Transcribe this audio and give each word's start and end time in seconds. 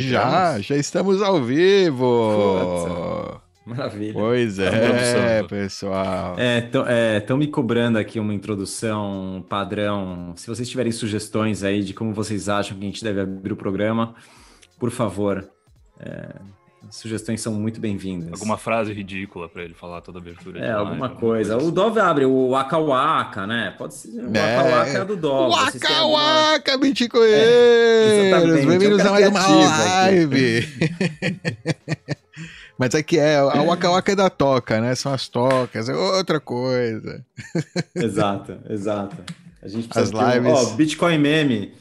Já, 0.00 0.58
já 0.60 0.76
estamos 0.76 1.22
ao 1.22 1.42
vivo. 1.42 2.84
Puta, 2.84 3.40
Maravilha. 3.64 4.12
Pois 4.12 4.58
é, 4.58 5.42
pessoal. 5.44 6.36
Estão 6.38 6.84
é, 6.86 7.20
tão 7.20 7.36
me 7.36 7.46
cobrando 7.46 7.96
aqui 7.96 8.20
uma 8.20 8.34
introdução 8.34 9.44
padrão. 9.48 10.34
Se 10.36 10.46
vocês 10.48 10.68
tiverem 10.68 10.92
sugestões 10.92 11.62
aí 11.62 11.82
de 11.82 11.94
como 11.94 12.12
vocês 12.12 12.48
acham 12.48 12.76
que 12.76 12.84
a 12.84 12.86
gente 12.86 13.02
deve 13.02 13.20
abrir 13.20 13.52
o 13.52 13.56
programa, 13.56 14.14
por 14.78 14.90
favor, 14.90 15.48
é, 15.98 16.34
as 16.88 16.96
sugestões 16.96 17.40
são 17.40 17.52
muito 17.52 17.80
bem-vindas. 17.80 18.32
Alguma 18.32 18.56
frase 18.58 18.92
ridícula 18.92 19.48
pra 19.48 19.62
ele 19.62 19.74
falar 19.74 20.00
toda 20.00 20.18
a 20.18 20.20
abertura. 20.20 20.58
É, 20.58 20.62
live, 20.74 20.78
alguma 20.90 21.08
coisa. 21.10 21.56
O 21.58 21.70
Dove 21.70 22.00
abre 22.00 22.24
o 22.24 22.50
Waka 22.50 22.78
Waka, 22.78 23.46
né? 23.46 23.74
Pode 23.76 23.94
ser. 23.94 24.08
O 24.08 24.36
É. 24.36 24.56
Waka 24.56 24.68
Waka 24.76 24.90
é 24.98 25.04
do 25.04 25.16
Dove. 25.16 25.54
Têm 25.54 25.80
Waka 25.80 25.94
alguma- 26.00 26.52
Waka, 26.52 26.78
Bitcoinheiros! 26.78 28.26
exatamente, 28.26 28.66
Bem-vindos 28.66 28.98
é 29.00 29.06
a 29.08 29.10
mais 29.12 29.28
uma 29.28 29.48
live. 29.48 30.68
Mas 32.76 32.94
aqui 32.94 33.18
é, 33.18 33.36
a 33.36 33.62
Waka 33.62 33.88
Waka 33.90 34.12
é 34.12 34.16
da 34.16 34.28
toca, 34.28 34.80
né? 34.80 34.94
São 34.96 35.12
as 35.12 35.28
tocas, 35.28 35.88
é 35.88 35.94
outra 35.94 36.40
coisa. 36.40 37.24
Exato, 37.94 38.56
exato. 38.68 39.16
A 39.62 39.68
gente 39.68 39.86
As 39.90 40.10
precisa 40.10 40.16
um- 40.16 40.30
lives- 40.32 40.52
Ó, 40.52 40.74
Bitcoin 40.74 41.18
meme. 41.18 41.72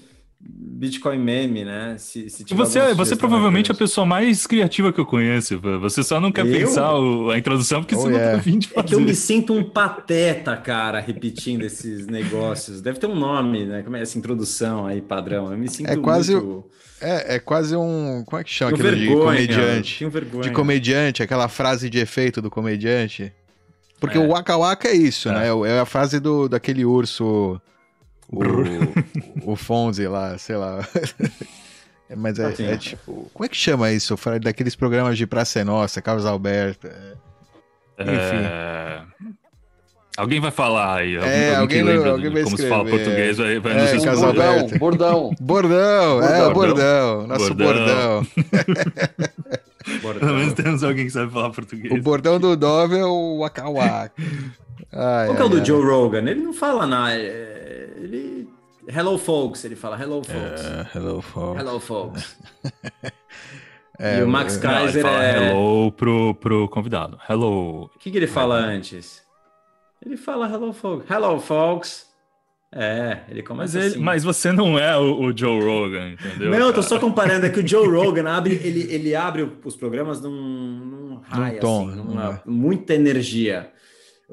Bitcoin 0.46 1.18
meme, 1.20 1.64
né? 1.64 1.96
Se, 1.98 2.30
se 2.30 2.44
você, 2.54 2.94
você 2.94 3.16
provavelmente 3.16 3.72
é 3.72 3.74
a 3.74 3.78
pessoa 3.78 4.06
mais 4.06 4.46
criativa 4.46 4.92
que 4.92 5.00
eu 5.00 5.06
conheço. 5.06 5.58
Você 5.80 6.04
só 6.04 6.20
não 6.20 6.32
quer 6.32 6.46
Eu? 6.46 6.52
pensar 6.52 6.94
o- 7.00 7.30
a 7.32 7.38
introdução 7.38 7.82
porque 7.82 7.96
Oh, 7.96 8.00
você 8.02 8.10
yeah. 8.10 8.26
não 8.26 8.34
tá 8.34 8.40
afim 8.42 8.60
de 8.60 8.68
É 8.68 8.74
fazer. 8.74 8.88
que 8.90 8.96
eu 8.96 9.00
me 9.00 9.16
sinto 9.16 9.54
um 9.54 9.64
pateta, 9.64 10.58
cara, 10.58 11.00
repetindo 11.00 11.64
esses 11.64 12.06
negócios. 12.08 12.82
Deve 12.82 13.00
ter 13.00 13.08
um 13.08 13.16
nome, 13.16 13.66
né? 13.66 13.82
Como 13.84 13.96
é 13.96 14.02
essa 14.02 14.18
introdução 14.18 14.86
aí, 14.86 15.02
padrão? 15.02 15.50
Eu 15.52 15.58
me 15.58 15.70
sinto 15.70 15.90
É 15.90 15.96
quase 15.96 16.36
muito... 16.36 16.66
É, 17.00 17.36
é 17.36 17.40
quase 17.40 17.76
um. 17.76 18.24
Como 18.26 18.40
é 18.40 18.44
que 18.44 18.50
chama 18.52 18.76
Tenho 18.78 18.90
aquilo 18.90 19.02
de 19.20 19.22
comediante? 19.26 20.00
Tenho 20.00 20.12
vergonha. 20.12 20.44
De 20.44 20.52
comediante, 20.52 21.24
aquela 21.24 21.48
frase 21.48 21.90
de 21.90 22.00
efeito 22.00 22.42
do 22.42 22.50
comediante. 22.50 23.32
Porque 24.00 24.18
É. 24.18 24.22
o 24.22 24.30
Waka 24.30 24.58
Waka 24.58 24.88
é 24.90 24.94
isso, 24.96 25.30
É. 25.30 25.34
né? 25.34 25.48
É 25.70 25.80
a 25.80 25.86
frase 25.86 26.20
do, 26.20 26.48
daquele 26.50 26.84
urso. 26.84 27.60
O, 28.34 28.42
o 29.54 29.56
Fonzi 29.56 30.08
lá, 30.08 30.38
sei 30.38 30.56
lá. 30.58 30.80
É, 32.10 32.18
Mas 32.18 32.38
é, 32.38 32.48
Assim. 32.48 32.66
é 32.66 32.76
tipo. 32.78 33.32
Como 33.34 33.46
é 33.46 33.48
que 33.48 33.56
chama 33.56 33.90
isso? 33.92 34.16
Daqueles 34.42 34.76
programas 34.76 35.18
de 35.18 35.26
Praça 35.26 35.62
é 35.62 35.64
Nossa, 35.64 36.02
Carlos 36.02 36.26
Alberto. 36.26 36.86
é. 36.88 37.14
É... 37.98 39.02
Alguém 40.18 40.40
vai 40.40 40.52
falar 40.52 40.98
aí. 40.98 41.16
Alguém, 41.16 41.32
É, 41.32 41.56
alguém 41.56 41.80
alguém 41.80 41.84
lembra 41.84 42.12
alguém 42.12 42.30
vai 42.30 42.44
como 42.44 42.56
se 42.58 42.70
fala 42.70 42.86
português 42.86 43.38
vai, 43.38 43.60
vai 43.60 43.72
É, 43.74 43.94
nos 43.94 44.04
Bordão, 44.20 44.68
bordão. 44.78 45.32
Bordão, 45.40 46.22
é, 46.24 46.48
o 46.48 46.54
Bordão. 46.54 46.54
bordão. 46.54 47.28
Nosso 47.28 47.54
bordão. 47.56 48.28
Pelo 49.84 50.00
Bordão. 50.02 50.36
menos 50.36 50.54
temos 50.54 50.84
alguém 50.84 51.06
que 51.06 51.12
sabe 51.12 51.32
falar 51.32 51.50
português. 51.50 51.92
O 51.92 52.02
bordão 52.02 52.40
do 52.40 52.56
Dove 52.56 52.98
é 52.98 53.06
o 53.06 53.40
Waka 53.40 53.70
Waka. 53.70 54.12
Ai, 54.92 55.28
Qual 55.28 55.36
que 55.36 55.42
é 55.42 55.46
o 55.46 55.50
do 55.50 55.58
ai. 55.58 55.66
Joe 55.66 55.84
Rogan? 55.84 56.30
Ele 56.30 56.42
não 56.42 56.54
fala 56.54 56.86
nada. 56.86 57.16
é- 57.16 57.94
Ele... 57.98 58.50
Hello, 58.88 59.18
folks. 59.18 59.64
Ele 59.64 59.76
fala 59.76 60.02
hello, 60.02 60.22
folks. 60.24 60.66
É, 60.66 60.88
hello, 60.98 61.22
folks. 61.22 61.62
Hello, 61.62 61.80
folks. 61.80 62.38
É, 64.00 64.20
e 64.20 64.24
o 64.24 64.28
Max 64.28 64.58
Kaiser 64.58 65.04
fala 65.04 65.24
é... 65.24 65.50
hello 65.52 65.92
pro, 65.92 66.34
pro 66.36 66.68
convidado. 66.68 67.20
Hello. 67.30 67.84
O 67.96 68.00
que, 68.00 68.10
que 68.10 68.18
ele 68.18 68.26
fala 68.26 68.56
antes? 68.56 69.22
Ele 70.04 70.18
fala 70.18 70.50
hello, 70.50 70.74
folks. 70.74 71.10
Hello, 71.10 71.40
folks. 71.40 72.08
É, 72.76 73.20
ele 73.30 73.42
Mas, 73.42 73.48
começa 73.48 73.78
ele, 73.78 73.88
assim. 73.90 74.00
mas 74.00 74.24
você 74.24 74.52
não 74.52 74.80
é 74.80 74.98
o, 74.98 75.26
o 75.26 75.38
Joe 75.38 75.62
Rogan, 75.64 76.10
entendeu? 76.14 76.50
Não, 76.50 76.58
eu 76.58 76.66
tô 76.70 76.82
cara? 76.82 76.88
só 76.88 77.00
comparando, 77.00 77.46
é 77.46 77.50
que 77.52 77.60
o 77.60 77.68
Joe 77.68 77.86
Rogan 77.96 78.28
abre, 78.28 78.56
ele, 78.64 78.92
ele 78.92 79.16
abre 79.16 79.48
os 79.64 79.76
programas 79.76 80.20
num, 80.20 80.32
num 80.32 81.22
raio, 81.24 81.60
tom, 81.60 81.90
assim, 81.90 81.98
numa, 81.98 82.30
né? 82.32 82.42
muita 82.48 82.96
energia. 82.96 83.72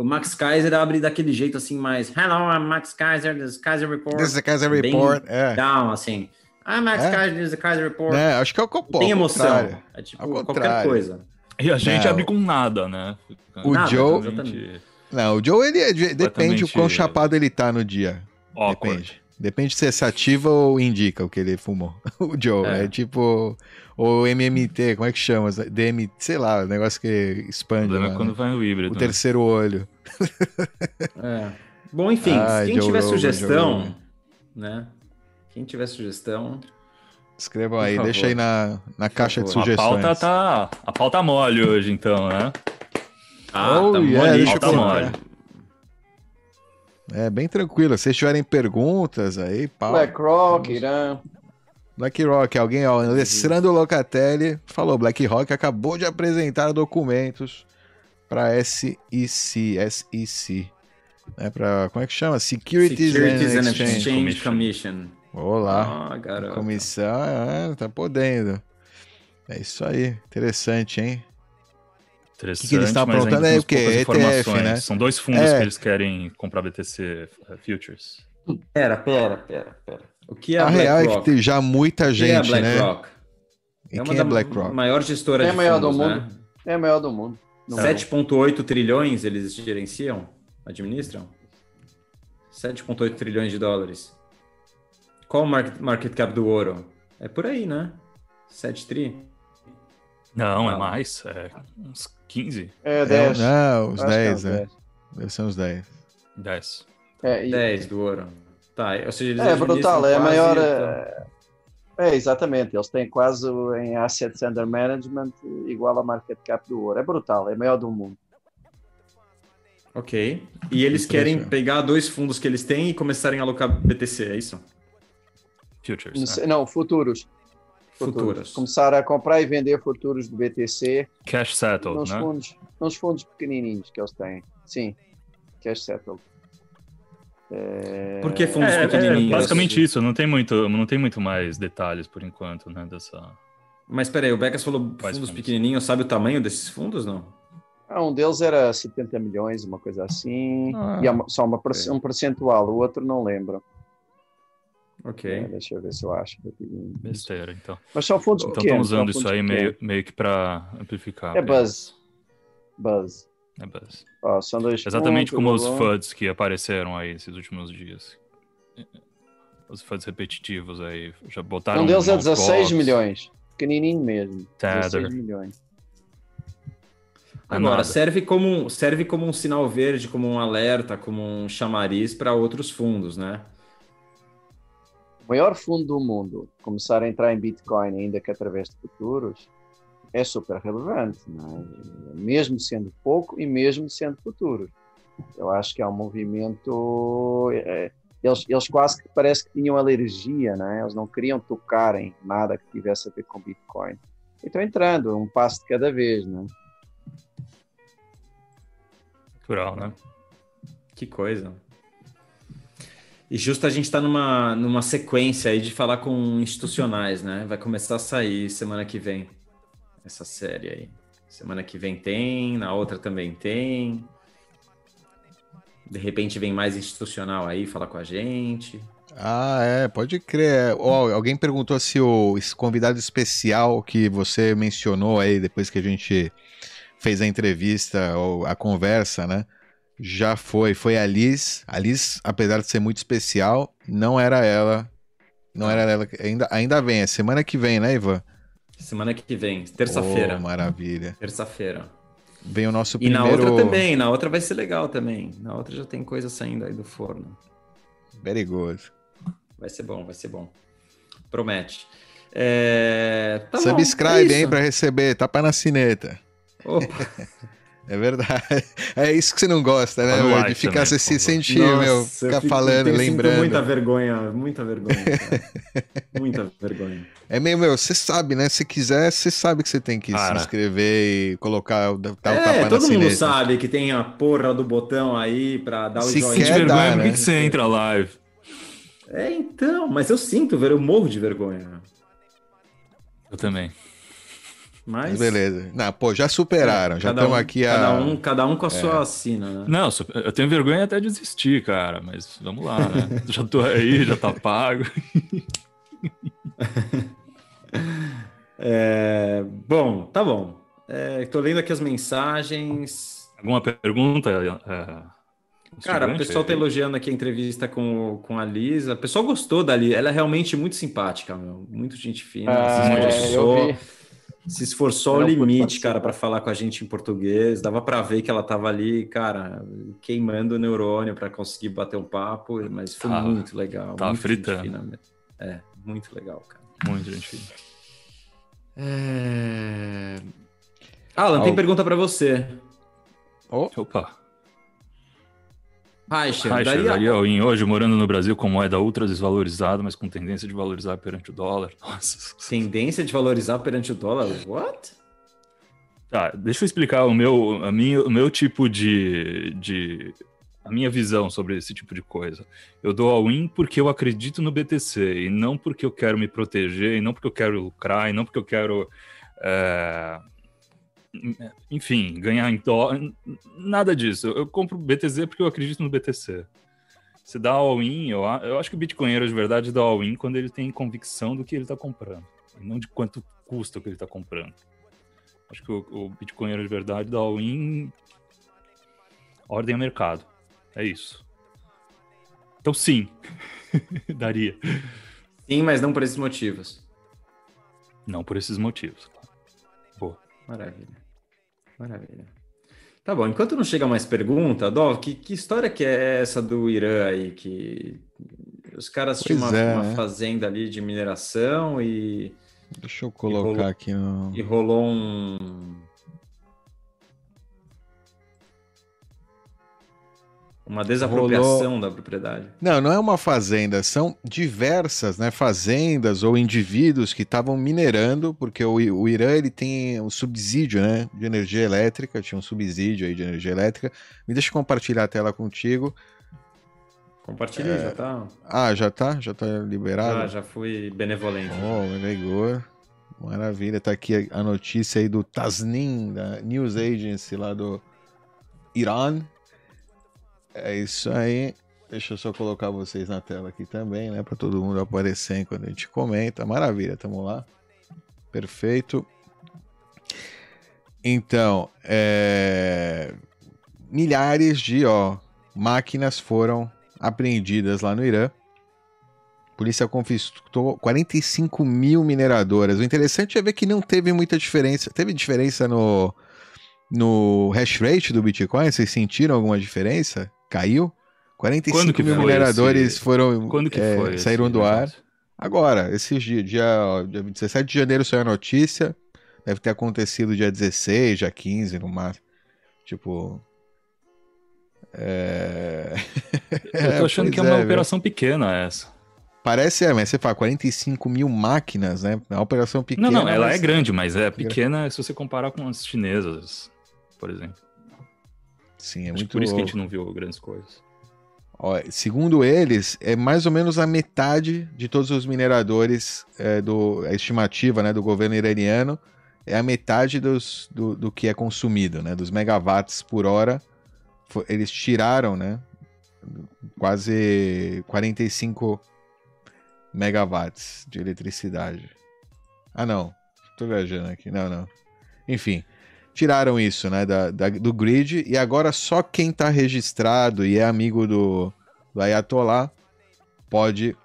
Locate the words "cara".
280.12-280.38, 301.64-302.00, 315.84-316.12, 325.80-326.00, 329.06-329.64, 336.48-336.60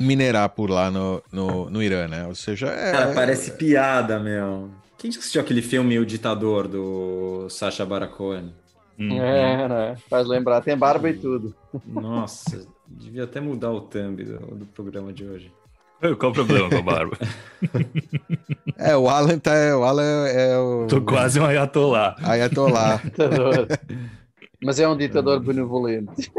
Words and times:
minerar 0.00 0.48
por 0.48 0.70
lá 0.70 0.90
no, 0.90 1.22
no, 1.30 1.68
no 1.68 1.82
Irã, 1.82 2.08
né? 2.08 2.26
Ou 2.26 2.34
seja, 2.34 2.68
é... 2.68 2.92
Cara, 2.92 3.12
parece 3.12 3.50
piada, 3.58 4.18
meu. 4.18 4.70
Quem 4.96 5.12
já 5.12 5.18
assistiu 5.18 5.42
aquele 5.42 5.60
filme 5.60 5.98
O 5.98 6.06
Ditador, 6.06 6.66
do 6.66 7.46
Sacha 7.50 7.84
Baron 7.84 8.08
Cohen? 8.08 8.54
Uhum. 8.98 9.22
É, 9.22 9.68
né? 9.68 9.96
Faz 10.08 10.26
lembrar, 10.26 10.62
tem 10.62 10.78
barba 10.78 11.10
e 11.10 11.14
tudo. 11.14 11.54
Nossa, 11.84 12.66
devia 12.86 13.24
até 13.24 13.38
mudar 13.38 13.70
o 13.70 13.82
thumb 13.82 14.24
do, 14.24 14.38
do 14.56 14.66
programa 14.66 15.12
de 15.12 15.26
hoje. 15.26 15.52
Qual 16.18 16.30
o 16.30 16.34
problema 16.34 16.68
com 16.68 16.76
a 16.76 16.82
barba? 16.82 17.18
é, 18.78 18.96
o 18.96 19.08
Alan 19.08 19.38
tá. 19.38 19.52
O 19.76 19.82
Alan 19.82 20.26
é 20.28 20.56
o. 20.56 20.86
Tô 20.86 21.02
quase 21.02 21.40
um 21.40 21.44
ayatollah. 21.44 22.16
Ayatollah. 22.22 23.02
Mas 24.62 24.78
é 24.78 24.88
um 24.88 24.96
ditador 24.96 25.40
benevolente. 25.40 26.30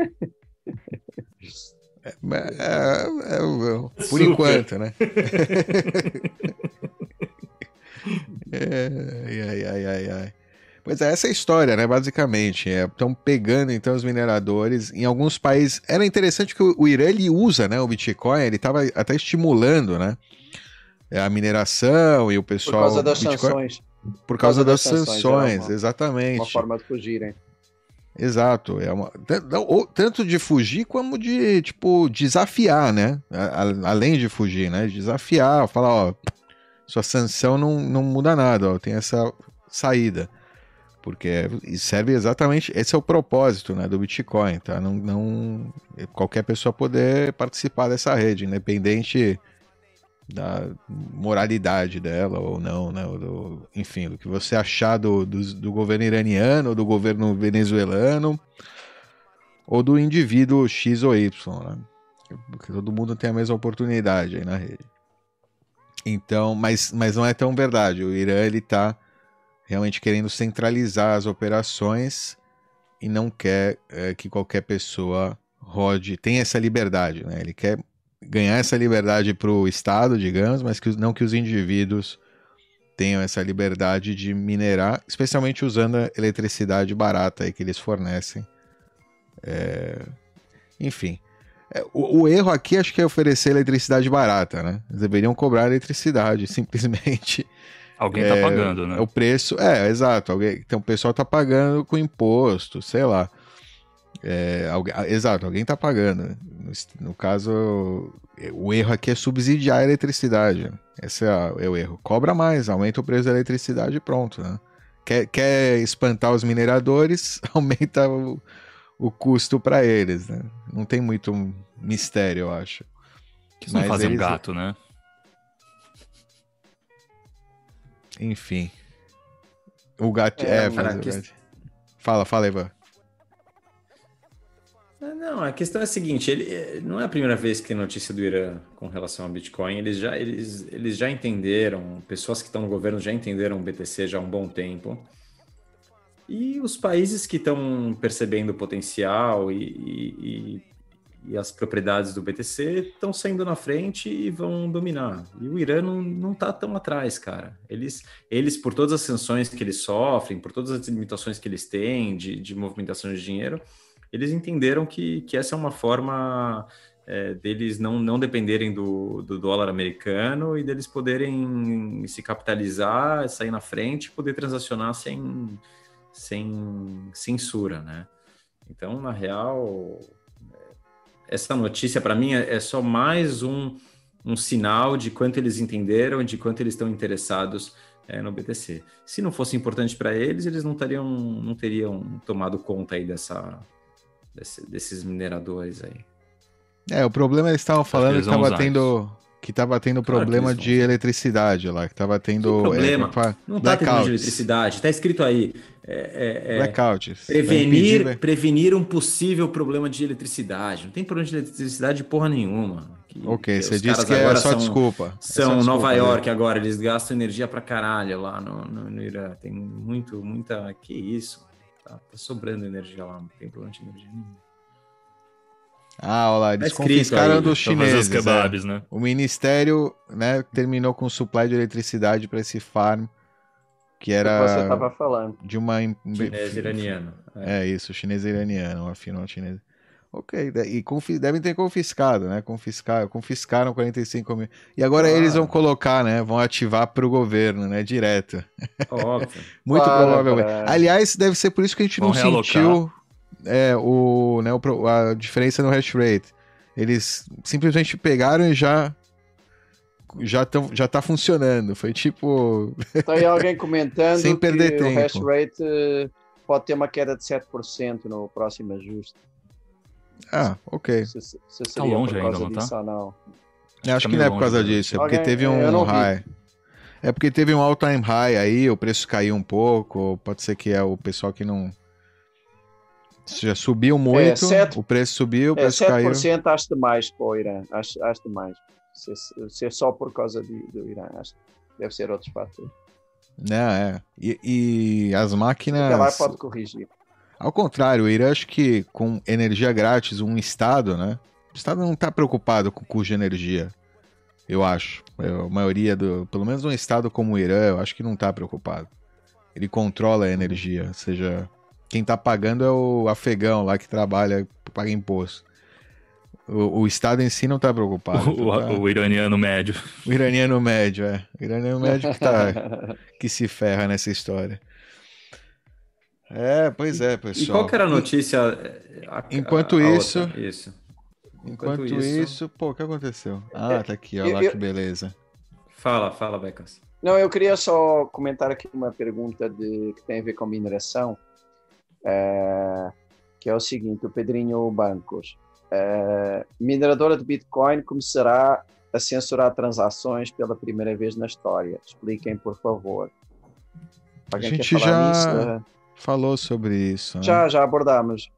É, 2.04 2.10
é, 2.10 3.06
é, 3.36 4.08
por 4.10 4.22
enquanto, 4.22 4.78
né? 4.78 4.94
ai, 8.52 9.64
ai, 9.66 9.86
ai, 9.86 10.10
ai. 10.10 10.34
Pois 10.90 11.02
é, 11.02 11.12
essa 11.12 11.28
é 11.28 11.30
a 11.30 11.32
história, 11.32 11.76
né? 11.76 11.86
Basicamente. 11.86 12.68
Estão 12.68 13.12
é, 13.12 13.16
pegando 13.24 13.72
então 13.72 13.96
os 13.96 14.04
mineradores. 14.04 14.92
Em 14.92 15.06
alguns 15.06 15.38
países. 15.38 15.80
Era 15.88 16.04
interessante 16.04 16.56
que 16.56 16.64
o, 16.64 16.74
o 16.80 16.88
Irã 16.88 17.04
ele 17.04 17.30
usa 17.30 17.68
né, 17.68 17.80
o 17.80 17.88
Bitcoin, 17.88 18.42
ele 18.42 18.56
estava 18.56 18.82
até 18.96 19.16
estimulando 19.16 20.00
né, 20.00 20.18
a 21.12 21.30
mineração 21.30 22.32
e 22.32 22.40
o 22.40 22.44
pessoal. 22.44 22.82
Por 22.82 22.88
causa 22.88 23.04
das 23.04 23.20
Bitcoin, 23.20 23.38
sanções. 23.38 23.82
Por 24.26 24.38
causa, 24.40 24.66
das, 24.66 24.72
das 24.74 24.82
sanções, 24.82 25.22
sanções 25.22 25.66
uma, 25.66 25.74
exatamente. 25.74 26.40
Uma 26.40 26.46
forma 26.48 26.78
de 26.80 26.84
fugirem. 26.86 27.36
Exato, 28.18 28.82
é 28.82 28.92
uma, 28.92 29.12
tanto 29.94 30.26
de 30.26 30.40
fugir 30.40 30.86
como 30.86 31.18
de, 31.18 31.62
tipo, 31.62 32.10
desafiar, 32.10 32.92
né? 32.92 33.22
Além 33.86 34.18
de 34.18 34.28
fugir, 34.28 34.72
né? 34.72 34.88
Desafiar, 34.88 35.68
falar, 35.68 35.90
ó, 35.90 36.14
sua 36.88 37.04
sanção 37.04 37.60
não, 37.60 37.80
não 37.80 38.02
muda 38.04 38.36
nada, 38.36 38.72
ó, 38.72 38.80
tem 38.80 38.94
essa 38.94 39.32
saída. 39.70 40.28
Porque 41.02 41.50
serve 41.78 42.12
exatamente, 42.12 42.72
esse 42.76 42.94
é 42.94 42.98
o 42.98 43.02
propósito 43.02 43.74
né, 43.74 43.88
do 43.88 43.98
Bitcoin, 43.98 44.60
tá? 44.60 44.82
Não, 44.82 44.94
não 44.94 45.74
qualquer 46.12 46.44
pessoa 46.44 46.74
poder 46.74 47.32
participar 47.34 47.88
dessa 47.88 48.14
rede, 48.16 48.46
independente 48.46 49.40
da 50.34 50.68
moralidade 50.88 52.00
dela 52.00 52.40
ou 52.40 52.60
não, 52.60 52.92
né? 52.92 53.04
Do, 53.04 53.68
enfim, 53.76 54.10
do 54.10 54.18
que 54.18 54.28
você 54.28 54.56
achar 54.56 54.98
do, 54.98 55.26
do, 55.26 55.54
do 55.56 55.72
governo 55.72 56.04
iraniano, 56.04 56.76
do 56.76 56.86
governo 56.86 57.34
venezuelano 57.34 58.40
ou 59.66 59.82
do 59.82 59.98
indivíduo 59.98 60.68
X 60.68 61.04
ou 61.04 61.16
Y, 61.16 61.60
né? 61.64 61.78
Porque 62.52 62.72
todo 62.72 62.92
mundo 62.92 63.16
tem 63.16 63.30
a 63.30 63.34
mesma 63.34 63.56
oportunidade 63.56 64.38
aí 64.38 64.46
na 64.46 64.58
rede. 64.58 64.86
Então, 66.06 66.54
mas, 66.56 66.92
mas 66.92 67.16
não 67.16 67.26
é 67.26 67.34
tão 67.34 67.56
verdade. 67.56 68.04
O 68.04 68.14
Irã 68.14 68.46
ele 68.46 68.60
está 68.60 68.96
realmente 69.70 70.02
querendo 70.02 70.28
centralizar 70.28 71.16
as 71.16 71.28
operações 71.28 72.36
e 73.00 73.08
não 73.08 73.30
quer 73.30 73.78
é, 73.88 74.16
que 74.16 74.28
qualquer 74.28 74.62
pessoa 74.62 75.38
rode, 75.60 76.18
tenha 76.18 76.42
essa 76.42 76.58
liberdade, 76.58 77.24
né? 77.24 77.40
Ele 77.40 77.54
quer 77.54 77.78
ganhar 78.20 78.58
essa 78.58 78.76
liberdade 78.76 79.32
para 79.36 79.52
o 79.52 79.68
Estado, 79.68 80.18
digamos, 80.18 80.64
mas 80.64 80.80
que, 80.80 80.90
não 80.98 81.14
que 81.14 81.24
os 81.24 81.36
indivíduos 81.36 82.20
tenham 82.98 83.22
essa 83.22 83.44
liberdade 83.44 84.16
de 84.16 84.34
minerar, 84.34 85.04
especialmente 85.08 85.64
usando 85.64 85.98
a 85.98 86.10
eletricidade 86.18 86.96
barata 86.96 87.44
aí 87.44 87.54
que 87.54 87.62
eles 87.62 87.78
fornecem. 87.78 88.46
É... 89.44 90.02
Enfim. 90.80 91.20
É, 91.72 91.86
o, 91.94 92.22
o, 92.22 92.28
erro 92.28 92.50
aqui 92.50 92.76
acho 92.76 92.92
que 92.92 93.00
é 93.00 93.06
oferecer 93.06 93.52
eletricidade 93.52 94.10
barata, 94.10 94.64
né? 94.64 94.82
Eles 94.90 95.02
deveriam 95.02 95.36
cobrar 95.36 95.68
eletricidade, 95.68 96.48
simplesmente. 96.52 97.46
Alguém 98.00 98.24
está 98.24 98.38
é, 98.38 98.42
pagando, 98.42 98.88
né? 98.88 98.98
É 98.98 99.02
o 99.02 99.06
preço, 99.06 99.60
é, 99.60 99.90
exato. 99.90 100.32
Alguém, 100.32 100.64
então 100.66 100.80
o 100.80 100.82
pessoal 100.82 101.12
está 101.12 101.26
pagando 101.26 101.84
com 101.84 101.98
imposto, 101.98 102.82
sei 102.82 103.04
lá. 103.04 103.30
É, 104.24 104.70
alguém, 104.72 104.94
exato, 105.08 105.46
alguém 105.46 105.64
está 105.64 105.76
pagando. 105.76 106.38
No, 106.42 106.72
no, 107.10 107.14
caso, 107.14 108.14
o 108.54 108.74
erro 108.74 108.94
aqui 108.94 109.12
é 109.12 109.16
subsidiar 109.16 109.80
a 109.80 109.84
eletricidade. 109.84 110.72
Esse 111.04 111.26
é, 111.26 111.28
é, 111.60 111.70
o 111.70 111.76
erro. 111.76 112.00
Cobra 112.02 112.34
mais, 112.34 112.70
aumenta 112.70 113.02
o 113.02 113.04
preço 113.04 113.26
da 113.26 113.32
eletricidade 113.32 113.98
e 113.98 114.00
pronto. 114.00 114.42
Né? 114.42 114.58
Quer, 115.04 115.28
quer 115.28 115.80
espantar 115.80 116.32
os 116.32 116.44
mineradores, 116.44 117.42
aumenta 117.54 118.08
o, 118.08 118.42
o 118.98 119.12
custo 119.12 119.60
para 119.60 119.84
eles. 119.84 120.30
Né? 120.30 120.42
Não 120.72 120.86
tem 120.86 121.02
muito 121.02 121.54
mistério, 121.82 122.44
eu 122.44 122.54
acho. 122.54 122.86
Que 123.60 123.74
não 123.74 123.84
eles... 123.84 124.06
um 124.06 124.16
gato, 124.16 124.54
né? 124.54 124.74
Enfim. 128.20 128.70
O 130.00 130.12
gato. 130.12 130.46
É, 130.46 130.66
é. 130.66 131.22
Fala, 131.98 132.26
fala, 132.26 132.48
Ivan. 132.48 132.72
É, 135.02 135.14
não, 135.14 135.42
a 135.42 135.52
questão 135.52 135.80
é 135.80 135.86
a 135.86 135.88
seguinte, 135.88 136.30
ele 136.30 136.54
é, 136.54 136.82
não 136.82 137.00
é 137.00 137.06
a 137.06 137.10
primeira 137.10 137.36
vez 137.36 137.62
que 137.62 137.70
tem 137.70 137.78
notícia 137.78 138.14
do 138.14 138.22
Irã 138.22 138.60
com 138.76 138.88
relação 138.88 139.26
ao 139.26 139.32
Bitcoin, 139.32 139.78
eles 139.78 139.98
já, 139.98 140.18
eles, 140.18 140.68
eles 140.72 140.98
já 140.98 141.10
entenderam, 141.10 142.02
pessoas 142.06 142.42
que 142.42 142.50
estão 142.50 142.64
no 142.64 142.68
governo 142.68 143.00
já 143.00 143.14
entenderam 143.14 143.58
o 143.58 143.62
BTC 143.62 144.08
já 144.10 144.18
há 144.18 144.22
um 144.22 144.30
bom 144.30 144.46
tempo, 144.48 145.02
e 146.28 146.60
os 146.60 146.76
países 146.76 147.26
que 147.26 147.38
estão 147.38 147.98
percebendo 148.00 148.50
o 148.50 148.54
potencial 148.54 149.50
e, 149.52 149.64
e, 149.64 150.16
e, 150.22 150.62
as 151.38 151.52
propriedades 151.52 152.14
do 152.14 152.22
BTC 152.22 152.92
estão 152.94 153.12
saindo 153.14 153.44
na 153.44 153.56
frente 153.56 154.10
e 154.10 154.30
vão 154.30 154.72
dominar. 154.72 155.26
E 155.40 155.48
o 155.48 155.60
Irã 155.60 155.82
não, 155.82 156.02
não 156.02 156.34
tá 156.34 156.52
tão 156.52 156.76
atrás, 156.76 157.20
cara. 157.20 157.58
Eles, 157.70 158.04
eles, 158.32 158.58
por 158.58 158.74
todas 158.74 158.94
as 158.94 159.02
sanções 159.02 159.50
que 159.50 159.64
eles 159.64 159.82
sofrem, 159.82 160.40
por 160.40 160.52
todas 160.52 160.72
as 160.72 160.88
limitações 160.88 161.38
que 161.38 161.48
eles 161.48 161.68
têm 161.68 162.16
de, 162.16 162.36
de 162.38 162.56
movimentação 162.56 163.14
de 163.14 163.24
dinheiro, 163.24 163.62
eles 164.12 164.32
entenderam 164.32 164.86
que, 164.86 165.22
que 165.22 165.38
essa 165.38 165.56
é 165.56 165.58
uma 165.58 165.72
forma 165.72 166.68
é, 167.06 167.34
deles 167.34 167.80
não, 167.80 168.00
não 168.00 168.20
dependerem 168.20 168.74
do, 168.74 169.22
do 169.22 169.40
dólar 169.40 169.70
americano 169.70 170.58
e 170.58 170.64
deles 170.64 170.88
poderem 170.88 172.06
se 172.08 172.22
capitalizar, 172.22 173.28
sair 173.30 173.52
na 173.52 173.60
frente, 173.60 174.12
poder 174.12 174.34
transacionar 174.34 174.94
sem, 174.94 175.60
sem 176.14 177.10
censura, 177.14 177.82
né? 177.82 178.08
Então, 178.70 179.02
na 179.02 179.12
real, 179.12 180.00
essa 181.30 181.56
notícia 181.56 182.02
para 182.02 182.16
mim 182.16 182.34
é, 182.34 182.56
é 182.56 182.60
só 182.60 182.82
mais 182.82 183.44
um, 183.44 183.78
um 184.26 184.36
sinal 184.36 184.98
de 184.98 185.12
quanto 185.12 185.38
eles 185.38 185.60
entenderam, 185.60 186.24
de 186.24 186.38
quanto 186.38 186.62
eles 186.62 186.74
estão 186.74 186.90
interessados 186.90 187.74
é, 188.08 188.22
no 188.22 188.32
BTC. 188.32 188.84
Se 189.06 189.22
não 189.22 189.32
fosse 189.32 189.56
importante 189.56 189.96
para 189.96 190.16
eles, 190.16 190.46
eles 190.46 190.64
não 190.64 190.74
teriam, 190.74 191.06
não 191.06 191.56
teriam 191.56 192.20
tomado 192.26 192.58
conta 192.58 192.96
aí 192.96 193.06
dessa, 193.06 193.60
desse, 194.34 194.68
desses 194.68 195.04
mineradores 195.04 195.84
aí. 195.84 196.04
É, 196.92 197.06
o 197.06 197.12
problema 197.12 197.50
eles 197.50 197.62
estavam 197.62 197.84
falando 197.84 198.12
que 198.12 198.16
eles 198.18 198.26
vão 198.26 198.36
tava 198.36 198.48
usar 198.48 198.58
tendo. 198.58 199.12
Que 199.42 199.54
tava 199.54 199.80
tendo 199.80 200.04
Claro 200.04 200.20
problema 200.22 200.48
vão 200.54 200.56
de 200.56 200.74
eletricidade 200.74 201.70
lá, 201.70 201.88
que 201.88 201.96
tava 201.96 202.20
tendo. 202.20 202.56
Que 202.58 202.62
problema? 202.62 203.08
É, 203.08 203.12
pra- 203.12 203.36
Não 203.48 203.60
tá 203.60 203.78
tendo 203.78 204.04
de 204.04 204.10
eletricidade. 204.10 204.82
Tá 204.82 204.90
escrito 204.90 205.24
aí. 205.24 205.54
é, 205.88 205.94
é, 205.94 206.54
é, 206.54 206.58
Blackouts. 206.58 207.26
Pra 207.26 207.36
prevenir, 207.36 208.02
impedir- 208.02 208.18
prevenir 208.20 208.76
um 208.76 208.84
possível 208.84 209.48
problema 209.48 209.90
de 209.90 210.04
eletricidade. 210.04 210.86
Não 210.86 210.92
tem 210.92 211.04
problema 211.04 211.30
de 211.30 211.36
eletricidade 211.38 211.98
de 212.00 212.04
porra 212.04 212.28
nenhuma. 212.30 212.92
Que- 213.08 213.22
Ok, 213.26 213.62
você 213.62 213.80
disse 213.80 214.06
que 214.06 214.14
é 214.14 214.20
agora 214.22 214.36
só 214.38 214.50
são- 214.50 214.58
desculpa. 214.60 215.06
É 215.06 215.10
só 215.22 215.44
São 215.44 215.58
desculpa, 215.58 215.66
Nova 215.66 215.92
né? 215.94 215.98
York 215.98 216.30
agora, 216.30 216.60
eles 216.60 216.78
gastam 216.78 217.18
energia 217.18 217.48
pra 217.48 217.60
caralho 217.62 218.22
lá 218.22 218.40
no, 218.40 218.66
no, 218.66 218.90
no 218.90 219.02
Irã. 219.02 219.32
Tem 219.42 219.52
muito, 219.52 220.24
muita. 220.24 220.72
Que 220.82 220.94
isso? 220.94 221.44
Tá, 221.84 221.94
tá 221.96 222.18
sobrando 222.18 222.66
energia 222.66 223.04
lá, 223.04 223.14
não 223.20 223.30
tem 223.40 223.50
problema 223.50 223.74
de 223.74 223.82
energia 223.82 224.10
nenhum. 224.12 224.36
Ah, 226.02 226.32
olha 226.32 226.40
lá, 226.40 226.54
eles 226.54 226.72
Tá 226.72 226.78
confiscaram 226.78 227.36
aí, 227.36 227.42
dos 227.42 227.52
os 227.54 227.58
chineses. 227.58 228.10
é. 228.10 228.16
kebabs, 228.18 228.64
né? 228.64 228.82
O 228.90 229.00
ministério, 229.00 229.94
né, 230.10 230.44
terminou 230.54 230.94
com 230.94 231.10
supply 231.10 231.48
de 231.48 231.56
eletricidade 231.56 232.28
para 232.28 232.40
esse 232.40 232.60
farm, 232.60 233.06
que 234.00 234.06
que 234.06 234.12
você 234.12 234.18
era 234.18 234.62
estava 234.64 234.90
falando. 234.92 235.38
de 235.44 235.58
uma. 235.58 235.80
Chinês 236.16 236.56
iraniano. 236.56 237.14
É. 237.36 237.62
É 237.64 237.68
isso, 237.68 237.94
chinês 237.94 238.24
iraniano, 238.24 238.84
uma 238.86 238.96
final 238.96 239.28
chinesa. 239.28 239.62
Ok, 240.12 240.52
e 240.66 240.82
confi- 240.82 241.20
devem 241.20 241.40
ter 241.40 241.54
confiscado, 241.54 242.28
né? 242.28 242.42
Confiscar, 242.42 243.08
confiscaram 243.08 243.76
45 243.76 244.36
mil. 244.36 244.48
E 244.76 244.84
agora 244.84 245.08
Claro. 245.08 245.22
eles 245.22 245.36
vão 245.36 245.46
colocar, 245.46 246.04
né? 246.04 246.24
Vão 246.24 246.40
ativar 246.40 246.88
para 246.88 247.06
o 247.06 247.10
governo, 247.12 247.68
né? 247.68 247.84
Direto. 247.84 248.44
Óbvio. 248.90 249.30
Muito 249.64 249.84
Claro, 249.84 250.06
provavelmente. 250.08 250.50
Aliás, 250.66 251.16
deve 251.16 251.36
ser 251.36 251.52
por 251.52 251.64
isso 251.64 251.76
que 251.78 251.84
a 251.84 251.86
gente 251.86 252.00
Vão 252.00 252.10
não 252.10 252.16
realocar. 252.16 252.44
sentiu 252.44 252.92
é, 253.46 253.76
o, 253.76 254.42
né, 254.44 254.52
o 254.54 254.88
a 254.88 255.14
diferença 255.14 255.62
no 255.64 255.70
hash 255.70 255.94
rate. 255.94 256.34
Eles 256.76 257.26
simplesmente 257.44 257.98
pegaram 257.98 258.46
e 258.50 258.54
já 258.54 258.94
já, 260.20 260.46
tão, 260.46 260.70
já 260.74 260.88
tá 260.88 261.02
funcionando. 261.02 261.76
Foi 261.76 261.94
tipo. 261.94 262.74
Tem 263.06 263.26
alguém 263.26 263.56
comentando 263.56 264.20
Sem 264.20 264.36
perder 264.36 264.78
que 264.78 264.84
o 264.84 264.94
hash 264.96 265.14
tempo. 265.14 265.26
rate 265.26 265.62
eh, 265.62 266.10
pode 266.48 266.66
ter 266.66 266.74
uma 266.74 266.88
queda 266.88 267.16
de 267.16 267.24
7% 267.24 268.06
no 268.06 268.28
próximo 268.30 268.74
ajuste. 268.74 269.14
Ah, 270.32 270.56
ok. 270.66 271.06
Se, 271.06 271.22
se 271.22 271.40
se 271.48 271.64
seria 271.70 271.90
longe 271.98 272.14
por 272.14 272.26
ainda, 272.26 272.40
não 272.40 272.52
tá? 272.52 272.84
não. 272.84 273.14
Acho 273.88 274.08
Tá 274.08 274.10
que 274.10 274.18
não 274.18 274.26
é 274.26 274.30
por 274.30 274.40
causa 274.40 274.58
longe, 274.58 274.70
né? 274.72 274.78
disso, 274.78 274.96
é 274.96 274.98
porque 275.00 275.16
Alguém- 275.16 275.26
teve 275.26 275.46
eu 275.46 275.52
um 275.52 275.72
não 275.72 275.86
vi. 275.86 275.92
high. 275.92 276.24
É 277.02 277.12
porque 277.14 277.32
teve 277.32 277.54
um 277.54 277.62
all-time 277.62 278.02
high 278.02 278.36
aí, 278.36 278.70
o 278.70 278.76
preço 278.76 279.08
caiu 279.08 279.34
um 279.36 279.42
pouco. 279.44 280.20
Pode 280.24 280.42
ser 280.42 280.56
que 280.56 280.72
é 280.72 280.84
o 280.84 280.98
pessoal 280.98 281.32
que 281.32 281.46
não. 281.46 281.72
Já 283.42 283.56
subiu 283.56 283.98
muito, 283.98 284.46
sete- 284.46 284.80
o 284.80 284.84
preço 284.84 285.14
subiu, 285.14 285.54
o 285.54 285.60
É, 285.60 285.64
preço 285.64 285.86
caiu. 285.86 286.10
7% 286.12 286.48
acho 286.48 286.70
demais 286.70 287.12
para 287.12 287.26
o 287.26 287.36
Irã. 287.36 287.64
Acho, 287.72 288.04
acho 288.04 288.24
demais. 288.24 288.56
Se, 288.94 289.14
se 289.50 289.66
é 289.66 289.70
só 289.70 289.92
por 289.92 290.12
causa 290.14 290.42
de- 290.44 290.68
do 290.72 290.90
Irã, 290.90 291.08
acho 291.16 291.34
que 291.34 291.40
deve 291.80 291.94
ser 291.94 292.10
outros 292.12 292.32
fatores. 292.34 292.72
Né, 293.38 293.96
é. 293.96 294.02
E, 294.18 294.40
e 295.10 295.16
as 295.16 295.28
Até 295.32 295.40
lá 295.40 295.46
máquinas. 295.48 296.18
pode 296.18 296.38
corrigir. 296.38 296.88
Ao 297.40 297.52
contrário, 297.54 298.04
o 298.04 298.10
Irã 298.10 298.32
acho 298.32 298.46
que 298.48 298.84
com 298.92 299.22
energia 299.26 299.72
grátis, 299.72 300.20
um 300.20 300.38
Estado, 300.38 300.98
né? 300.98 301.18
O 301.54 301.56
Estado 301.56 301.80
não 301.80 301.94
está 301.94 302.12
preocupado 302.12 302.70
com 302.72 302.82
o 302.82 302.86
custo 302.86 303.08
de 303.08 303.14
energia. 303.14 303.70
Eu 304.48 304.64
acho. 304.64 305.04
Eu- 305.18 305.46
a 305.46 305.50
maioria 305.50 305.96
do. 305.96 306.28
Pelo 306.30 306.46
menos 306.46 306.66
um 306.66 306.72
Estado 306.72 307.10
como 307.10 307.34
o 307.36 307.40
Irã, 307.40 307.62
eu 307.70 307.80
acho 307.80 307.96
que 307.96 308.04
não 308.04 308.14
está 308.14 308.34
preocupado. 308.34 308.88
Ele 309.56 309.70
controla 309.70 310.26
a 310.26 310.30
energia. 310.32 310.92
Seja, 310.94 311.50
quem 311.90 312.02
está 312.02 312.16
pagando 312.16 312.64
é 312.64 312.72
o 312.72 313.08
afegão 313.10 313.66
lá 313.66 313.78
que 313.78 313.90
trabalha, 313.90 314.48
paga 314.74 314.90
imposto. 314.90 315.44
O, 316.48 316.82
o 316.82 316.88
Estado 316.88 317.22
em 317.22 317.30
si 317.30 317.48
não 317.48 317.58
está 317.58 317.74
preocupado. 317.74 318.30
O, 318.32 318.52
tá- 318.60 318.68
o 318.72 318.90
iraniano 318.90 319.38
médio. 319.38 319.76
o 320.06 320.12
iraniano 320.14 320.60
médio, 320.62 321.06
é. 321.06 321.26
O 321.40 321.44
iraniano 321.44 321.80
médio 321.82 322.12
que, 322.14 322.20
tá, 322.20 322.96
que 323.20 323.30
se 323.30 323.48
ferra 323.48 323.88
nessa 323.88 324.10
história. 324.10 324.60
É, 326.32 326.70
pois 326.70 327.02
é, 327.02 327.18
pessoal. 327.18 327.44
E 327.44 327.48
qual 327.52 327.68
que 327.68 327.76
era 327.76 327.86
a 327.86 327.90
notícia? 327.90 328.40
a- 329.08 329.24
Enquanto 329.32 329.78
a- 329.78 329.80
a 329.82 329.96
isso- 329.98 330.20
outra? 330.22 330.40
Isso. 330.40 330.74
Enquanto, 331.46 331.86
Enquanto 331.86 331.86
isso... 332.04 332.20
isso- 332.20 332.50
pô, 332.50 332.72
o 332.72 332.76
que 332.76 332.84
aconteceu? 332.84 333.42
Ah, 333.54 333.82
tá 333.84 333.94
aqui, 333.94 334.20
olha 334.20 334.30
Eu- 334.30 334.34
lá 334.36 334.44
eu- 334.44 334.52
que 334.52 334.58
beleza. 334.58 335.16
Fala, 335.78 336.12
fala, 336.12 336.38
Becas. 336.38 336.82
Não, 337.02 337.18
eu 337.18 337.30
queria 337.30 337.56
só 337.56 338.06
comentar 338.06 338.52
aqui 338.52 338.68
uma 338.74 338.92
pergunta 338.92 339.50
de, 339.50 339.94
que 339.96 340.04
tem 340.06 340.20
a 340.20 340.24
ver 340.24 340.34
com 340.34 340.46
mineração, 340.46 341.18
é, 342.06 342.92
que 343.40 343.50
é 343.50 343.56
o 343.56 343.60
seguinte, 343.60 344.06
o 344.06 344.10
Pedrinho 344.10 344.70
Bancos. 344.72 345.38
É, 345.72 346.46
mineradora 346.60 347.16
de 347.18 347.24
Bitcoin 347.24 347.82
começará 347.82 348.64
a 348.92 349.00
censurar 349.00 349.54
transações 349.54 350.32
pela 350.32 350.56
primeira 350.56 350.96
vez 350.98 351.16
na 351.16 351.28
história. 351.28 351.80
Expliquem, 351.86 352.36
por 352.38 352.58
favor. 352.58 353.12
Alguém 354.34 354.50
gente 354.52 354.70
quer 354.70 354.80
falar 354.80 355.14
já- 355.14 355.54
nisso? 355.58 355.66
Falou 355.96 356.38
sobre 356.38 356.76
isso. 356.76 357.18
né? 357.18 357.24
Já, 357.24 357.48
já 357.50 357.64
abordamos. 357.64 358.32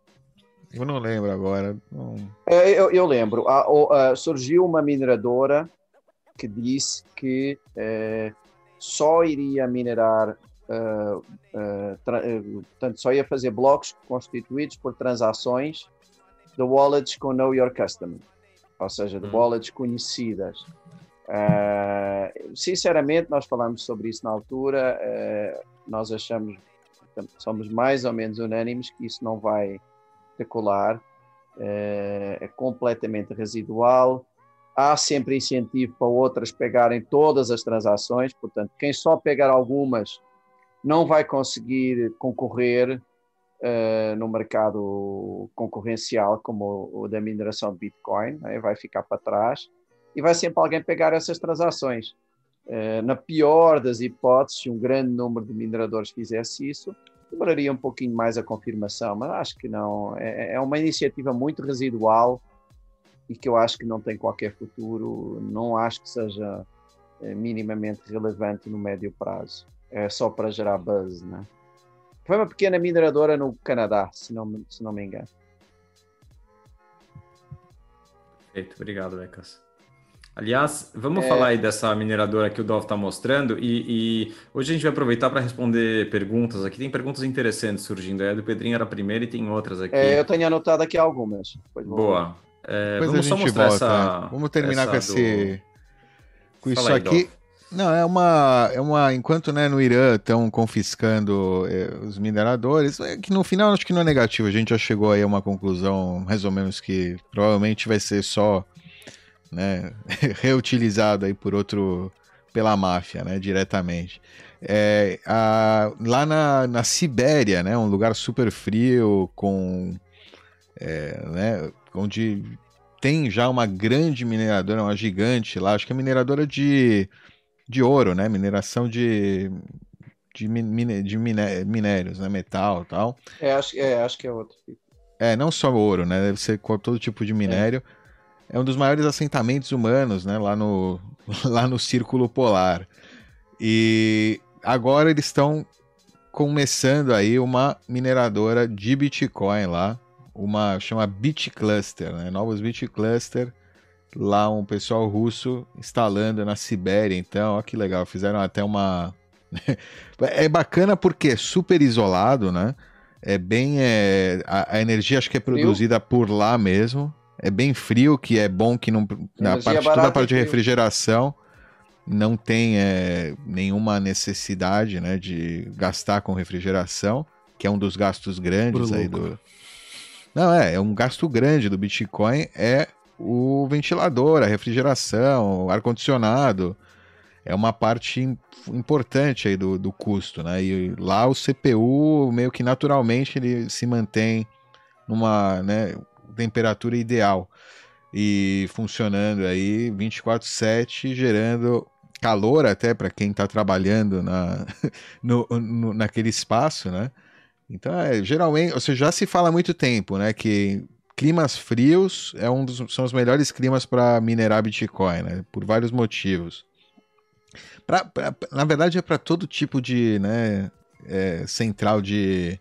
Eu 0.74 0.86
não 0.86 1.00
lembro 1.00 1.32
agora. 1.32 1.76
Não- 1.91 2.15
É, 2.45 2.69
Eu, 2.71 2.91
eu 2.91 3.06
lembro, 3.06 3.43
o- 3.43 3.91
ah, 3.93 4.15
surgiu 4.15 4.65
uma 4.65 4.82
mineradora 4.82 5.69
que 6.38 6.47
disse 6.47 7.04
que 7.15 7.60
eh, 7.76 8.34
só 8.80 9.24
iria 9.24 9.67
minerar, 9.67 10.38
tra- 12.03 12.25
eh, 12.25 12.41
portanto, 12.41 12.99
só 13.01 13.12
ia 13.12 13.23
fazer 13.25 13.51
blocos 13.51 13.95
constituídos 14.07 14.77
por 14.77 14.93
transações 14.95 15.89
de 16.57 16.63
wallets 16.63 17.17
com 17.17 17.34
Know 17.34 17.53
Your 17.53 17.73
Customer, 17.73 18.19
ou 18.79 18.89
seja, 18.89 19.19
de 19.19 19.25
Hum. 19.27 19.31
wallets 19.31 19.69
conhecidas. 19.69 20.57
Ah, 21.27 22.31
sinceramente, 22.55 23.29
nós 23.29 23.45
falamos 23.45 23.86
sobre 23.86 24.10
isso 24.10 24.23
na 24.23 24.31
altura, 24.31 24.97
eh, 25.01 25.62
nós 25.88 26.12
achamos, 26.12 26.57
somos 27.38 27.69
mais 27.69 28.05
ou 28.05 28.13
menos 28.13 28.39
unânimes 28.39 28.89
que 28.91 29.05
isso 29.05 29.23
não 29.23 29.39
vai 29.39 29.79
decolar 30.38 31.01
é, 31.60 32.38
é 32.41 32.47
completamente 32.47 33.34
residual. 33.34 34.25
Há 34.75 34.95
sempre 34.95 35.36
incentivo 35.36 35.93
para 35.99 36.07
outras 36.07 36.51
pegarem 36.51 37.01
todas 37.01 37.51
as 37.51 37.62
transações, 37.62 38.34
portanto, 38.34 38.71
quem 38.79 38.93
só 38.93 39.17
pegar 39.17 39.49
algumas 39.49 40.19
não 40.84 41.06
vai 41.06 41.24
conseguir 41.24 42.13
concorrer 42.17 43.02
eh, 43.62 44.15
no 44.15 44.28
mercado 44.28 45.50
concorrencial 45.54 46.39
como 46.39 46.89
o, 46.94 47.02
o 47.02 47.08
da 47.08 47.22
mineração 47.22 47.72
de 47.72 47.80
Bitcoin, 47.80 48.39
né? 48.41 48.60
vai 48.60 48.76
ficar 48.76 49.04
para 49.04 49.17
trás 49.17 49.70
e 50.15 50.22
vai 50.22 50.34
sempre 50.34 50.62
alguém 50.62 50.84
pegar 50.84 51.13
essas 51.13 51.38
transações. 51.38 52.15
Eh, 52.67 53.02
na 53.02 53.15
pior 53.15 53.80
das 53.80 54.02
hipóteses, 54.02 54.62
se 54.62 54.70
um 54.70 54.78
grande 54.78 55.12
número 55.12 55.46
de 55.46 55.54
mineradores 55.54 56.12
fizesse 56.12 56.70
isso, 56.70 56.96
demoraria 57.32 57.72
um 57.72 57.78
pouquinho 57.78 58.15
mais 58.15 58.38
a 58.38 58.44
confirmação, 58.44 59.15
mas 59.15 59.32
acho 59.32 59.56
que 59.58 59.67
não. 59.67 60.17
É, 60.17 60.54
é 60.54 60.60
uma 60.60 60.78
iniciativa 60.78 61.34
muito 61.34 61.63
residual 61.63 62.41
e 63.30 63.36
que 63.36 63.48
eu 63.48 63.56
acho 63.56 63.78
que 63.78 63.86
não 63.86 64.02
tem 64.02 64.17
qualquer 64.17 64.54
futuro. 64.56 65.39
Não 65.41 65.78
acho 65.78 66.02
que 66.02 66.10
seja 66.10 66.65
eh, 67.22 67.34
minimamente 67.34 68.02
relevante 68.08 68.70
no 68.70 68.78
médio 68.78 69.13
prazo. 69.17 69.65
É 69.91 70.08
só 70.10 70.30
para 70.30 70.49
gerar 70.49 70.77
buzz, 70.77 71.21
né? 71.21 71.45
Foi 72.23 72.38
uma 72.38 72.47
pequena 72.47 72.80
mineradora 72.80 73.36
no 73.36 73.54
Canadá, 73.63 74.10
se 74.13 74.34
não, 74.34 74.45
me- 74.45 74.65
se 74.69 74.82
não 74.84 74.93
me 74.93 75.04
engano. 75.04 75.27
Perfeito, 78.54 78.75
obrigado, 78.75 79.17
Becas. 79.17 79.62
Aliás, 80.34 80.91
vamos 80.95 81.25
É. 81.25 81.27
falar 81.27 81.47
aí 81.47 81.58
dessa 81.58 81.93
mineradora 81.93 82.49
que 82.49 82.62
o 82.62 82.63
Dov 82.63 82.84
está 82.84 82.95
mostrando 82.95 83.60
e, 83.60 84.30
e 84.30 84.36
hoje 84.54 84.71
a 84.71 84.73
gente 84.73 84.84
vai 84.84 84.91
aproveitar 84.91 85.30
para 85.30 85.41
responder 85.41 86.10
perguntas 86.10 86.63
aqui. 86.63 86.77
Tem 86.77 86.89
perguntas 86.89 87.21
interessantes 87.23 87.84
surgindo. 87.84 88.23
A 88.23 88.34
do 88.34 88.41
Pedrinho 88.41 88.75
era 88.75 88.86
a 88.86 88.88
primeira 88.88 89.25
e 89.25 89.27
tem 89.27 89.49
outras 89.49 89.82
aqui. 89.82 89.93
É, 89.95 90.17
eu 90.19 90.23
tenho 90.23 90.47
anotado 90.47 90.84
aqui 90.84 90.97
algumas. 90.97 91.58
Boa. 91.75 92.36
É, 92.63 92.99
vamos 92.99 93.25
só 93.25 93.36
mostrar 93.36 93.67
volta. 93.69 93.86
essa. 93.86 94.21
né? 94.21 94.27
Vamos 94.32 94.49
terminar 94.51 94.88
com 94.88 94.95
essa 94.95 95.19
esse. 95.19 95.62
Com 96.62 96.75
Fala 96.75 96.80
isso 96.80 96.93
aí, 96.93 96.97
aqui. 97.17 97.23
Dov. 97.25 97.40
Não, 97.71 97.93
é 97.93 98.03
uma. 98.03 98.69
É 98.73 98.81
uma. 98.81 99.13
Enquanto 99.13 99.53
né, 99.53 99.69
no 99.69 99.81
Irã 99.81 100.15
estão 100.15 100.49
confiscando 100.49 101.65
eh, 101.69 101.89
os 102.05 102.17
mineradores, 102.17 102.99
é 102.99 103.17
que 103.17 103.31
no 103.31 103.43
final 103.43 103.71
acho 103.73 103.86
que 103.86 103.93
não 103.93 104.01
é 104.01 104.03
negativo. 104.03 104.47
A 104.47 104.51
gente 104.51 104.69
já 104.71 104.77
chegou 104.77 105.12
aí 105.12 105.21
a 105.21 105.27
uma 105.27 105.41
conclusão, 105.41 106.19
mais 106.19 106.43
ou 106.43 106.51
menos, 106.51 106.81
que 106.81 107.15
provavelmente 107.31 107.88
vai 107.88 107.99
ser 107.99 108.23
só 108.23 108.65
né, 109.51 109.91
reutilizado 110.41 111.25
aí 111.25 111.34
por 111.34 111.55
outro. 111.55 112.12
pela 112.53 112.75
máfia, 112.75 113.23
né? 113.23 113.39
Diretamente. 113.39 114.21
É, 114.62 115.19
a- 115.25 115.91
lá 116.01 116.25
na, 116.25 116.67
na 116.67 116.84
Sibéria, 116.84 117.63
né? 117.63 117.77
Um 117.77 117.88
lugar 117.88 118.13
super 118.15 118.51
frio, 118.51 119.29
com. 119.36 119.95
é, 120.79 121.21
né, 121.27 121.71
onde 121.95 122.43
tem 123.01 123.31
já 123.31 123.49
uma 123.49 123.65
grande 123.65 124.23
mineradora, 124.25 124.84
uma 124.84 124.95
gigante 124.95 125.60
lá, 125.60 125.73
acho 125.73 125.88
que 125.88 125.93
é 125.93 125.95
mineradora 125.95 126.45
de, 126.45 127.10
de 127.71 127.81
ouro, 127.81 128.13
né? 128.13 128.27
Mineração 128.29 128.88
de, 128.89 129.49
de, 130.36 130.47
min- 130.47 130.62
mine- 130.63 131.01
de 131.01 131.17
miné- 131.17 131.63
minérios, 131.63 132.19
né? 132.19 132.27
Metal 132.29 132.84
e 132.84 132.86
tal. 132.86 133.17
É, 133.39 133.53
acho, 133.53 133.77
é, 133.79 134.03
acho 134.03 134.17
que 134.17 134.27
é 134.27 134.31
outro. 134.31 134.55
É, 135.19 135.36
não 135.36 135.49
só 135.51 135.73
ouro, 135.73 136.05
né? 136.05 136.19
Deve 136.21 136.39
ser 136.39 136.60
com 136.60 136.77
todo 136.77 136.99
tipo 136.99 137.25
de 137.25 137.34
minério. 137.34 137.81
é 138.49 138.60
um 138.60 138.63
dos 138.63 138.75
maiores 138.75 139.05
assentamentos 139.05 139.71
humanos, 139.71 140.25
né? 140.25 140.38
Lá 140.38 140.55
no, 140.55 140.99
lá 141.45 141.67
no 141.67 141.79
Círculo 141.79 142.27
Polar. 142.27 142.88
E 143.60 144.39
agora 144.63 145.10
eles 145.12 145.25
estão 145.25 145.65
começando 146.31 147.13
aí 147.13 147.38
uma 147.39 147.77
mineradora 147.88 148.67
de 148.67 148.95
Bitcoin 148.95 149.65
lá, 149.67 149.99
uma 150.34 150.79
chama 150.79 151.05
BitCluster, 151.05 152.13
né? 152.15 152.29
Novos 152.31 152.60
BitCluster, 152.62 153.53
lá 154.15 154.50
um 154.50 154.65
pessoal 154.65 155.08
russo 155.08 155.65
instalando 155.78 156.43
na 156.45 156.56
Sibéria, 156.56 157.15
então, 157.15 157.56
ó 157.56 157.62
que 157.62 157.78
legal, 157.78 158.06
fizeram 158.06 158.39
até 158.39 158.63
uma 158.63 159.13
é 160.21 160.47
bacana 160.47 160.95
porque 160.95 161.30
é 161.30 161.36
super 161.36 161.82
isolado, 161.82 162.52
né? 162.52 162.76
É 163.21 163.38
bem 163.38 163.76
é... 163.80 164.41
A, 164.47 164.78
a, 164.78 164.82
energia 164.82 165.17
acho 165.17 165.30
que 165.30 165.38
é 165.38 165.39
produzida 165.39 166.00
frio. 166.00 166.10
por 166.10 166.30
lá 166.30 166.58
mesmo. 166.58 167.13
É 167.38 167.50
bem 167.50 167.74
frio, 167.74 168.17
que 168.17 168.39
é 168.39 168.47
bom 168.47 168.78
que 168.78 168.91
não 168.91 169.08
na 169.39 169.58
parte, 169.58 169.84
toda 169.84 170.08
a 170.08 170.12
parte 170.12 170.30
de 170.30 170.36
refrigeração 170.36 171.34
não 172.06 172.36
tem 172.36 172.78
é, 172.78 173.34
nenhuma 173.45 174.00
necessidade 174.00 175.00
né, 175.00 175.17
de 175.17 175.71
gastar 175.76 176.21
com 176.21 176.34
refrigeração, 176.34 177.26
que 177.58 177.65
é 177.65 177.69
um 177.69 177.78
dos 177.78 177.95
gastos 177.95 178.38
grandes 178.38 178.91
aí 178.91 179.08
do. 179.08 179.39
Não, 180.34 180.54
é, 180.54 180.76
é 180.76 180.80
um 180.80 180.93
gasto 180.93 181.28
grande 181.28 181.67
do 181.67 181.78
Bitcoin, 181.78 182.45
é 182.56 182.88
o 183.23 183.67
ventilador, 183.67 184.43
a 184.43 184.47
refrigeração, 184.47 185.65
o 185.65 185.71
ar-condicionado. 185.71 186.75
É 187.43 187.55
uma 187.55 187.73
parte 187.73 188.38
importante 188.67 189.47
aí 189.47 189.57
do, 189.57 189.77
do 189.79 189.91
custo, 189.91 190.43
né? 190.43 190.63
E 190.63 190.93
lá 190.99 191.25
o 191.27 191.34
CPU, 191.34 192.31
meio 192.31 192.51
que 192.51 192.62
naturalmente, 192.62 193.39
ele 193.39 193.69
se 193.69 193.86
mantém 193.88 194.45
numa 195.07 195.63
né, 195.63 195.95
temperatura 196.36 196.95
ideal 196.95 197.49
e 198.13 198.67
funcionando 198.73 199.45
aí 199.45 199.91
24/7, 199.91 201.15
gerando 201.15 201.88
calor 202.21 202.65
até 202.65 202.93
para 202.93 203.10
quem 203.10 203.31
está 203.31 203.47
trabalhando 203.47 204.21
na, 204.21 204.65
no, 205.23 205.47
no, 205.49 205.93
naquele 205.93 206.29
espaço, 206.29 206.91
né? 206.91 207.12
Então, 207.69 207.97
é, 207.99 208.23
geralmente, 208.23 208.73
você 208.73 208.95
já 208.95 209.12
se 209.12 209.25
fala 209.25 209.49
há 209.49 209.51
muito 209.51 209.73
tempo, 209.73 210.17
né, 210.17 210.34
que 210.34 210.84
climas 211.21 211.55
frios 211.55 212.34
é 212.39 212.49
um 212.49 212.65
dos, 212.65 212.81
são 212.91 213.05
os 213.05 213.13
melhores 213.13 213.51
climas 213.51 213.86
para 213.86 214.19
minerar 214.19 214.63
Bitcoin, 214.63 215.21
né? 215.21 215.45
Por 215.51 215.63
vários 215.63 215.91
motivos. 215.91 216.65
Pra, 217.86 218.03
pra 218.03 218.34
na 218.51 218.65
verdade, 218.65 218.97
é 218.97 219.03
para 219.03 219.19
todo 219.19 219.45
tipo 219.45 219.79
de, 219.79 220.17
né, 220.17 220.71
é, 221.05 221.45
central 221.45 222.01
de 222.01 222.60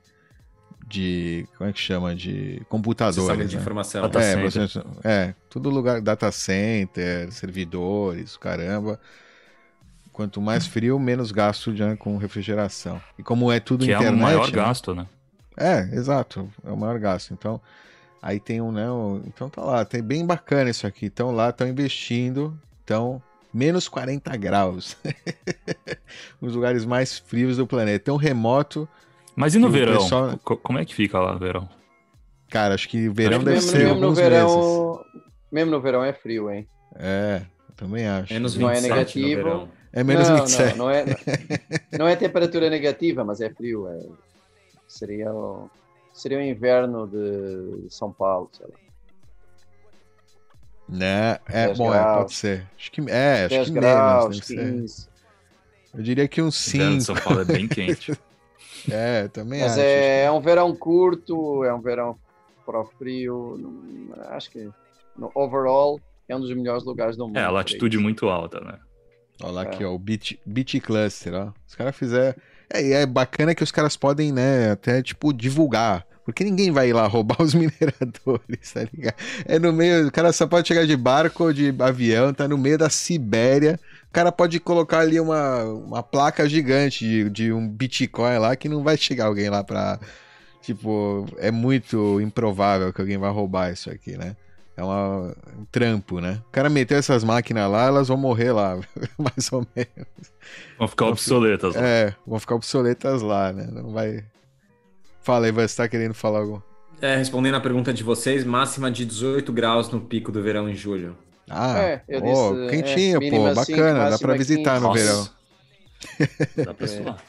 de 0.87 1.47
como 1.57 1.71
é 1.71 1.73
que 1.73 1.79
chama 1.79 2.15
de 2.17 2.61
computadores 2.69 3.49
de 3.49 3.55
né? 3.55 3.63
informação 3.63 4.03
data 4.03 4.21
é, 4.21 4.43
você, 4.43 4.67
é 5.05 5.35
tudo 5.49 5.71
lugar 5.71 6.01
data 6.01 6.33
center 6.33 7.31
servidores 7.31 8.37
caramba 8.37 8.99
Quanto 10.13 10.41
mais 10.43 10.67
frio, 10.67 10.99
menos 10.99 11.31
gasto 11.31 11.73
de, 11.73 11.97
com 11.97 12.19
refrigeração. 12.19 13.01
E 13.17 13.23
como 13.23 13.51
é 13.51 13.61
tudo 13.61 13.87
que 13.87 13.93
internet... 13.93 14.13
é 14.13 14.17
o 14.17 14.21
maior 14.21 14.47
né? 14.49 14.53
gasto, 14.53 14.95
né? 14.95 15.07
É, 15.57 15.81
exato. 15.95 16.53
É 16.65 16.71
o 16.71 16.77
maior 16.77 16.99
gasto. 16.99 17.33
Então, 17.33 17.61
aí 18.23 18.39
tem 18.41 18.61
um, 18.61 18.73
né? 18.73 18.91
Um, 18.91 19.23
então 19.27 19.49
tá 19.49 19.63
lá, 19.63 19.85
tem 19.85 20.03
bem 20.03 20.25
bacana 20.25 20.71
isso 20.71 20.87
aqui. 20.87 21.07
Então 21.07 21.35
lá 21.35 21.51
estão 21.51 21.67
investindo, 21.67 22.59
então 22.85 23.23
menos 23.53 23.89
40 23.89 24.37
graus. 24.37 24.97
Os 26.41 26.55
lugares 26.55 26.85
mais 26.85 27.19
frios 27.19 27.57
do 27.57 27.67
planeta. 27.67 28.07
Tão 28.07 28.17
remoto. 28.17 28.89
Mas 29.37 29.55
e 29.55 29.59
no 29.59 29.71
verão? 29.71 30.03
Pessoal... 30.03 30.39
Como 30.39 30.79
é 30.79 30.85
que 30.85 30.95
fica 30.95 31.19
lá 31.19 31.33
no 31.33 31.39
verão? 31.39 31.69
Cara, 32.49 32.75
acho 32.75 32.89
que 32.89 33.09
verão 33.09 33.37
acho 33.37 33.45
deve 33.45 33.57
mesmo, 33.57 33.71
ser 33.71 33.79
mesmo 33.79 33.95
alguns 33.95 34.09
no 34.09 34.15
verão, 34.15 35.05
meses. 35.05 35.23
Mesmo 35.53 35.71
no 35.71 35.81
verão 35.81 36.05
é 36.05 36.13
frio, 36.13 36.51
hein? 36.51 36.67
É, 36.97 37.43
também 37.77 38.07
acho. 38.07 38.33
Menos 38.33 38.55
27 38.55 38.61
não 38.61 38.71
é 38.71 38.95
negativo. 38.95 39.69
É 39.93 40.05
menos 40.05 40.29
não, 40.29 40.37
27. 40.37 40.77
Não, 40.77 40.85
não, 40.87 40.91
é, 40.91 41.05
não 41.97 42.09
é 42.09 42.17
temperatura 42.17 42.69
negativa, 42.69 43.25
mas 43.25 43.41
é 43.41 43.51
frio. 43.51 43.89
É, 43.89 44.01
seria, 44.89 45.33
o, 45.33 45.71
seria 46.21 46.39
o 46.39 46.43
inverno 46.43 47.07
de 47.07 47.91
São 47.91 48.13
Paulo, 48.13 48.51
sei 48.53 48.67
lá. 48.67 48.75
Né? 50.89 51.39
É, 51.47 51.73
bom, 51.73 51.95
é, 51.95 52.15
pode 52.17 52.35
ser. 52.35 52.69
Acho 52.77 52.91
que, 52.91 53.01
é, 53.09 53.45
acho 53.45 53.65
que 53.67 53.71
graus, 53.71 54.51
menos. 54.51 55.09
15. 55.09 55.09
Eu 55.95 56.03
diria 56.03 56.29
que 56.29 56.43
uns 56.43 56.57
5. 56.57 57.01
São 57.01 57.15
Paulo 57.15 57.41
é 57.41 57.45
bem 57.45 57.69
quente. 57.69 58.13
é, 58.91 59.29
também 59.29 59.61
Mas 59.61 59.73
acho. 59.73 59.81
É, 59.81 60.25
é 60.25 60.31
um 60.31 60.41
verão 60.41 60.75
curto, 60.75 61.65
é 61.65 61.73
um 61.73 61.81
verão 61.81 62.19
para 62.67 62.81
o 62.81 62.85
frio. 62.85 63.73
Acho 64.31 64.51
que 64.51 64.69
no 65.17 65.31
overall 65.35 66.01
é 66.29 66.37
um 66.37 66.41
dos 66.41 66.53
melhores 66.53 66.83
lugares 66.85 67.17
do 67.17 67.27
mundo. 67.27 67.39
É, 67.39 67.45
a 67.45 67.51
latitude 67.51 67.97
muito 67.97 68.29
alta, 68.29 68.61
né? 68.61 68.79
Olha 69.43 69.53
lá 69.53 69.63
é. 69.63 69.67
aqui, 69.67 69.85
ó, 69.85 69.95
o 69.95 69.99
Beat, 69.99 70.39
Beat 70.45 70.81
Cluster, 70.81 71.35
ó. 71.35 71.53
Os 71.67 71.75
caras 71.75 71.97
fizeram. 71.97 72.35
É, 72.73 73.03
é 73.03 73.07
bacana 73.07 73.55
que 73.55 73.63
os 73.63 73.73
caras 73.73 73.97
podem, 73.97 74.33
né, 74.33 74.73
até, 74.73 75.03
tipo, 75.03 75.33
divulgar. 75.33 76.07
Porque 76.33 76.45
ninguém 76.45 76.71
vai 76.71 76.89
ir 76.89 76.93
lá 76.93 77.07
roubar 77.07 77.41
os 77.43 77.55
mineradores, 77.55 78.73
tá 78.73 78.87
ligado? 78.93 79.15
É 79.45 79.59
no 79.59 79.73
meio. 79.73 80.09
O 80.09 80.13
cara 80.13 80.33
só 80.33 80.47
pode 80.47 80.69
chegar 80.69 80.87
de 80.87 80.97
barco 80.97 81.45
ou 81.45 81.53
de 81.53 81.75
avião, 81.79 82.33
tá 82.33 82.47
no 82.47 82.59
meio 82.59 82.79
da 82.79 82.91
Sibéria. 82.91 83.79
O 84.09 84.13
cara 84.13 84.33
pode 84.33 84.59
colocar 84.59 85.01
ali 85.01 85.21
uma, 85.21 85.65
uma 85.65 86.03
placa 86.03 86.49
gigante 86.49 87.05
de, 87.05 87.31
de 87.31 87.53
um 87.53 87.69
Bitcoin 87.69 88.39
lá 88.39 88.57
que 88.57 88.69
não 88.69 88.83
vai 88.83 88.97
chegar 88.97 89.27
alguém 89.27 89.49
lá 89.49 89.63
pra. 89.63 89.99
Tipo, 90.63 91.27
é 91.39 91.51
muito 91.51 92.21
improvável 92.21 92.93
que 92.93 93.01
alguém 93.01 93.17
vai 93.17 93.31
roubar 93.31 93.73
isso 93.73 93.91
aqui, 93.91 94.17
né? 94.17 94.37
É 94.77 94.83
uma, 94.83 95.35
um 95.59 95.65
trampo, 95.71 96.21
né? 96.21 96.41
O 96.49 96.51
cara 96.51 96.71
meteu 96.71 96.97
essas 96.97 97.23
máquinas 97.23 97.71
lá, 97.71 97.87
elas 97.87 98.09
vão 98.09 98.17
morrer 98.17 98.53
lá, 98.53 98.79
mais 99.19 99.53
ou 99.53 99.67
menos. 99.77 100.09
Vão 100.79 100.89
ficar 100.89 101.05
vão 101.05 101.13
obsoletas 101.13 101.75
lá. 101.75 101.83
É, 101.83 102.15
vão 102.27 102.41
ficar 102.41 102.55
obsoletas 102.55 103.23
lá, 103.23 103.53
né? 103.53 103.69
Não 103.71 103.93
vai. 103.93 104.25
Fala 105.23 105.47
aí, 105.47 105.53
você 105.53 105.77
tá 105.77 105.89
querendo 105.89 106.15
falar 106.15 106.41
algo? 106.41 106.63
É, 107.01 107.17
respondendo 107.17 107.55
a 107.55 107.61
pergunta 107.61 107.93
de 107.93 108.03
vocês, 108.03 108.45
máxima 108.45 108.91
de 108.91 109.05
18 109.05 109.53
graus 109.53 109.91
no 109.91 110.01
pico 110.01 110.31
do 110.31 110.43
verão 110.43 110.69
em 110.69 110.75
julho. 110.75 111.17
Ah, 111.49 111.79
é, 111.79 112.03
eu 112.09 112.23
oh, 112.23 112.67
disse, 112.67 112.71
quentinho, 112.71 113.23
é, 113.23 113.31
pô, 113.31 113.55
bacana, 113.55 114.11
dá 114.11 114.19
pra 114.19 114.35
visitar 114.35 114.75
15. 114.75 114.87
no 114.87 114.93
verão. 114.93 115.29
Dá 116.65 116.75
pra 116.75 116.87
suar. 116.87 117.25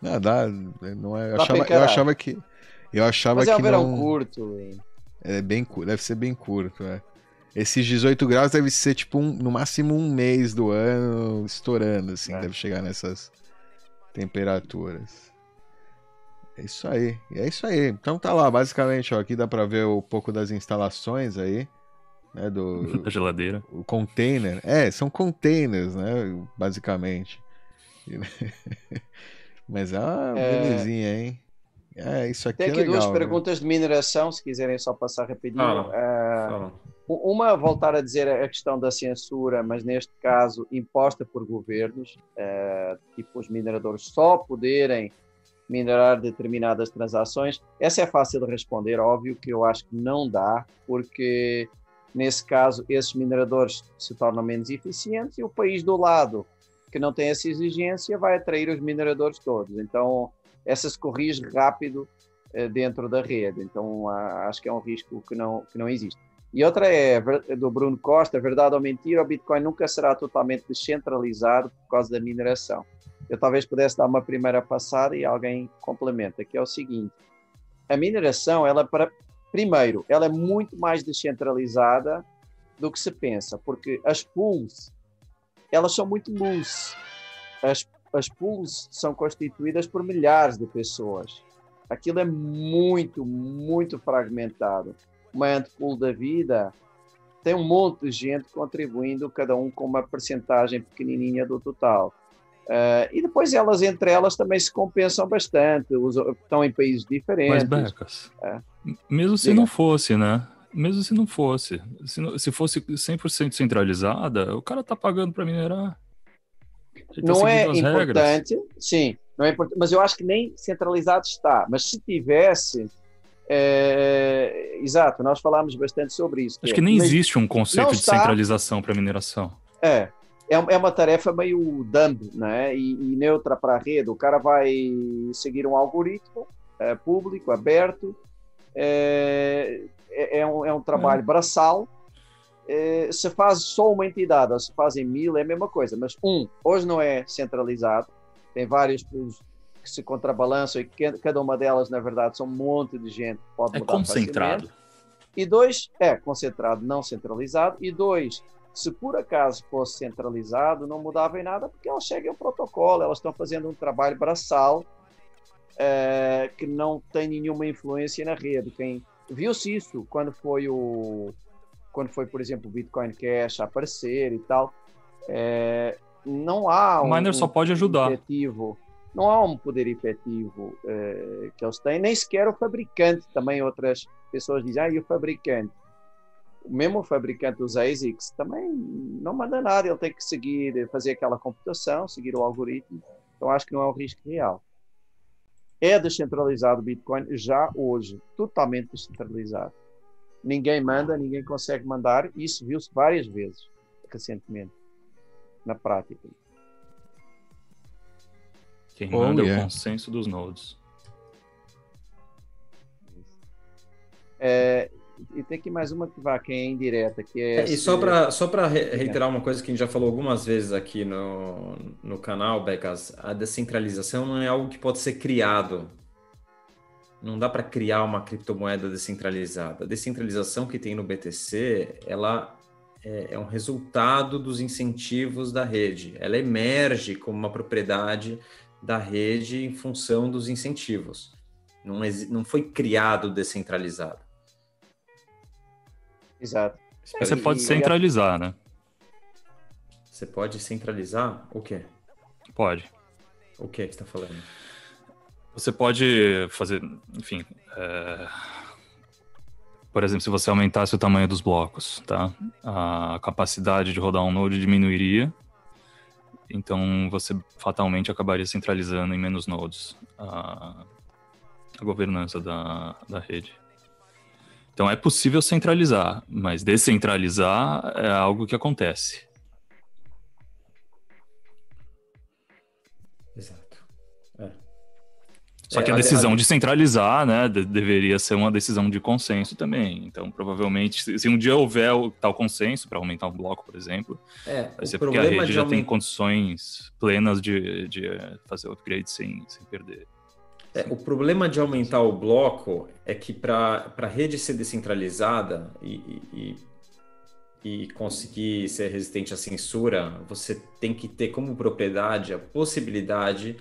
Não, 0.00 0.20
dá, 0.20 0.46
não 0.46 1.16
é, 1.16 1.32
eu, 1.32 1.40
achava, 1.40 1.66
eu 1.68 1.82
achava 1.82 2.14
que 2.14 2.38
eu 2.92 3.04
achava 3.04 3.40
Mas 3.40 3.46
que 3.46 3.50
é 3.50 3.56
um 3.56 3.62
verão 3.62 3.90
não... 3.90 3.96
curto. 3.96 4.58
É 5.22 5.42
bem 5.42 5.66
deve 5.84 6.02
ser 6.02 6.14
bem 6.14 6.34
curto, 6.34 6.84
é. 6.84 7.02
Esses 7.54 7.84
18 7.84 8.26
graus 8.26 8.52
deve 8.52 8.70
ser 8.70 8.94
tipo 8.94 9.18
um, 9.18 9.32
no 9.32 9.50
máximo 9.50 9.94
um 9.94 10.12
mês 10.12 10.54
do 10.54 10.70
ano 10.70 11.44
estourando, 11.44 12.12
assim, 12.12 12.32
é. 12.32 12.40
deve 12.40 12.54
chegar 12.54 12.82
nessas 12.82 13.32
temperaturas. 14.12 15.27
É 16.58 16.64
isso 16.64 16.88
aí, 16.88 17.16
é 17.32 17.46
isso 17.46 17.66
aí. 17.66 17.86
Então 17.86 18.18
tá 18.18 18.32
lá, 18.32 18.50
basicamente, 18.50 19.14
ó, 19.14 19.20
aqui 19.20 19.36
dá 19.36 19.46
pra 19.46 19.64
ver 19.64 19.86
um 19.86 20.02
pouco 20.02 20.32
das 20.32 20.50
instalações 20.50 21.38
aí, 21.38 21.68
né, 22.34 22.50
do... 22.50 22.82
Da 23.04 23.10
geladeira. 23.10 23.62
O 23.70 23.84
container, 23.84 24.60
é, 24.64 24.90
são 24.90 25.08
containers, 25.08 25.94
né, 25.94 26.44
basicamente. 26.56 27.40
Mas 29.68 29.92
é 29.92 30.00
uma 30.00 30.36
é... 30.36 30.60
belezinha, 30.62 31.18
hein? 31.20 31.40
É, 31.94 32.28
isso 32.28 32.48
aqui 32.48 32.58
Tem 32.58 32.68
é 32.68 32.70
aqui 32.70 32.78
legal, 32.80 32.94
duas 32.94 33.06
né? 33.06 33.12
perguntas 33.12 33.60
de 33.60 33.66
mineração, 33.66 34.32
se 34.32 34.42
quiserem 34.42 34.78
só 34.78 34.92
passar 34.92 35.28
rapidinho. 35.28 35.62
Ah, 35.62 36.70
uh, 37.08 37.30
uma, 37.30 37.56
voltar 37.56 37.94
a 37.94 38.00
dizer 38.00 38.28
a 38.28 38.48
questão 38.48 38.78
da 38.78 38.90
censura, 38.90 39.62
mas 39.62 39.84
neste 39.84 40.12
caso 40.22 40.66
imposta 40.70 41.24
por 41.24 41.44
governos, 41.44 42.16
uh, 42.36 42.98
tipo 43.16 43.38
os 43.38 43.48
mineradores 43.48 44.02
só 44.02 44.38
poderem 44.38 45.12
minerar 45.68 46.20
determinadas 46.20 46.90
transações. 46.90 47.62
Essa 47.78 48.02
é 48.02 48.06
fácil 48.06 48.40
de 48.40 48.50
responder, 48.50 48.98
óbvio 48.98 49.36
que 49.36 49.50
eu 49.50 49.64
acho 49.64 49.84
que 49.86 49.94
não 49.94 50.28
dá, 50.28 50.64
porque 50.86 51.68
nesse 52.14 52.44
caso 52.44 52.84
esses 52.88 53.14
mineradores 53.14 53.84
se 53.98 54.14
tornam 54.14 54.42
menos 54.42 54.70
eficientes 54.70 55.38
e 55.38 55.44
o 55.44 55.48
país 55.48 55.82
do 55.82 55.96
lado 55.96 56.46
que 56.90 56.98
não 56.98 57.12
tem 57.12 57.28
essa 57.28 57.48
exigência 57.48 58.16
vai 58.16 58.36
atrair 58.36 58.70
os 58.70 58.80
mineradores 58.80 59.38
todos. 59.38 59.78
Então 59.78 60.30
essa 60.68 60.88
se 60.88 60.98
corrige 60.98 61.42
rápido 61.48 62.06
uh, 62.54 62.68
dentro 62.68 63.08
da 63.08 63.22
rede. 63.22 63.62
Então, 63.62 64.08
acho 64.08 64.60
que 64.60 64.68
é 64.68 64.72
um 64.72 64.80
risco 64.80 65.22
que 65.26 65.34
não, 65.34 65.64
que 65.72 65.78
não 65.78 65.88
existe. 65.88 66.20
E 66.52 66.64
outra 66.64 66.86
é 66.86 67.20
do 67.56 67.70
Bruno 67.70 67.96
Costa, 67.98 68.40
verdade 68.40 68.74
ou 68.74 68.80
mentira, 68.80 69.22
o 69.22 69.26
Bitcoin 69.26 69.60
nunca 69.60 69.86
será 69.86 70.14
totalmente 70.14 70.64
descentralizado 70.68 71.70
por 71.70 71.90
causa 71.90 72.10
da 72.10 72.20
mineração. 72.20 72.84
Eu 73.28 73.38
talvez 73.38 73.66
pudesse 73.66 73.96
dar 73.96 74.06
uma 74.06 74.22
primeira 74.22 74.62
passada 74.62 75.16
e 75.16 75.24
alguém 75.24 75.70
complementa, 75.80 76.44
que 76.44 76.56
é 76.56 76.60
o 76.60 76.66
seguinte: 76.66 77.14
a 77.88 77.96
mineração, 77.96 78.66
ela 78.66 78.84
para 78.84 79.10
primeiro, 79.50 80.04
ela 80.08 80.26
é 80.26 80.28
muito 80.28 80.78
mais 80.78 81.02
descentralizada 81.02 82.24
do 82.78 82.92
que 82.92 83.00
se 83.00 83.10
pensa, 83.10 83.58
porque 83.58 84.00
as 84.04 84.22
pools, 84.22 84.92
elas 85.72 85.94
são 85.94 86.06
muito 86.06 86.30
loose. 86.32 86.94
As 87.62 87.84
as 88.12 88.28
pools 88.28 88.88
são 88.90 89.14
constituídas 89.14 89.86
por 89.86 90.02
milhares 90.02 90.56
de 90.56 90.66
pessoas. 90.66 91.42
Aquilo 91.88 92.18
é 92.20 92.24
muito, 92.24 93.24
muito 93.24 93.98
fragmentado. 93.98 94.94
Uma 95.32 95.48
antpool 95.48 95.96
da 95.96 96.12
vida 96.12 96.72
tem 97.42 97.54
um 97.54 97.64
monte 97.64 98.02
de 98.02 98.10
gente 98.10 98.48
contribuindo, 98.50 99.30
cada 99.30 99.54
um 99.54 99.70
com 99.70 99.84
uma 99.84 100.02
percentagem 100.02 100.82
pequenininha 100.82 101.46
do 101.46 101.60
total. 101.60 102.12
Uh, 102.68 103.08
e 103.12 103.22
depois 103.22 103.54
elas, 103.54 103.80
entre 103.80 104.10
elas, 104.10 104.36
também 104.36 104.60
se 104.60 104.70
compensam 104.70 105.26
bastante, 105.26 105.94
estão 106.42 106.62
em 106.62 106.70
países 106.70 107.02
diferentes. 107.02 107.66
Mas, 107.66 107.84
Becas, 107.84 108.30
é. 108.42 108.60
mesmo 109.08 109.38
se 109.38 109.48
Diga. 109.48 109.60
não 109.60 109.66
fosse, 109.66 110.16
né? 110.18 110.46
Mesmo 110.72 111.02
se 111.02 111.14
não 111.14 111.26
fosse, 111.26 111.80
se, 112.04 112.20
não, 112.20 112.38
se 112.38 112.52
fosse 112.52 112.82
100% 112.82 113.52
centralizada, 113.52 114.54
o 114.54 114.60
cara 114.60 114.84
tá 114.84 114.94
pagando 114.94 115.32
para 115.32 115.46
minerar. 115.46 115.98
Tá 116.94 117.22
não 117.22 117.48
é 117.48 117.64
importante, 117.64 118.54
regras. 118.54 118.74
sim, 118.78 119.16
não 119.38 119.46
é 119.46 119.50
importante, 119.50 119.78
mas 119.78 119.90
eu 119.90 120.00
acho 120.02 120.14
que 120.14 120.24
nem 120.24 120.52
centralizado 120.54 121.24
está. 121.24 121.66
Mas 121.70 121.84
se 121.84 121.98
tivesse, 121.98 122.86
é, 123.48 124.78
exato, 124.82 125.22
nós 125.22 125.40
falámos 125.40 125.74
bastante 125.74 126.12
sobre 126.12 126.42
isso. 126.42 126.58
Acho 126.62 126.74
que, 126.74 126.82
nem 126.82 126.98
existe 126.98 127.38
um 127.38 127.48
conceito 127.48 127.92
de 127.92 128.02
centralização 128.02 128.82
para 128.82 128.94
mineração. 128.94 129.50
É, 129.80 130.08
é, 130.48 130.54
é 130.56 130.76
uma 130.76 130.90
tarefa 130.90 131.32
meio 131.32 131.84
dumb 131.84 132.30
né? 132.34 132.74
e, 132.74 132.92
e 132.92 133.16
neutra 133.16 133.54
para 133.56 133.74
a 133.74 133.78
rede. 133.78 134.08
O 134.08 134.16
cara 134.16 134.38
vai 134.38 134.72
seguir 135.32 135.66
um 135.66 135.76
algoritmo 135.76 136.46
é, 136.78 136.94
público, 136.94 137.50
aberto, 137.50 138.16
é, 138.74 139.82
é, 140.10 140.38
é 140.40 140.46
um, 140.46 140.64
é 140.64 140.72
um 140.72 140.80
trabalho 140.80 141.20
é. 141.20 141.24
braçal. 141.24 141.88
É, 142.66 143.08
se 143.10 143.30
faz 143.30 143.62
só 143.62 143.90
uma 143.90 144.06
entidade 144.06 144.52
ou 144.52 144.60
se 144.60 144.72
fazem 144.74 145.04
mil, 145.04 145.36
é 145.36 145.42
a 145.42 145.44
mesma 145.44 145.68
coisa. 145.68 145.96
Mas, 145.96 146.16
um, 146.22 146.46
hoje 146.62 146.86
não 146.86 147.00
é 147.00 147.24
centralizado, 147.26 148.08
tem 148.54 148.66
vários 148.66 149.02
que 149.02 149.28
se 149.84 150.02
contrabalançam 150.02 150.82
e 150.82 150.84
que 150.84 151.10
cada 151.12 151.40
uma 151.40 151.56
delas, 151.56 151.88
na 151.88 151.98
verdade, 151.98 152.36
são 152.36 152.46
um 152.46 152.50
monte 152.50 152.98
de 152.98 153.08
gente. 153.08 153.40
Pode 153.56 153.76
é 153.76 153.80
concentrado. 153.80 154.68
Facilmente. 154.68 154.78
E 155.36 155.46
dois, 155.46 155.90
é 156.00 156.16
concentrado, 156.16 156.84
não 156.84 157.02
centralizado. 157.02 157.76
E 157.80 157.92
dois, 157.92 158.42
se 158.74 158.90
por 158.92 159.16
acaso 159.16 159.64
fosse 159.70 159.98
centralizado, 159.98 160.86
não 160.86 161.00
mudava 161.00 161.38
em 161.40 161.42
nada, 161.42 161.68
porque 161.68 161.88
elas 161.88 162.06
seguem 162.06 162.30
o 162.30 162.34
protocolo, 162.34 163.02
elas 163.02 163.18
estão 163.18 163.32
fazendo 163.32 163.68
um 163.68 163.74
trabalho 163.74 164.16
braçal 164.16 164.84
uh, 165.74 166.56
que 166.56 166.66
não 166.66 167.02
tem 167.12 167.28
nenhuma 167.28 167.66
influência 167.66 168.24
na 168.24 168.34
rede. 168.34 168.70
Quem 168.70 169.04
viu-se 169.30 169.74
isso 169.74 170.06
quando 170.08 170.32
foi 170.32 170.68
o 170.68 171.32
quando 171.92 172.10
foi, 172.10 172.26
por 172.26 172.40
exemplo, 172.40 172.68
o 172.68 172.72
Bitcoin 172.72 173.12
Cash 173.12 173.60
a 173.60 173.64
aparecer 173.64 174.32
e 174.32 174.38
tal. 174.40 174.72
Uh, 175.24 175.98
não 176.24 176.68
há 176.68 177.02
um, 177.02 177.06
o 177.06 177.14
miner 177.14 177.34
só 177.34 177.48
pode 177.48 177.72
ajudar. 177.72 178.12
Efetivo, 178.12 178.78
não 179.14 179.28
há 179.30 179.42
um 179.42 179.56
poder 179.56 179.86
efetivo 179.86 180.78
uh, 180.84 181.50
que 181.56 181.64
eles 181.64 181.78
têm, 181.78 181.98
nem 181.98 182.14
sequer 182.14 182.46
o 182.46 182.52
fabricante. 182.52 183.26
Também 183.34 183.62
outras 183.62 184.06
pessoas 184.30 184.64
dizem, 184.64 184.82
ah, 184.82 184.88
e 184.88 184.98
o 184.98 185.04
fabricante? 185.04 185.72
O 186.68 186.72
mesmo 186.72 187.02
fabricante 187.02 187.58
dos 187.58 187.76
ASICs 187.76 188.30
também 188.30 188.70
não 188.72 189.32
manda 189.32 189.60
nada, 189.60 189.88
ele 189.88 189.96
tem 189.96 190.12
que 190.12 190.22
seguir, 190.22 190.88
fazer 190.90 191.12
aquela 191.12 191.38
computação, 191.38 192.06
seguir 192.06 192.36
o 192.36 192.42
algoritmo. 192.42 193.02
Então 193.36 193.50
acho 193.50 193.66
que 193.66 193.72
não 193.72 193.82
é 193.82 193.88
um 193.88 193.92
risco 193.92 194.20
real. 194.28 194.62
É 195.80 195.98
descentralizado 195.98 196.80
o 196.80 196.84
Bitcoin 196.84 197.26
já 197.36 197.70
hoje, 197.74 198.20
totalmente 198.36 198.90
descentralizado. 198.92 199.72
Ninguém 200.44 200.80
manda, 200.82 201.16
ninguém 201.16 201.42
consegue 201.42 201.86
mandar. 201.86 202.30
Isso 202.36 202.66
viu-se 202.66 202.90
várias 202.92 203.26
vezes 203.26 203.68
recentemente 204.10 204.72
na 205.64 205.74
prática. 205.74 206.28
Quem 208.94 209.14
oh, 209.14 209.18
manda 209.18 209.42
yeah. 209.42 209.60
é 209.60 209.60
o 209.60 209.64
consenso 209.64 210.10
dos 210.10 210.26
nodes. 210.26 210.76
É, 214.40 214.90
e 215.34 215.42
tem 215.42 215.58
aqui 215.58 215.70
mais 215.70 215.92
uma 215.92 216.06
que 216.06 216.20
vai, 216.20 216.38
que 216.40 216.52
é 216.52 216.64
indireta, 216.64 217.22
que 217.22 217.40
é... 217.40 217.60
é 217.60 217.64
e 217.64 217.76
só 217.76 217.96
para 217.96 218.30
só 218.30 218.46
para 218.46 218.66
reiterar 218.66 219.28
uma 219.28 219.40
coisa 219.40 219.62
que 219.62 219.70
a 219.70 219.72
gente 219.72 219.80
já 219.80 219.88
falou 219.88 220.08
algumas 220.08 220.44
vezes 220.46 220.72
aqui 220.72 221.04
no, 221.04 221.76
no 222.02 222.18
canal, 222.18 222.64
Becas, 222.64 223.14
a 223.18 223.32
descentralização 223.32 224.26
não 224.26 224.40
é 224.40 224.48
algo 224.48 224.68
que 224.68 224.78
pode 224.78 224.98
ser 224.98 225.14
criado. 225.14 225.88
Não 227.20 227.36
dá 227.36 227.48
para 227.48 227.64
criar 227.64 228.04
uma 228.04 228.22
criptomoeda 228.22 228.88
descentralizada. 228.88 229.84
A 229.84 229.88
descentralização 229.88 230.66
que 230.66 230.78
tem 230.78 230.94
no 230.94 231.02
BTC, 231.02 231.98
ela 232.06 232.56
é, 233.04 233.28
é 233.32 233.38
um 233.38 233.44
resultado 233.44 234.38
dos 234.38 234.60
incentivos 234.60 235.50
da 235.50 235.64
rede. 235.64 236.14
Ela 236.20 236.38
emerge 236.38 237.16
como 237.16 237.36
uma 237.36 237.50
propriedade 237.50 238.38
da 238.80 238.98
rede 238.98 239.64
em 239.64 239.72
função 239.72 240.30
dos 240.30 240.48
incentivos. 240.48 241.32
Não, 241.84 242.00
não 242.28 242.44
foi 242.44 242.62
criado 242.62 243.30
descentralizado. 243.30 244.27
Exato. 246.40 246.78
Você 247.02 247.34
e, 247.34 247.36
pode 247.36 247.60
centralizar, 247.60 248.38
né? 248.38 248.54
Você 250.04 250.26
pode 250.26 250.58
centralizar 250.58 251.46
o 251.50 251.62
quê? 251.62 251.82
Pode. 252.54 252.90
O 253.58 253.68
que 253.68 253.82
você 253.82 253.88
está 253.88 254.04
falando? 254.04 254.42
Você 255.54 255.72
pode 255.72 256.46
fazer, 256.50 256.82
enfim, 257.14 257.44
é... 257.76 258.28
por 259.92 260.04
exemplo, 260.04 260.20
se 260.20 260.30
você 260.30 260.50
aumentasse 260.50 260.94
o 260.94 260.98
tamanho 260.98 261.26
dos 261.26 261.40
blocos, 261.40 262.02
tá? 262.06 262.32
A 262.62 263.18
capacidade 263.22 263.92
de 263.92 263.98
rodar 263.98 264.22
um 264.22 264.30
node 264.30 264.60
diminuiria, 264.60 265.32
então 266.50 267.08
você 267.10 267.36
fatalmente 267.56 268.10
acabaria 268.10 268.46
centralizando 268.46 269.14
em 269.14 269.18
menos 269.18 269.46
nodes 269.46 269.96
a, 270.18 270.84
a 271.80 271.84
governança 271.84 272.40
da, 272.40 272.96
da 273.08 273.18
rede. 273.18 273.52
Então 274.78 274.88
é 274.88 274.94
possível 274.94 275.42
centralizar, 275.42 276.22
mas 276.28 276.62
descentralizar 276.62 277.94
é 277.96 278.08
algo 278.10 278.46
que 278.46 278.54
acontece. 278.54 279.26
Exato. 283.36 283.84
É. 284.38 284.48
Só 285.68 285.82
que 285.82 285.90
a 285.90 285.94
é, 285.94 285.96
decisão 285.96 286.36
de 286.36 286.44
centralizar, 286.44 287.26
né, 287.26 287.48
deveria 287.48 288.20
ser 288.20 288.36
uma 288.36 288.52
decisão 288.52 288.88
de 288.88 289.00
consenso 289.00 289.56
também. 289.56 290.06
Então, 290.06 290.30
provavelmente, 290.30 291.18
se 291.18 291.28
um 291.28 291.36
dia 291.36 291.56
houver 291.56 291.90
tal 292.20 292.32
consenso 292.32 292.88
para 292.88 292.98
aumentar 292.98 293.26
um 293.26 293.32
bloco, 293.32 293.64
por 293.64 293.74
exemplo, 293.74 294.16
é, 294.46 294.70
vai 294.76 294.86
ser 294.86 294.98
porque 295.00 295.18
a 295.18 295.22
rede 295.22 295.52
já 295.52 295.64
tem 295.64 295.82
condições 295.82 296.92
plenas 297.00 297.40
de, 297.40 297.88
de 297.88 298.02
fazer 298.46 298.68
o 298.68 298.72
upgrade 298.74 299.10
sem, 299.10 299.44
sem 299.48 299.64
perder. 299.64 300.06
É, 300.78 300.86
o 300.88 300.96
problema 300.96 301.48
de 301.48 301.58
aumentar 301.58 302.00
o 302.02 302.12
bloco 302.12 302.88
é 303.04 303.12
que 303.12 303.32
para 303.32 303.92
a 303.96 304.06
rede 304.06 304.38
ser 304.38 304.52
descentralizada 304.54 305.72
e, 305.82 306.22
e, 306.32 306.56
e, 307.64 307.88
conseguir 307.88 308.68
ser 308.68 308.88
resistente 308.92 309.34
à 309.34 309.36
censura, 309.36 310.20
você 310.28 310.54
tem 310.80 310.94
que 310.94 311.08
ter 311.08 311.28
como 311.28 311.56
propriedade 311.56 312.32
a 312.32 312.38
possibilidade 312.38 313.56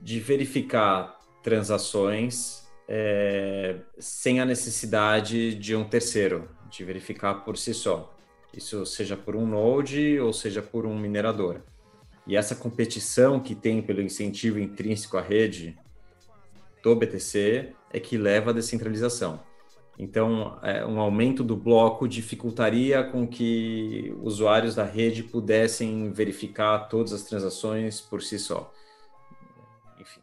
de 0.00 0.18
verificar 0.18 1.20
transações 1.42 2.66
é, 2.88 3.76
sem 3.98 4.40
a 4.40 4.46
necessidade 4.46 5.54
de 5.54 5.76
um 5.76 5.84
terceiro, 5.84 6.48
de 6.70 6.82
verificar 6.82 7.44
por 7.44 7.58
si 7.58 7.74
só. 7.74 8.16
Isso 8.56 8.86
seja 8.86 9.18
por 9.18 9.36
um 9.36 9.46
node 9.46 10.18
ou 10.18 10.32
seja 10.32 10.62
por 10.62 10.86
um 10.86 10.98
minerador. 10.98 11.60
E 12.26 12.36
essa 12.36 12.54
competição 12.54 13.38
que 13.38 13.54
tem 13.54 13.82
pelo 13.82 14.00
incentivo 14.00 14.58
intrínseco 14.58 15.18
à 15.18 15.20
rede 15.20 15.78
do 16.82 16.94
BTC 16.96 17.72
é 17.92 18.00
que 18.00 18.16
leva 18.16 18.50
à 18.50 18.52
descentralização. 18.52 19.40
Então, 19.98 20.58
é, 20.62 20.84
um 20.86 20.98
aumento 20.98 21.44
do 21.44 21.54
bloco 21.54 22.08
dificultaria 22.08 23.04
com 23.04 23.26
que 23.26 24.14
usuários 24.22 24.74
da 24.74 24.84
rede 24.84 25.22
pudessem 25.22 26.10
verificar 26.10 26.88
todas 26.88 27.12
as 27.12 27.22
transações 27.24 28.00
por 28.00 28.22
si 28.22 28.38
só. 28.38 28.72
Enfim. 29.98 30.20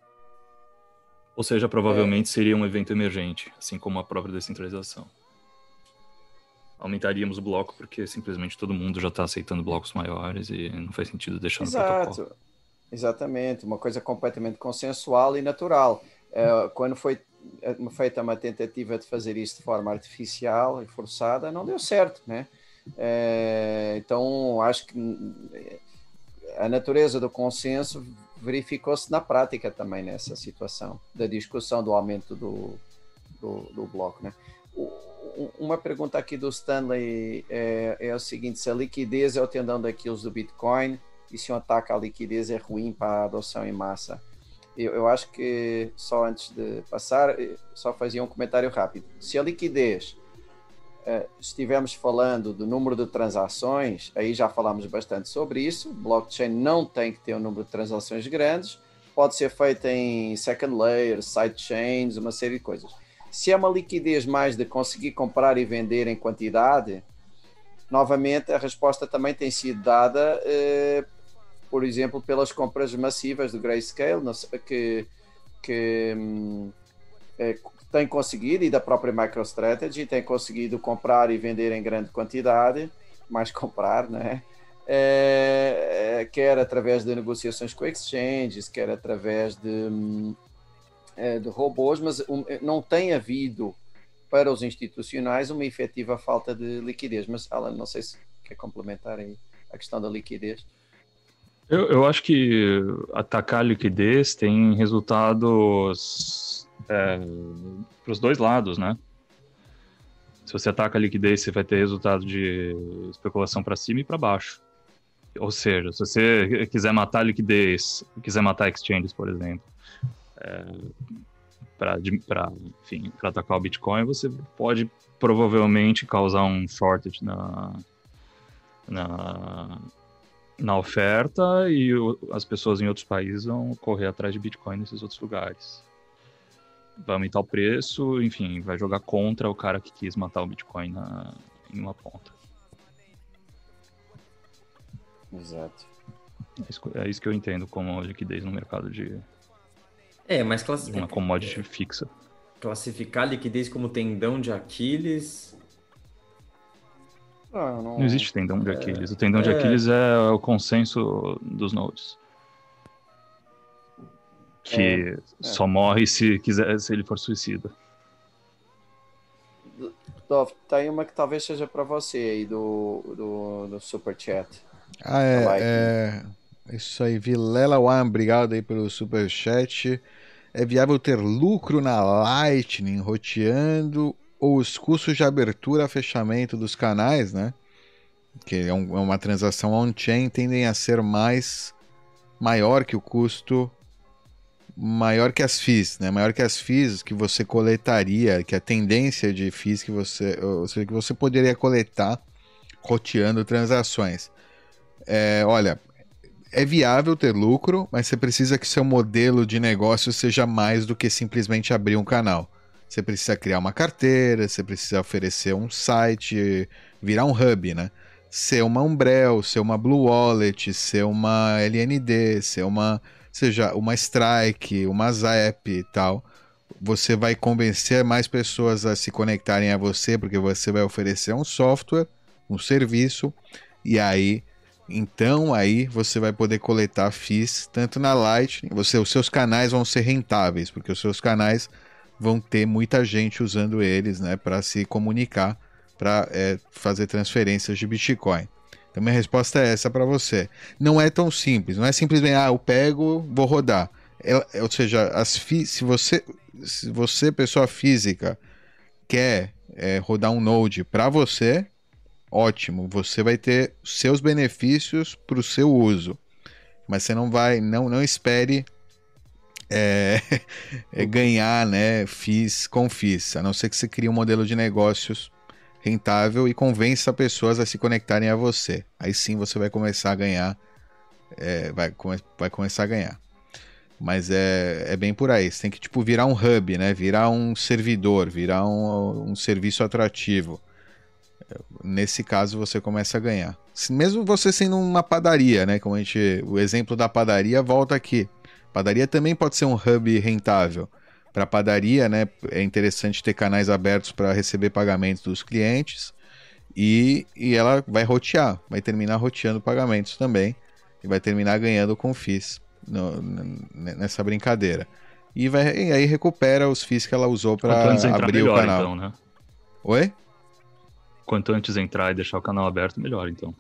Ou 1.36 1.44
seja, 1.44 1.70
provavelmente 1.70 2.26
é... 2.26 2.32
seria 2.32 2.58
um 2.58 2.66
evento 2.66 2.92
emergente, 2.92 3.54
assim 3.58 3.78
como 3.78 4.00
a 4.00 4.04
própria 4.04 4.34
descentralização 4.34 5.08
aumentaríamos 6.80 7.38
o 7.38 7.42
bloco 7.42 7.74
porque 7.78 8.06
simplesmente 8.08 8.58
todo 8.58 8.74
mundo 8.74 9.00
já 9.00 9.08
está 9.08 9.24
aceitando 9.24 9.64
blocos 9.64 9.94
maiores 9.94 10.50
e 10.50 10.70
não 10.70 10.92
faz 10.92 11.10
sentido 11.10 11.40
deixar 11.40 11.64
Exato. 11.64 12.10
no 12.10 12.16
protocolo. 12.16 12.38
Exatamente, 12.90 13.66
uma 13.66 13.78
coisa 13.78 14.00
completamente 14.00 14.58
consensual 14.58 15.36
e 15.38 15.42
natural. 15.42 16.04
É, 16.32 16.70
quando 16.74 16.96
foi 16.96 17.20
é, 17.62 17.76
feita 17.92 18.22
uma 18.22 18.36
tentativa 18.36 18.98
de 18.98 19.06
fazer 19.06 19.38
isso 19.38 19.58
de 19.58 19.64
forma 19.64 19.92
artificial 19.92 20.82
e 20.84 20.86
forçada, 20.86 21.52
não 21.52 21.66
deu 21.66 21.80
certo, 21.80 22.22
né? 22.28 22.48
É, 22.98 23.96
então, 23.98 24.62
acho 24.62 24.88
que 24.88 24.96
a 26.58 26.70
natureza 26.70 27.20
do 27.20 27.30
consenso 27.30 28.06
verificou-se 28.38 29.12
na 29.12 29.20
prática 29.20 29.70
também 29.70 30.04
nessa 30.04 30.36
situação 30.36 31.00
da 31.14 31.28
discussão 31.28 31.84
do 31.84 31.92
aumento 31.92 32.36
do, 32.36 32.76
do, 33.42 33.62
do 33.74 33.86
bloco, 33.86 34.24
né? 34.24 34.34
uma 35.60 35.78
pergunta 35.78 36.18
aqui 36.18 36.36
do 36.36 36.50
Stanley 36.50 37.46
é, 37.50 37.98
é 38.00 38.16
o 38.16 38.20
seguinte: 38.20 38.60
se 38.60 38.70
a 38.70 38.74
liquidez 38.74 39.38
é 39.38 39.42
o 39.42 39.48
tendão 39.48 39.80
daquilo 39.80 40.18
do 40.18 40.32
Bitcoin 40.32 41.00
e 41.32 41.38
se 41.38 41.52
um 41.52 41.56
ataque 41.56 41.92
à 41.92 41.98
liquidez 41.98 42.50
é 42.50 42.58
ruim 42.58 42.92
para 42.92 43.22
a 43.22 43.26
adoção 43.26 43.66
em 43.66 43.72
massa? 43.72 44.22
Eu, 44.78 44.94
eu 44.94 45.08
acho 45.08 45.32
que 45.32 45.90
só 45.96 46.26
antes 46.26 46.52
de 46.56 46.84
passar, 46.90 47.36
só 47.74 47.92
fazia 47.92 48.24
um 48.24 48.28
comentário 48.28 48.70
rápido. 48.70 49.06
Se 49.20 49.40
a 49.40 49.42
liquidez 49.42 50.16
uh, 51.08 51.28
estivermos 51.40 51.96
falando 51.96 52.54
do 52.54 52.68
número 52.68 52.96
de 52.96 53.08
transações, 53.08 54.12
aí 54.16 54.36
já 54.36 54.48
falamos 54.48 54.86
bastante 54.86 55.30
sobre 55.30 55.62
isso. 55.62 55.92
Blockchain 55.92 56.50
não 56.50 56.86
tem 56.86 57.12
que 57.12 57.20
ter 57.20 57.34
um 57.34 57.40
número 57.40 57.64
de 57.64 57.72
transações 57.72 58.28
grandes, 58.28 58.78
pode 59.16 59.36
ser 59.36 59.50
feita 59.50 59.92
em 59.92 60.36
second 60.36 60.76
layer, 60.76 61.24
sidechains, 61.24 62.18
uma 62.18 62.32
série 62.32 62.56
de 62.56 62.60
coisas. 62.60 62.92
Se 63.32 63.52
é 63.52 63.56
uma 63.56 63.70
liquidez 63.70 64.28
mais 64.28 64.56
de 64.56 64.64
conseguir 64.64 65.12
comprar 65.12 65.58
e 65.58 65.66
vender 65.66 66.08
em 66.08 66.16
quantidade, 66.16 67.04
novamente 67.90 68.52
a 68.52 68.60
resposta 68.60 69.08
também 69.08 69.34
tem 69.34 69.50
sido 69.50 69.82
dada, 69.82 70.40
uh, 70.40 71.17
por 71.70 71.84
exemplo, 71.84 72.22
pelas 72.22 72.52
compras 72.52 72.94
massivas 72.96 73.52
do 73.52 73.60
Grayscale, 73.60 74.22
que, 74.66 75.06
que 75.62 76.14
um, 76.18 76.72
é, 77.38 77.58
tem 77.92 78.08
conseguido, 78.08 78.64
e 78.64 78.70
da 78.70 78.80
própria 78.80 79.14
MicroStrategy, 79.14 80.06
tem 80.06 80.24
conseguido 80.24 80.78
comprar 80.80 81.32
e 81.32 81.38
vender 81.38 81.72
em 81.72 81.82
grande 81.82 82.10
quantidade, 82.10 82.92
mais 83.30 83.52
comprar, 83.52 84.10
né? 84.10 84.42
É, 84.90 86.20
é, 86.22 86.26
quer 86.26 86.58
através 86.58 87.04
de 87.04 87.14
negociações 87.14 87.74
com 87.74 87.86
exchanges, 87.86 88.70
quer 88.70 88.90
através 88.90 89.56
de, 89.58 89.68
hum, 89.68 90.34
é, 91.16 91.40
de 91.40 91.50
robôs, 91.50 92.00
mas 92.00 92.22
um, 92.30 92.46
não 92.62 92.82
tem 92.82 93.14
havido 93.14 93.76
para 94.30 94.52
os 94.52 94.64
institucionais 94.64 95.50
uma 95.50 95.66
efetiva 95.66 96.18
falta 96.18 96.56
de 96.56 96.80
liquidez. 96.80 97.28
Mas, 97.28 97.52
Alan, 97.52 97.72
não 97.72 97.86
sei 97.86 98.02
se 98.02 98.18
quer 98.46 98.56
complementar 98.56 99.20
aí 99.20 99.38
a 99.72 99.78
questão 99.78 100.00
da 100.00 100.10
liquidez. 100.10 100.66
Eu, 101.70 101.90
eu 101.90 102.06
acho 102.06 102.24
que 102.24 102.82
atacar 103.14 103.60
a 103.60 103.64
liquidez 103.64 104.36
tem 104.36 104.74
resultados 104.76 106.68
é, 106.88 107.20
para 108.04 108.12
os 108.12 108.20
dois 108.20 108.38
lados, 108.38 108.78
né? 108.78 108.98
Se 110.46 110.54
você 110.54 110.70
ataca 110.70 110.98
a 110.98 111.02
liquidez, 111.02 111.42
você 111.42 111.52
vai 111.52 111.64
ter 111.66 111.76
resultado 111.76 112.26
de 112.26 112.74
especulação 113.12 113.62
para 113.62 113.76
cima 113.76 114.00
e 114.00 114.04
para 114.04 114.18
baixo. 114.18 114.62
Ou 115.38 115.52
seja, 115.52 115.92
se 115.92 116.00
você 116.00 116.68
quiser 116.72 116.94
matar 116.94 117.20
a 117.20 117.24
liquidez, 117.24 118.04
quiser 118.24 118.42
matar 118.42 118.70
exchanges, 118.70 119.12
por 119.12 119.28
exemplo, 119.28 119.68
é, 120.38 120.66
para 121.78 122.00
atacar 123.24 123.58
o 123.58 123.60
Bitcoin, 123.60 124.06
você 124.06 124.32
pode 124.56 124.90
provavelmente 125.20 126.06
causar 126.06 126.44
um 126.44 126.66
shortage 126.66 127.24
na, 127.24 127.74
na, 128.88 129.78
na 130.60 130.78
oferta 130.78 131.70
e 131.70 131.94
o, 131.94 132.18
as 132.32 132.44
pessoas 132.44 132.82
em 132.82 132.88
outros 132.88 133.06
países 133.06 133.46
vão 133.46 133.76
correr 133.76 134.08
atrás 134.08 134.34
de 134.34 134.40
Bitcoin 134.40 134.78
nesses 134.78 135.02
outros 135.02 135.20
lugares 135.20 135.86
vai 137.06 137.16
aumentar 137.16 137.40
o 137.40 137.44
preço, 137.44 138.22
enfim, 138.22 138.62
vai 138.62 138.78
jogar 138.78 139.00
contra 139.00 139.50
o 139.50 139.56
cara 139.56 139.80
que 139.80 139.92
quis 139.92 140.16
matar 140.16 140.42
o 140.42 140.48
Bitcoin 140.48 140.92
na, 140.92 141.34
em 141.74 141.80
uma 141.80 141.94
ponta. 141.94 142.32
Exato. 145.34 145.86
É 146.60 146.66
isso, 146.70 146.82
é 146.96 147.10
isso 147.10 147.22
que 147.22 147.28
eu 147.28 147.34
entendo 147.34 147.68
como 147.68 148.02
liquidez 148.02 148.44
no 148.44 148.52
mercado 148.52 148.90
de. 148.90 149.20
É, 150.28 150.44
mas 150.44 150.64
class... 150.64 150.88
uma 150.88 151.08
commodity 151.08 151.60
é, 151.60 151.64
fixa. 151.64 152.10
Classificar 152.60 153.28
liquidez 153.28 153.70
como 153.70 153.90
tendão 153.90 154.42
de 154.42 154.52
Aquiles. 154.52 155.56
Ah, 157.58 157.82
não... 157.82 157.98
não... 157.98 158.06
existe 158.06 158.32
tendão 158.32 158.60
de 158.60 158.70
é, 158.70 158.74
Aquiles. 158.74 159.12
O 159.12 159.16
tendão 159.16 159.42
é... 159.42 159.44
de 159.44 159.50
Aquiles 159.50 159.88
é 159.88 160.18
o 160.32 160.40
consenso 160.40 161.40
dos 161.42 161.74
nodes 161.74 162.18
que 164.68 164.82
é, 164.82 165.10
é. 165.12 165.18
só 165.42 165.66
morre 165.66 166.06
se 166.06 166.40
quiser 166.40 166.80
se 166.80 166.94
ele 166.94 167.04
for 167.04 167.18
suicida. 167.18 167.72
Dov, 170.28 170.52
tá 170.68 170.78
aí 170.78 170.90
uma 170.90 171.06
que 171.06 171.14
talvez 171.14 171.46
seja 171.46 171.66
para 171.66 171.84
você 171.84 172.18
aí 172.18 172.46
do, 172.46 173.02
do, 173.16 173.68
do 173.68 173.80
Super 173.80 174.14
Chat. 174.18 174.62
Ah, 175.02 175.24
é, 175.24 175.46
é. 175.60 176.76
Isso 176.76 177.02
aí, 177.02 177.18
Vilela 177.18 177.80
One, 177.80 178.10
obrigado 178.10 178.54
aí 178.54 178.62
pelo 178.62 178.90
Super 178.90 179.30
Chat. 179.30 180.02
É 180.54 180.66
viável 180.66 181.00
ter 181.00 181.16
lucro 181.16 181.80
na 181.80 182.04
Lightning 182.04 183.00
roteando 183.00 184.14
ou 184.40 184.58
os 184.58 184.78
custos 184.78 185.16
de 185.18 185.24
abertura 185.24 185.88
fechamento 185.88 186.56
dos 186.56 186.76
canais, 186.76 187.34
né? 187.34 187.54
Que 188.46 188.68
é, 188.68 188.74
um, 188.74 188.96
é 188.96 189.00
uma 189.00 189.18
transação 189.18 189.74
on-chain, 189.74 190.30
tendem 190.30 190.68
a 190.68 190.74
ser 190.74 191.02
mais 191.02 191.74
maior 192.40 192.86
que 192.86 192.96
o 192.96 193.02
custo 193.02 193.70
maior 194.80 195.32
que 195.32 195.42
as 195.42 195.60
FIIs, 195.60 195.98
né? 195.98 196.12
Maior 196.12 196.32
que 196.32 196.42
as 196.42 196.60
FIIs 196.60 197.02
que 197.02 197.14
você 197.14 197.44
coletaria, 197.44 198.44
que 198.44 198.56
a 198.56 198.60
tendência 198.60 199.34
de 199.34 199.50
FIIs 199.50 199.82
que 199.82 199.90
você, 199.90 200.38
ou 200.40 200.68
seja, 200.68 200.86
que 200.86 200.94
você 200.94 201.16
poderia 201.16 201.56
coletar 201.56 202.22
roteando 202.82 203.44
transações. 203.44 204.30
É, 205.08 205.44
olha, 205.46 205.80
é 206.52 206.64
viável 206.64 207.16
ter 207.16 207.34
lucro, 207.34 207.88
mas 207.92 208.08
você 208.08 208.16
precisa 208.16 208.58
que 208.58 208.68
seu 208.68 208.84
modelo 208.84 209.46
de 209.46 209.60
negócio 209.60 210.14
seja 210.14 210.46
mais 210.46 210.86
do 210.86 210.96
que 210.96 211.10
simplesmente 211.10 211.74
abrir 211.74 211.96
um 211.96 212.04
canal. 212.04 212.50
Você 212.88 213.02
precisa 213.02 213.36
criar 213.36 213.60
uma 213.60 213.74
carteira, 213.74 214.48
você 214.48 214.64
precisa 214.64 215.02
oferecer 215.02 215.54
um 215.54 215.70
site, 215.70 216.68
virar 217.02 217.26
um 217.26 217.32
hub, 217.32 217.74
né? 217.74 217.92
Ser 218.30 218.64
uma 218.64 218.82
Umbrel, 218.82 219.42
ser 219.44 219.60
uma 219.60 219.78
Blue 219.78 220.06
Wallet, 220.06 220.74
ser 220.74 221.06
uma 221.06 221.60
LND, 221.62 222.42
ser 222.42 222.64
uma 222.64 223.02
seja 223.38 223.76
uma 223.76 223.94
strike, 223.94 224.88
uma 224.88 225.12
zap 225.12 225.70
e 225.70 225.84
tal, 225.84 226.24
você 226.82 227.16
vai 227.16 227.36
convencer 227.36 228.04
mais 228.04 228.28
pessoas 228.28 228.84
a 228.84 228.96
se 228.96 229.12
conectarem 229.12 229.72
a 229.72 229.78
você, 229.78 230.18
porque 230.18 230.40
você 230.40 230.72
vai 230.72 230.82
oferecer 230.82 231.34
um 231.34 231.44
software, 231.44 232.08
um 232.50 232.58
serviço, 232.58 233.32
e 233.86 234.00
aí, 234.00 234.44
então 234.90 235.54
aí 235.54 235.86
você 235.86 236.20
vai 236.20 236.34
poder 236.34 236.58
coletar 236.58 237.12
FIIs 237.12 237.70
tanto 237.72 238.00
na 238.00 238.14
Lightning, 238.16 238.74
você, 238.74 238.98
os 238.98 239.10
seus 239.10 239.30
canais 239.30 239.72
vão 239.72 239.86
ser 239.86 240.02
rentáveis, 240.02 240.72
porque 240.72 240.92
os 240.92 241.00
seus 241.00 241.22
canais 241.22 241.70
vão 242.20 242.40
ter 242.40 242.66
muita 242.66 243.04
gente 243.06 243.44
usando 243.44 243.82
eles, 243.82 244.20
né, 244.20 244.36
para 244.36 244.62
se 244.62 244.86
comunicar, 244.86 245.58
para 245.98 246.28
é, 246.32 246.60
fazer 246.72 247.08
transferências 247.08 247.78
de 247.78 247.88
Bitcoin. 247.88 248.48
Então 248.92 249.04
minha 249.04 249.14
resposta 249.14 249.60
é 249.60 249.74
essa 249.74 249.90
para 249.90 250.06
você. 250.06 250.50
Não 250.80 251.00
é 251.00 251.10
tão 251.10 251.30
simples, 251.30 251.78
não 251.78 251.86
é 251.86 251.92
simplesmente 251.92 252.34
ah, 252.34 252.48
eu 252.48 252.58
pego, 252.58 253.28
vou 253.32 253.46
rodar. 253.46 253.90
É, 254.24 254.62
ou 254.62 254.72
seja, 254.72 255.12
se 255.26 255.84
você 255.84 256.24
se 256.64 256.90
você 256.90 257.32
pessoa 257.32 257.68
física 257.68 258.38
quer 259.08 259.54
é, 259.76 260.00
rodar 260.00 260.32
um 260.32 260.42
Node 260.42 260.84
para 260.84 261.10
você, 261.10 261.66
ótimo, 262.32 262.88
você 262.90 263.22
vai 263.22 263.38
ter 263.38 263.74
seus 263.84 264.20
benefícios 264.20 265.16
para 265.16 265.40
o 265.40 265.44
seu 265.44 265.72
uso, 265.72 266.18
mas 266.88 267.04
você 267.04 267.14
não 267.14 267.30
vai, 267.30 267.62
não, 267.62 267.88
não 267.90 268.04
espere 268.04 268.66
é, 269.70 270.22
é 270.92 271.06
ganhar, 271.06 271.66
né, 271.66 272.06
FIIs 272.06 272.68
com 272.68 272.90
FIIs, 272.90 273.36
a 273.36 273.44
não 273.44 273.54
ser 273.54 273.70
que 273.70 273.76
você 273.76 273.88
crie 273.88 274.10
um 274.10 274.14
modelo 274.14 274.46
de 274.46 274.56
negócios 274.56 275.32
rentável 275.82 276.48
e 276.48 276.54
convença 276.54 277.14
pessoas 277.14 277.60
a 277.60 277.66
se 277.66 277.78
conectarem 277.78 278.30
a 278.30 278.36
você. 278.36 278.84
Aí 279.00 279.14
sim 279.14 279.36
você 279.38 279.58
vai 279.58 279.70
começar 279.70 280.12
a 280.12 280.16
ganhar. 280.16 280.58
É, 281.38 281.72
vai, 281.72 281.92
come, 281.92 282.20
vai 282.38 282.50
começar 282.50 282.84
a 282.84 282.88
ganhar. 282.88 283.20
Mas 284.00 284.30
é, 284.30 284.86
é 284.88 284.98
bem 284.98 285.14
por 285.14 285.32
aí. 285.32 285.50
Você 285.50 285.64
tem 285.64 285.72
que 285.72 285.80
tipo, 285.80 286.02
virar 286.02 286.26
um 286.26 286.34
hub, 286.34 286.78
né? 286.78 286.94
Virar 286.94 287.30
um 287.30 287.56
servidor, 287.56 288.30
virar 288.30 288.68
um, 288.68 289.32
um 289.32 289.36
serviço 289.36 289.84
atrativo. 289.84 290.62
Nesse 291.84 292.24
caso 292.24 292.58
você 292.58 292.82
começa 292.82 293.18
a 293.18 293.22
ganhar. 293.22 293.58
Mesmo 293.90 294.26
você 294.26 294.52
sendo 294.52 294.78
uma 294.78 295.02
padaria, 295.02 295.66
né? 295.66 295.80
Como 295.80 295.96
a 295.96 296.00
gente. 296.00 296.44
O 296.46 296.60
exemplo 296.60 296.96
da 296.96 297.08
padaria 297.08 297.62
volta 297.62 297.96
aqui. 297.96 298.30
Padaria 298.78 299.08
também 299.08 299.36
pode 299.36 299.56
ser 299.56 299.66
um 299.66 299.74
hub 299.74 300.20
rentável 300.20 300.88
para 301.34 301.48
padaria, 301.48 302.08
né? 302.08 302.28
É 302.52 302.62
interessante 302.62 303.24
ter 303.24 303.34
canais 303.34 303.72
abertos 303.72 304.12
para 304.12 304.32
receber 304.32 304.70
pagamentos 304.70 305.24
dos 305.24 305.42
clientes 305.42 306.14
e, 306.76 307.26
e 307.36 307.56
ela 307.56 307.84
vai 307.88 308.04
rotear, 308.04 308.60
vai 308.70 308.80
terminar 308.80 309.16
roteando 309.16 309.60
pagamentos 309.60 310.16
também 310.16 310.56
e 311.04 311.08
vai 311.08 311.20
terminar 311.20 311.58
ganhando 311.58 311.96
com 311.96 312.14
FIIs 312.14 312.62
no, 312.88 313.20
nessa 313.74 314.24
brincadeira. 314.24 314.88
E, 315.36 315.50
vai, 315.50 315.76
e 315.76 315.92
aí 315.92 316.06
recupera 316.06 316.70
os 316.70 316.84
FIIs 316.84 317.08
que 317.08 317.16
ela 317.16 317.26
usou 317.26 317.58
para 317.58 317.92
abrir 318.14 318.44
melhor, 318.44 318.58
o 318.58 318.62
canal. 318.62 318.82
Então, 318.82 318.96
né? 318.96 319.12
Oi? 319.84 320.14
Quanto 321.26 321.52
antes 321.52 321.78
entrar 321.78 322.12
e 322.12 322.14
deixar 322.14 322.38
o 322.38 322.44
canal 322.44 322.68
aberto, 322.68 323.02
melhor, 323.02 323.28
então. 323.28 323.56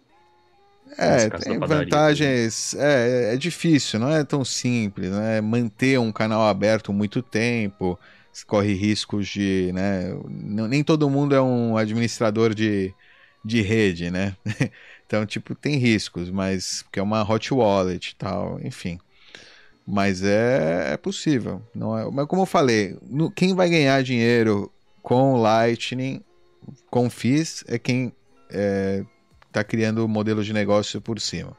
É, 0.97 1.29
tem 1.29 1.59
vantagens. 1.59 2.73
É, 2.75 3.33
é 3.33 3.37
difícil, 3.37 3.99
não 3.99 4.09
é 4.09 4.23
tão 4.23 4.45
simples, 4.45 5.11
né? 5.11 5.41
Manter 5.41 5.99
um 5.99 6.11
canal 6.11 6.47
aberto 6.47 6.93
muito 6.93 7.21
tempo, 7.21 7.99
corre 8.45 8.73
riscos 8.73 9.27
de, 9.27 9.71
né? 9.73 10.15
Nem 10.29 10.83
todo 10.83 11.09
mundo 11.09 11.33
é 11.35 11.41
um 11.41 11.77
administrador 11.77 12.53
de, 12.53 12.93
de 13.43 13.61
rede, 13.61 14.11
né? 14.11 14.35
Então, 15.07 15.25
tipo, 15.25 15.55
tem 15.55 15.77
riscos, 15.77 16.29
mas 16.29 16.83
porque 16.83 16.99
é 16.99 17.01
uma 17.01 17.23
hot 17.23 17.53
wallet 17.53 18.09
e 18.09 18.15
tal, 18.17 18.59
enfim. 18.61 18.99
Mas 19.87 20.21
é, 20.21 20.91
é 20.91 20.97
possível. 20.97 21.61
Não 21.73 21.97
é, 21.97 22.11
mas 22.11 22.27
como 22.27 22.41
eu 22.41 22.45
falei, 22.45 22.97
no, 23.01 23.31
quem 23.31 23.55
vai 23.55 23.69
ganhar 23.69 24.03
dinheiro 24.03 24.69
com 25.01 25.37
Lightning 25.37 26.21
com 26.89 27.09
FIIs 27.09 27.63
é 27.67 27.79
quem 27.79 28.11
é, 28.49 29.05
tá 29.57 29.63
criando 29.63 30.05
o 30.05 30.07
modelo 30.07 30.43
de 30.43 30.53
negócio 30.53 31.01
por 31.01 31.19
cima. 31.19 31.55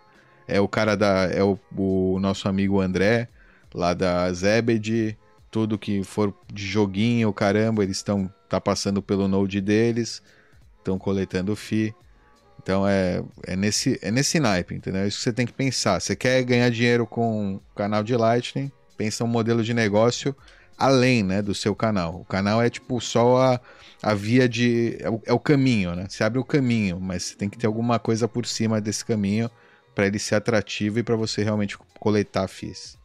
É 0.46 0.60
o 0.60 0.68
cara 0.68 0.96
da. 0.96 1.24
É 1.26 1.42
o, 1.42 1.58
o 1.76 2.18
nosso 2.20 2.48
amigo 2.48 2.80
André, 2.80 3.28
lá 3.74 3.92
da 3.92 4.32
Zebed, 4.32 5.16
tudo 5.50 5.78
que 5.78 6.02
for 6.02 6.34
de 6.52 6.66
joguinho, 6.66 7.32
caramba, 7.32 7.82
eles 7.82 7.98
estão 7.98 8.32
tá 8.48 8.60
passando 8.60 9.02
pelo 9.02 9.28
node 9.28 9.60
deles, 9.60 10.22
estão 10.78 10.98
coletando 10.98 11.54
FII. 11.54 11.94
Então 12.62 12.86
é, 12.86 13.22
é, 13.46 13.56
nesse, 13.56 13.98
é 14.02 14.10
nesse 14.10 14.40
naipe, 14.40 14.74
entendeu? 14.74 15.02
É 15.02 15.06
isso 15.06 15.18
que 15.18 15.24
você 15.24 15.32
tem 15.32 15.46
que 15.46 15.52
pensar. 15.52 16.00
Você 16.00 16.16
quer 16.16 16.42
ganhar 16.42 16.70
dinheiro 16.70 17.06
com 17.06 17.60
canal 17.74 18.02
de 18.02 18.16
Lightning, 18.16 18.72
pensa 18.96 19.24
um 19.24 19.28
modelo 19.28 19.62
de 19.62 19.72
negócio 19.72 20.34
além 20.78 21.22
né, 21.24 21.42
do 21.42 21.54
seu 21.54 21.74
canal. 21.74 22.20
O 22.20 22.24
canal 22.24 22.62
é 22.62 22.70
tipo 22.70 23.00
só 23.00 23.36
a, 23.38 23.60
a 24.00 24.14
via 24.14 24.48
de. 24.48 24.96
É 25.00 25.10
o, 25.10 25.20
é 25.26 25.32
o 25.32 25.40
caminho, 25.40 25.96
né? 25.96 26.06
Você 26.08 26.22
abre 26.22 26.38
o 26.38 26.44
caminho, 26.44 27.00
mas 27.00 27.24
você 27.24 27.36
tem 27.36 27.48
que 27.50 27.58
ter 27.58 27.66
alguma 27.66 27.98
coisa 27.98 28.28
por 28.28 28.46
cima 28.46 28.80
desse 28.80 29.04
caminho 29.04 29.50
para 29.94 30.06
ele 30.06 30.18
ser 30.18 30.36
atrativo 30.36 31.00
e 31.00 31.02
para 31.02 31.16
você 31.16 31.42
realmente 31.42 31.76
coletar 31.98 32.46
FIIs. 32.46 32.96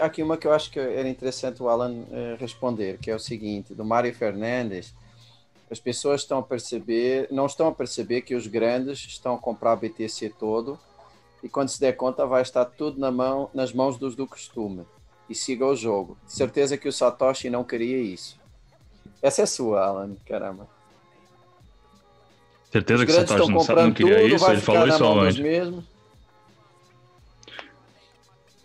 Aqui, 0.00 0.22
uma 0.22 0.36
que 0.36 0.46
eu 0.46 0.52
acho 0.52 0.70
que 0.70 0.78
era 0.78 1.08
interessante 1.08 1.62
o 1.62 1.68
Alan 1.68 2.04
eh, 2.10 2.36
responder, 2.38 2.98
que 2.98 3.10
é 3.10 3.14
o 3.14 3.18
seguinte, 3.18 3.74
do 3.74 3.84
Mário 3.84 4.14
Fernandes, 4.14 4.94
as 5.70 5.80
pessoas 5.80 6.20
estão 6.20 6.38
a 6.38 6.42
perceber, 6.42 7.26
não 7.30 7.46
estão 7.46 7.68
a 7.68 7.72
perceber 7.72 8.20
que 8.20 8.34
os 8.34 8.46
grandes 8.46 8.98
estão 9.00 9.34
a 9.34 9.38
comprar 9.38 9.76
BTC 9.76 10.34
todo 10.38 10.78
e 11.42 11.48
quando 11.48 11.70
se 11.70 11.80
der 11.80 11.94
conta 11.94 12.26
vai 12.26 12.42
estar 12.42 12.64
tudo 12.64 13.00
na 13.00 13.10
mão, 13.10 13.50
nas 13.52 13.72
mãos 13.72 13.98
dos 13.98 14.14
do 14.14 14.26
costume 14.26 14.86
e 15.32 15.34
siga 15.34 15.66
o 15.66 15.74
jogo. 15.74 16.16
Certeza 16.26 16.76
que 16.76 16.88
o 16.88 16.92
Satoshi 16.92 17.50
não 17.50 17.64
queria 17.64 17.98
isso. 17.98 18.38
Essa 19.20 19.42
é 19.42 19.46
sua, 19.46 19.84
Alan, 19.84 20.14
caramba. 20.26 20.68
Certeza 22.70 23.04
que 23.04 23.12
o 23.12 23.14
Satoshi 23.14 23.52
não, 23.52 23.60
sabe, 23.60 23.82
não 23.82 23.92
queria 23.92 24.20
tudo, 24.22 24.34
isso? 24.34 24.50
Ele 24.50 24.60
falou 24.60 24.88
isso 24.88 25.04
aonde? 25.04 25.42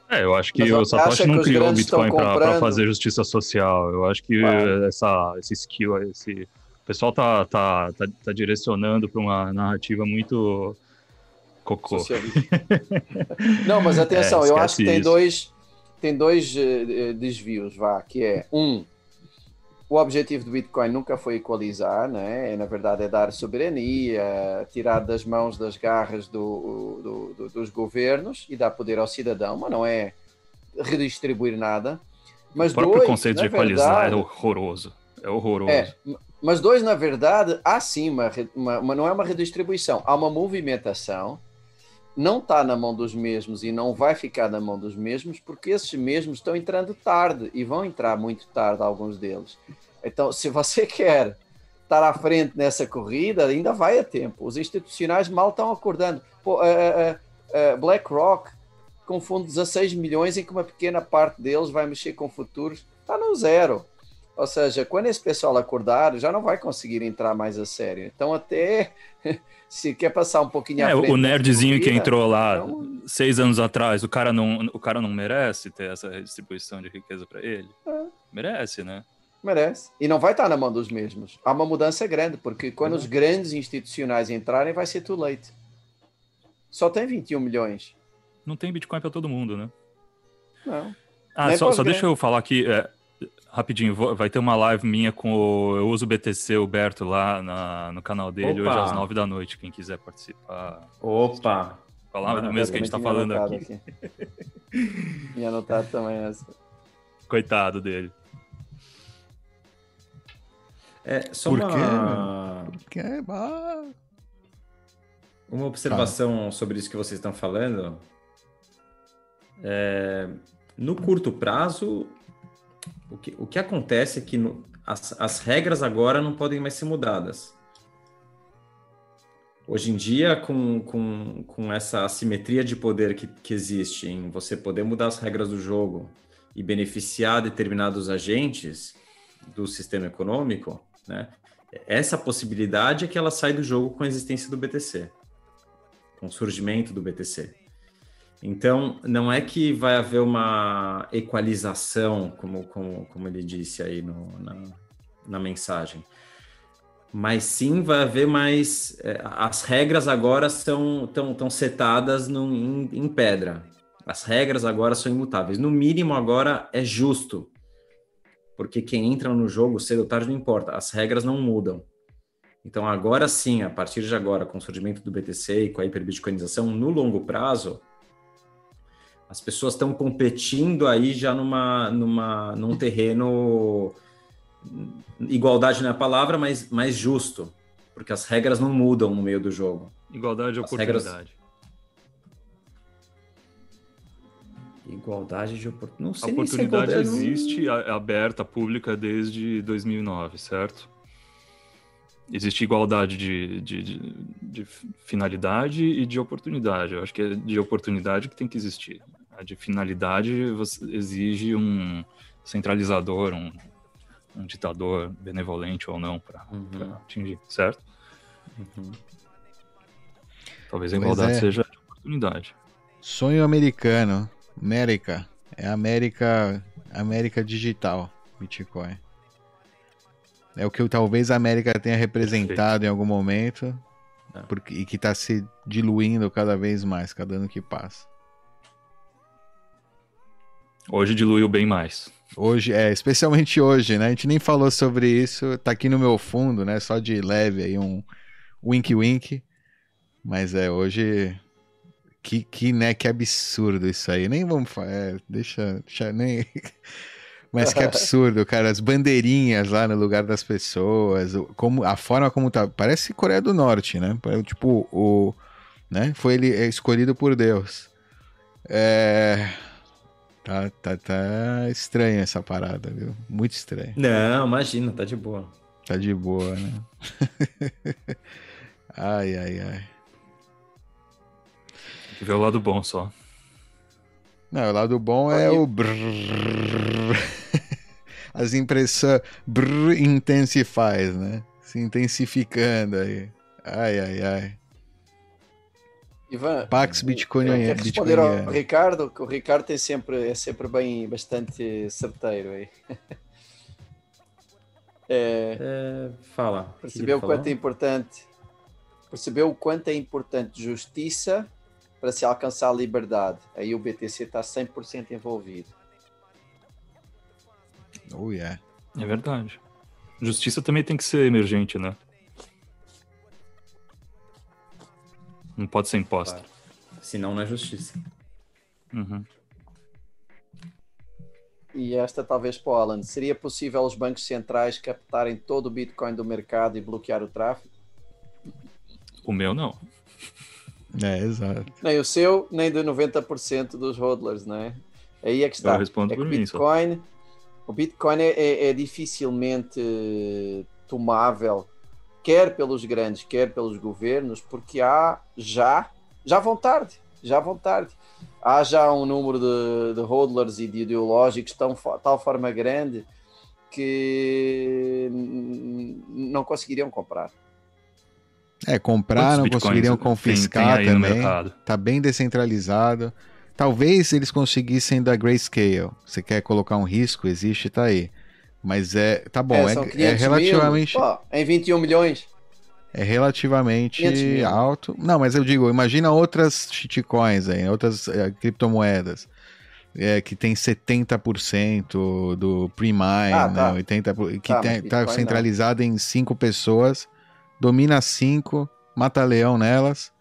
É, 0.10 0.24
eu 0.24 0.34
acho 0.36 0.54
que 0.54 0.62
Mas 0.62 0.72
o 0.72 0.86
Satoshi 0.86 1.26
não 1.26 1.42
criou 1.42 1.70
o 1.70 1.74
Bitcoin 1.74 2.12
para 2.12 2.60
fazer 2.60 2.86
justiça 2.86 3.24
social. 3.24 3.92
Eu 3.92 4.06
acho 4.06 4.24
que 4.24 4.42
essa, 4.88 5.36
esse 5.38 5.54
skill, 5.54 6.02
esse 6.04 6.48
o 6.84 6.88
pessoal 6.88 7.12
tá, 7.12 7.44
tá, 7.44 7.92
tá, 7.98 8.06
tá 8.24 8.32
direcionando 8.32 9.10
para 9.10 9.20
uma 9.20 9.52
narrativa 9.52 10.06
muito 10.06 10.74
cocô. 11.66 11.98
não, 13.68 13.82
mas 13.82 14.00
atenção, 14.00 14.46
é, 14.46 14.50
eu 14.50 14.58
acho 14.58 14.78
que 14.78 14.86
tem 14.86 14.96
isso. 14.96 15.04
dois 15.04 15.54
tem 16.02 16.16
dois 16.16 16.56
uh, 16.56 17.14
desvios, 17.14 17.76
vá, 17.76 18.02
que 18.02 18.24
é 18.24 18.46
um 18.52 18.86
o 19.90 19.96
objetivo 19.96 20.44
do 20.44 20.52
Bitcoin 20.52 20.90
nunca 20.90 21.18
foi 21.18 21.36
equalizar, 21.36 22.10
né? 22.10 22.56
na 22.58 22.66
verdade 22.66 23.04
é 23.04 23.08
dar 23.08 23.32
soberania, 23.32 24.68
tirar 24.70 25.00
das 25.00 25.24
mãos 25.24 25.58
das 25.58 25.78
garras 25.78 26.28
do, 26.28 27.00
do, 27.02 27.34
do, 27.38 27.50
dos 27.50 27.70
governos 27.70 28.46
e 28.50 28.58
dar 28.58 28.72
poder 28.72 29.00
ao 29.00 29.08
cidadão, 29.08 29.56
mas 29.56 29.72
não 29.72 29.86
é 29.86 30.12
redistribuir 30.78 31.58
nada. 31.58 32.00
Mas 32.54 32.74
o 32.74 32.76
próprio 32.76 32.98
dois, 32.98 33.08
conceito 33.08 33.40
de 33.40 33.46
equalizar 33.46 34.10
verdade, 34.10 34.14
é 34.14 34.18
horroroso. 34.18 34.94
É 35.24 35.30
horroroso. 35.30 35.72
É, 35.72 35.94
mas 36.42 36.60
dois, 36.60 36.84
na 36.84 36.94
verdade, 36.94 37.58
há 37.64 37.80
sim 37.80 38.10
uma, 38.10 38.30
uma, 38.54 38.80
uma, 38.80 38.96
não 38.96 39.08
é 39.08 39.12
uma 39.12 39.24
redistribuição, 39.24 40.04
há 40.06 40.14
uma 40.14 40.30
movimentação 40.30 41.40
não 42.18 42.40
está 42.40 42.64
na 42.64 42.76
mão 42.76 42.96
dos 42.96 43.14
mesmos 43.14 43.64
e 43.64 43.72
não 43.72 43.94
vai 43.94 44.16
ficar 44.16 44.50
na 44.50 44.60
mão 44.60 44.78
dos 44.78 44.96
mesmos, 44.96 45.40
porque 45.40 45.70
esses 45.70 45.94
mesmos 45.94 46.40
estão 46.40 46.56
entrando 46.56 46.96
tarde 46.96 47.52
e 47.54 47.64
vão 47.64 47.86
entrar 47.86 48.18
muito 48.18 48.48
tarde, 48.48 48.82
alguns 48.82 49.20
deles. 49.20 49.56
Então, 50.04 50.32
se 50.32 50.50
você 50.50 50.84
quer 50.88 51.38
estar 51.84 52.02
à 52.02 52.14
frente 52.14 52.58
nessa 52.58 52.88
corrida, 52.88 53.46
ainda 53.46 53.72
vai 53.72 54.00
a 54.00 54.04
tempo. 54.04 54.46
Os 54.46 54.58
institucionais 54.58 55.30
mal 55.30 55.50
estão 55.50 55.72
acordando. 55.72 56.20
Pô, 56.44 56.60
BlackRock, 57.80 58.52
com 59.06 59.22
fundo 59.22 59.44
de 59.44 59.54
16 59.54 59.94
milhões, 59.94 60.38
em 60.38 60.44
que 60.44 60.52
uma 60.52 60.64
pequena 60.64 61.00
parte 61.00 61.42
deles 61.42 61.70
vai 61.70 61.86
mexer 61.86 62.14
com 62.14 62.28
futuros, 62.28 62.84
está 63.02 63.16
no 63.16 63.36
zero. 63.36 63.86
Ou 64.38 64.46
seja, 64.46 64.86
quando 64.86 65.08
esse 65.08 65.20
pessoal 65.20 65.58
acordar, 65.58 66.16
já 66.20 66.32
não 66.32 66.44
vai 66.44 66.60
conseguir 66.60 67.02
entrar 67.02 67.34
mais 67.34 67.58
a 67.58 67.66
sério. 67.66 68.06
Então, 68.06 68.34
até 68.34 68.92
se 69.68 69.96
quer 69.96 70.12
passar 70.12 70.42
um 70.42 70.50
pouquinho 70.50 70.88
é, 70.88 70.94
O 70.94 71.18
nerdzinho 71.18 71.82
que 71.82 71.90
entrou 71.90 72.28
lá 72.28 72.58
então... 72.58 73.02
seis 73.08 73.40
anos 73.40 73.60
atrás, 73.60 74.04
o 74.04 74.10
cara 74.10 74.32
não, 74.32 74.70
o 74.72 74.80
cara 74.80 75.02
não 75.02 75.10
merece 75.10 75.72
ter 75.72 75.92
essa 75.92 76.10
redistribuição 76.10 76.82
de 76.84 76.90
riqueza 76.90 77.26
para 77.26 77.44
ele? 77.44 77.68
É. 77.88 78.06
Merece, 78.32 78.84
né? 78.84 79.04
Merece. 79.44 79.90
E 80.00 80.08
não 80.08 80.20
vai 80.20 80.34
estar 80.34 80.48
na 80.48 80.56
mão 80.56 80.72
dos 80.72 80.90
mesmos. 80.90 81.40
Há 81.44 81.52
uma 81.52 81.66
mudança 81.66 82.06
grande, 82.06 82.38
porque 82.38 82.70
quando 82.72 82.94
uhum. 82.94 83.00
os 83.00 83.06
grandes 83.08 83.54
institucionais 83.54 84.30
entrarem, 84.30 84.74
vai 84.74 84.86
ser 84.86 85.02
too 85.02 85.16
late. 85.16 85.52
Só 86.70 86.92
tem 86.92 87.08
21 87.08 87.40
milhões. 87.40 87.96
Não 88.46 88.56
tem 88.56 88.72
Bitcoin 88.72 89.02
para 89.02 89.10
todo 89.10 89.28
mundo, 89.28 89.58
né? 89.58 89.70
Não. 90.64 90.96
Ah, 91.36 91.56
só, 91.58 91.72
só 91.72 91.84
deixa 91.84 92.06
eu 92.06 92.16
falar 92.16 92.38
aqui. 92.38 92.66
É, 92.70 92.90
rapidinho, 93.58 93.96
vai 94.16 94.30
ter 94.30 94.38
uma 94.38 94.56
live 94.56 94.86
minha 94.86 95.12
com 95.12 95.34
o. 95.34 95.78
Eu 95.78 95.90
uso 95.90 96.06
o 96.06 96.08
BTC, 96.08 96.58
o 96.58 96.68
Berto, 96.68 97.04
lá 97.04 97.42
na, 97.42 97.92
no 97.92 98.04
canal 98.04 98.32
dele, 98.32 98.62
Opa. 98.62 98.70
hoje 98.70 98.80
às 98.80 98.92
nove 98.92 99.16
da 99.16 99.26
noite, 99.26 99.58
quem 99.58 99.72
quiser 99.72 99.98
participar. 99.98 100.88
Opa! 101.02 101.80
Falar 102.14 102.40
do 102.40 102.54
mesmo 102.54 102.72
que 102.72 102.78
a 102.78 102.82
gente 102.84 102.92
tá 102.92 103.00
falando 103.00 103.34
aqui. 103.34 103.56
aqui. 103.56 103.80
Tinha 105.34 105.50
anotado 105.50 105.88
também 105.90 106.18
essa. 106.18 106.46
Coitado 107.28 107.82
dele. 107.82 108.12
É, 111.04 111.30
só 111.32 111.50
Por 111.50 111.62
uma... 111.62 112.68
Porque 112.84 113.00
é 113.00 113.22
Uma 115.50 115.66
observação 115.66 116.50
ah. 116.50 116.52
sobre 116.52 116.78
isso 116.78 116.90
que 116.90 116.98
vocês 116.98 117.18
estão 117.18 117.34
falando. 117.34 117.98
É, 119.64 120.30
no 120.78 120.96
curto 120.96 121.32
prazo, 121.32 122.08
o 123.10 123.18
que, 123.18 123.36
o 123.38 123.48
que 123.48 123.60
acontece 123.60 124.20
é 124.20 124.22
que 124.22 124.38
no, 124.38 124.66
as, 124.86 125.20
as 125.20 125.40
regras 125.40 125.84
agora 125.84 126.22
não 126.22 126.36
podem 126.36 126.60
mais 126.60 126.74
ser 126.74 126.86
mudadas. 126.86 127.54
Hoje 129.68 129.92
em 129.92 129.96
dia, 129.98 130.36
com, 130.36 130.80
com, 130.80 131.44
com 131.44 131.74
essa 131.74 132.06
assimetria 132.06 132.64
de 132.64 132.76
poder 132.76 133.16
que, 133.16 133.28
que 133.28 133.54
existe 133.54 134.08
em 134.08 134.30
você 134.30 134.56
poder 134.56 134.84
mudar 134.84 135.08
as 135.08 135.20
regras 135.20 135.50
do 135.50 135.60
jogo 135.60 136.10
e 136.56 136.64
beneficiar 136.64 137.42
determinados 137.42 138.10
agentes 138.10 138.96
do 139.54 139.68
sistema 139.68 140.08
econômico, 140.08 140.82
né? 141.08 141.28
Essa 141.86 142.18
possibilidade 142.18 143.06
é 143.06 143.08
que 143.08 143.18
ela 143.18 143.30
sai 143.30 143.52
do 143.52 143.62
jogo 143.62 143.90
com 143.90 144.04
a 144.04 144.08
existência 144.08 144.50
do 144.50 144.56
BTC, 144.56 145.12
com 146.20 146.28
o 146.28 146.32
surgimento 146.32 146.94
do 146.94 147.02
BTC. 147.02 147.54
Então, 148.42 149.00
não 149.04 149.32
é 149.32 149.42
que 149.42 149.74
vai 149.74 149.96
haver 149.96 150.22
uma 150.22 151.08
equalização, 151.12 152.32
como, 152.38 152.64
como, 152.66 153.06
como 153.08 153.28
ele 153.28 153.44
disse 153.44 153.82
aí 153.82 154.02
no, 154.02 154.40
na, 154.40 154.64
na 155.28 155.40
mensagem, 155.40 156.04
mas 157.12 157.44
sim 157.46 157.82
vai 157.82 158.04
haver 158.04 158.28
mais. 158.28 159.00
É, 159.04 159.22
as 159.24 159.64
regras 159.64 160.08
agora 160.08 160.50
são 160.50 161.08
tão, 161.08 161.34
tão 161.34 161.50
setadas 161.50 162.28
no, 162.28 162.54
em, 162.54 162.90
em 162.94 163.08
pedra. 163.08 163.64
As 164.06 164.24
regras 164.24 164.64
agora 164.64 164.94
são 164.94 165.12
imutáveis. 165.12 165.58
No 165.58 165.72
mínimo, 165.72 166.14
agora 166.14 166.70
é 166.72 166.84
justo. 166.84 167.50
Porque 168.56 168.82
quem 168.82 169.12
entra 169.12 169.34
no 169.34 169.48
jogo 169.48 169.80
cedo 169.80 170.00
ou 170.00 170.06
tarde 170.06 170.28
não 170.28 170.36
importa, 170.36 170.72
as 170.72 170.92
regras 170.92 171.24
não 171.24 171.40
mudam. 171.42 171.84
Então, 172.66 172.88
agora 172.88 173.28
sim, 173.28 173.62
a 173.62 173.70
partir 173.70 174.02
de 174.02 174.16
agora, 174.16 174.46
com 174.46 174.58
o 174.58 174.62
surgimento 174.62 175.02
do 175.02 175.12
BTC 175.12 175.64
e 175.64 175.70
com 175.70 175.82
a 175.82 175.86
hiperbitcoinização, 175.86 176.68
no 176.68 176.90
longo 176.90 177.22
prazo, 177.22 177.80
as 179.30 179.42
pessoas 179.42 179.74
estão 179.74 179.94
competindo 179.94 180.88
aí 180.88 181.14
já 181.14 181.34
numa, 181.34 181.90
numa, 181.92 182.56
num 182.56 182.78
terreno 182.78 183.94
igualdade 185.20 185.82
não 185.82 185.90
é 185.90 185.92
a 185.92 185.96
palavra, 185.96 186.38
mas 186.38 186.70
mais 186.70 186.96
justo, 186.96 187.52
porque 187.94 188.14
as 188.14 188.26
regras 188.26 188.60
não 188.60 188.72
mudam 188.72 189.14
no 189.14 189.22
meio 189.22 189.40
do 189.40 189.52
jogo. 189.52 189.92
Igualdade 190.14 190.58
e 190.58 190.60
oportunidade. 190.60 190.98
Regras... 190.98 191.38
Igualdade 194.90 195.60
de 195.60 195.68
oportunidade. 195.68 196.04
Não 196.04 196.14
sei 196.14 196.30
a 196.30 196.34
oportunidade 196.34 196.92
se 196.92 197.00
existe 197.00 197.62
não... 197.64 197.74
aberta, 197.74 198.46
pública 198.46 198.96
desde 198.96 199.62
2009, 199.62 200.38
certo? 200.38 200.90
Existe 202.32 202.64
igualdade 202.64 203.16
de, 203.16 203.62
de, 203.62 203.84
de, 203.84 204.16
de, 204.42 204.66
finalidade 205.06 205.84
e 205.84 206.06
de 206.06 206.20
oportunidade. 206.20 206.94
Eu 206.94 207.02
acho 207.02 207.14
que 207.14 207.22
é 207.22 207.36
de 207.36 207.58
oportunidade 207.58 208.28
que 208.28 208.36
tem 208.36 208.48
que 208.48 208.58
existir. 208.58 209.02
A 209.38 209.44
de 209.44 209.56
finalidade 209.56 210.34
exige 210.90 211.56
um 211.56 212.04
centralizador, 212.44 213.34
um, 213.34 213.52
um 214.36 214.46
ditador 214.46 215.10
benevolente 215.20 215.90
ou 215.90 216.00
não 216.00 216.20
para 216.20 216.44
uhum. 216.52 216.94
atingir, 216.96 217.40
certo? 217.48 217.80
Uhum. 218.58 218.92
Talvez 220.70 220.94
a 220.94 220.98
igualdade 220.98 221.34
é. 221.34 221.40
seja 221.40 221.64
de 221.64 221.78
oportunidade. 221.78 222.56
Sonho 223.00 223.44
americano, 223.44 224.30
América, 224.60 225.28
é 225.56 225.68
América, 225.68 226.64
América 226.92 227.44
digital, 227.44 228.12
Bitcoin. 228.40 228.98
É 230.56 230.66
o 230.66 230.72
que 230.72 230.88
talvez 230.90 231.30
a 231.30 231.36
América 231.36 231.80
tenha 231.80 231.96
representado 231.96 232.84
em 232.86 232.88
algum 232.90 233.06
momento 233.06 233.78
É. 234.34 234.42
porque, 234.42 234.74
e 234.74 234.86
que 234.86 234.96
está 234.96 235.14
se 235.14 235.46
diluindo 235.66 236.30
cada 236.32 236.58
vez 236.58 236.84
mais, 236.84 237.14
cada 237.14 237.36
ano 237.36 237.48
que 237.48 237.62
passa. 237.62 238.08
Hoje 240.90 241.14
diluiu 241.14 241.50
bem 241.50 241.66
mais. 241.66 242.10
Hoje, 242.36 242.72
é, 242.72 242.92
especialmente 242.92 243.60
hoje, 243.60 243.98
né? 243.98 244.08
A 244.08 244.10
gente 244.10 244.28
nem 244.28 244.40
falou 244.40 244.70
sobre 244.72 245.10
isso, 245.10 245.58
tá 245.58 245.72
aqui 245.72 245.90
no 245.90 246.00
meu 246.00 246.18
fundo, 246.18 246.64
né? 246.64 246.80
Só 246.80 247.00
de 247.00 247.20
leve 247.20 247.64
aí, 247.64 247.78
um 247.78 248.04
wink 248.64 248.94
wink. 248.94 249.44
Mas 250.24 250.54
é, 250.54 250.70
hoje. 250.70 251.40
Que, 252.22 252.44
que, 252.44 252.74
né, 252.74 252.94
que 252.94 253.08
absurdo 253.08 253.88
isso 253.88 254.12
aí. 254.12 254.28
Nem 254.28 254.46
vamos 254.46 254.70
falar. 254.70 254.90
É, 254.90 255.18
deixa, 255.30 255.82
deixa. 255.86 256.12
Nem. 256.12 256.46
Mas 257.52 257.74
que 257.74 257.82
absurdo, 257.82 258.46
cara. 258.46 258.70
As 258.70 258.82
bandeirinhas 258.82 259.70
lá 259.70 259.88
no 259.88 259.96
lugar 259.96 260.24
das 260.24 260.44
pessoas. 260.44 261.34
Como, 261.56 261.84
a 261.84 261.96
forma 261.96 262.30
como 262.30 262.52
tá. 262.52 262.68
Parece 262.68 263.14
Coreia 263.14 263.42
do 263.42 263.54
Norte, 263.54 264.00
né? 264.00 264.18
Tipo, 264.46 264.88
o. 264.92 265.34
Né? 265.90 266.14
Foi 266.14 266.34
ele 266.34 266.54
é 266.54 266.68
escolhido 266.68 267.16
por 267.16 267.36
Deus. 267.36 267.90
É. 268.68 269.50
Tá, 270.48 270.70
tá, 270.82 270.96
tá 270.96 271.70
estranha 271.70 272.22
essa 272.22 272.42
parada, 272.42 272.90
viu? 272.90 273.14
Muito 273.28 273.52
estranho. 273.52 273.94
Não, 273.98 274.48
imagina, 274.48 274.94
tá 274.94 275.04
de 275.04 275.14
boa. 275.14 275.46
Tá 275.86 275.98
de 275.98 276.14
boa, 276.14 276.56
né? 276.56 276.72
ai, 278.96 279.36
ai, 279.36 279.60
ai. 279.60 279.84
Tem 282.08 282.20
que 282.20 282.24
ver 282.24 282.32
o 282.32 282.38
lado 282.38 282.62
bom 282.62 282.82
só. 282.82 283.12
Não, 284.50 284.70
o 284.70 284.72
lado 284.72 284.98
bom 284.98 285.30
é 285.30 285.50
o 285.50 285.68
brrr. 285.68 287.18
As 288.34 288.54
impressões 288.54 289.20
brrr 289.46 290.00
intensifies, 290.00 291.14
né? 291.14 291.44
Se 291.62 291.78
intensificando 291.78 292.96
aí. 292.96 293.30
Ai, 293.66 294.00
ai, 294.00 294.22
ai. 294.22 294.54
Ivan, 296.30 296.68
Pax 296.68 297.02
Bitcoin 297.02 297.46
quero 297.46 297.84
responder 297.84 298.20
ao 298.20 298.26
Bitcoiniano. 298.26 298.52
Ricardo, 298.52 299.10
que 299.10 299.22
o 299.22 299.26
Ricardo 299.26 299.64
tem 299.66 299.78
sempre, 299.78 300.30
é 300.30 300.36
sempre 300.36 300.68
bem, 300.68 301.08
bastante 301.08 301.90
certeiro 301.90 302.52
aí. 302.52 302.70
É, 305.10 305.58
É, 305.58 306.12
fala. 306.36 306.76
percebeu 306.82 307.20
o 307.20 307.22
quanto 307.22 307.48
é 307.48 307.50
importante 307.50 308.28
percebeu 309.10 309.50
o 309.50 309.56
quanto 309.56 309.88
é 309.88 309.94
importante 309.94 310.62
justiça 310.62 311.48
para 312.00 312.12
se 312.12 312.26
alcançar 312.26 312.70
a 312.70 312.74
liberdade. 312.74 313.40
Aí 313.56 313.74
o 313.74 313.80
BTC 313.80 314.24
está 314.24 314.42
100% 314.42 315.12
envolvido. 315.12 315.70
Oh, 318.14 318.32
yeah. 318.32 318.60
É 318.98 319.06
verdade. 319.06 319.60
Justiça 320.22 320.62
também 320.62 320.84
tem 320.84 320.96
que 320.98 321.04
ser 321.04 321.26
emergente, 321.26 321.78
né? 321.78 321.96
Não 325.58 325.66
pode 325.68 325.90
ser 325.90 325.98
imposta. 325.98 326.36
Claro. 326.36 326.50
Senão 327.02 327.34
não 327.34 327.42
é 327.42 327.46
justiça. 327.46 328.00
Uhum. 328.94 329.24
E 331.74 331.96
esta 331.96 332.24
talvez 332.24 332.58
para 332.58 332.72
o 332.72 332.76
Alan. 332.76 333.04
Seria 333.04 333.36
possível 333.36 333.82
os 333.84 333.96
bancos 333.96 334.26
centrais 334.26 334.78
captarem 334.78 335.36
todo 335.36 335.66
o 335.68 335.70
Bitcoin 335.70 336.16
do 336.16 336.24
mercado 336.24 336.78
e 336.78 336.82
bloquear 336.82 337.22
o 337.22 337.28
tráfego? 337.28 337.70
O 339.26 339.34
meu 339.34 339.54
não. 339.54 339.78
É, 341.04 341.20
exato. 341.20 341.66
Nem 341.84 342.00
o 342.00 342.06
seu, 342.06 342.48
nem 342.50 342.72
de 342.72 342.80
90% 342.80 343.72
dos 343.78 343.98
hodlers, 343.98 344.46
não 344.46 344.56
é? 344.56 344.76
Aí 345.22 345.44
é 345.44 345.50
que 345.50 345.56
está. 345.58 345.74
Eu 345.74 345.80
respondo 345.80 346.14
é 346.14 346.16
por 346.16 346.26
o 346.26 346.30
mim, 346.30 346.46
só. 346.46 346.58
Bitcoin, 346.58 347.02
o 347.68 347.74
Bitcoin 347.74 348.22
é, 348.22 348.30
é- 348.30 348.70
é 348.70 348.74
dificilmente 348.74 350.66
tomável, 350.88 351.68
quer 352.28 352.58
pelos 352.58 352.84
grandes, 352.84 353.24
quer 353.24 353.54
pelos 353.54 353.78
governos, 353.78 354.42
porque 354.42 354.82
há 354.82 355.18
já, 355.38 355.90
já 356.26 356.40
vão 356.40 356.58
tarde, 356.58 357.00
já 357.24 357.40
vão 357.40 357.58
tarde. 357.58 357.96
Há 358.42 358.62
já 358.64 358.92
um 358.92 359.06
número 359.06 359.40
de, 359.40 359.94
de 359.96 360.02
hodlers 360.02 360.60
e 360.60 360.68
de 360.68 360.80
ideológicos 360.80 361.54
tão, 361.54 361.74
tal 362.04 362.20
forma 362.22 362.52
grande 362.52 363.06
que 363.72 365.10
não 366.10 366.44
conseguiriam 366.44 366.90
comprar. 366.92 367.32
É, 368.68 368.78
comprar, 368.78 369.38
não 369.38 369.48
conseguiriam 369.50 369.96
tem- 369.96 370.04
tem 370.04 370.14
confiscar 370.14 370.80
aí 370.80 370.86
no 370.88 370.96
também. 370.96 371.14
mercado? 371.14 371.54
Tá 371.64 371.78
bem 371.78 372.02
descentralizado. 372.02 373.14
Talvez 373.56 374.12
eles 374.12 374.32
conseguissem 374.32 375.02
da 375.02 375.16
Grayscale. 375.16 375.92
Você 376.06 376.22
quer 376.22 376.42
colocar 376.42 376.76
um 376.76 376.84
risco, 376.84 377.26
existe, 377.26 377.70
tá 377.70 377.84
aí. 377.84 378.12
Mas 378.68 378.94
é. 378.96 379.20
Tá 379.32 379.42
bom, 379.42 379.56
é, 379.56 379.74
são 379.74 379.84
é 379.84 379.88
500 379.88 380.22
mil, 380.22 380.30
relativamente. 380.30 380.94
pô, 380.94 381.18
em 381.32 381.46
21 381.46 381.80
milhões. 381.80 382.28
É 382.94 383.04
relativamente 383.04 384.02
500 384.02 384.22
mil. 384.24 384.48
alto. 384.48 384.96
Não, 385.00 385.20
mas 385.20 385.36
eu 385.36 385.44
digo, 385.44 385.70
imagina 385.70 386.12
outras 386.12 386.68
shitcoins 386.72 387.48
aí, 387.48 387.68
outras 387.70 388.08
eh, 388.08 388.32
criptomoedas. 388.42 389.28
é, 390.00 390.22
que 390.22 390.36
tem 390.36 390.54
70% 390.54 392.36
do 392.36 392.70
pre-mine, 392.76 393.34
Ah, 393.34 393.50
tá. 393.50 393.72
né, 393.74 393.78
80%, 393.80 394.14
por- 394.16 394.32
que 394.32 394.54
Tá, 394.54 394.60
tem- 394.62 394.82
tá 394.84 395.08
centralizado 395.08 395.82
em 395.82 395.98
cinco 395.98 396.36
pessoas, 396.36 397.08
domina 397.60 398.00
cinco, 398.02 398.70
mata 398.96 399.24
leão 399.24 399.58
nelas 399.58 400.12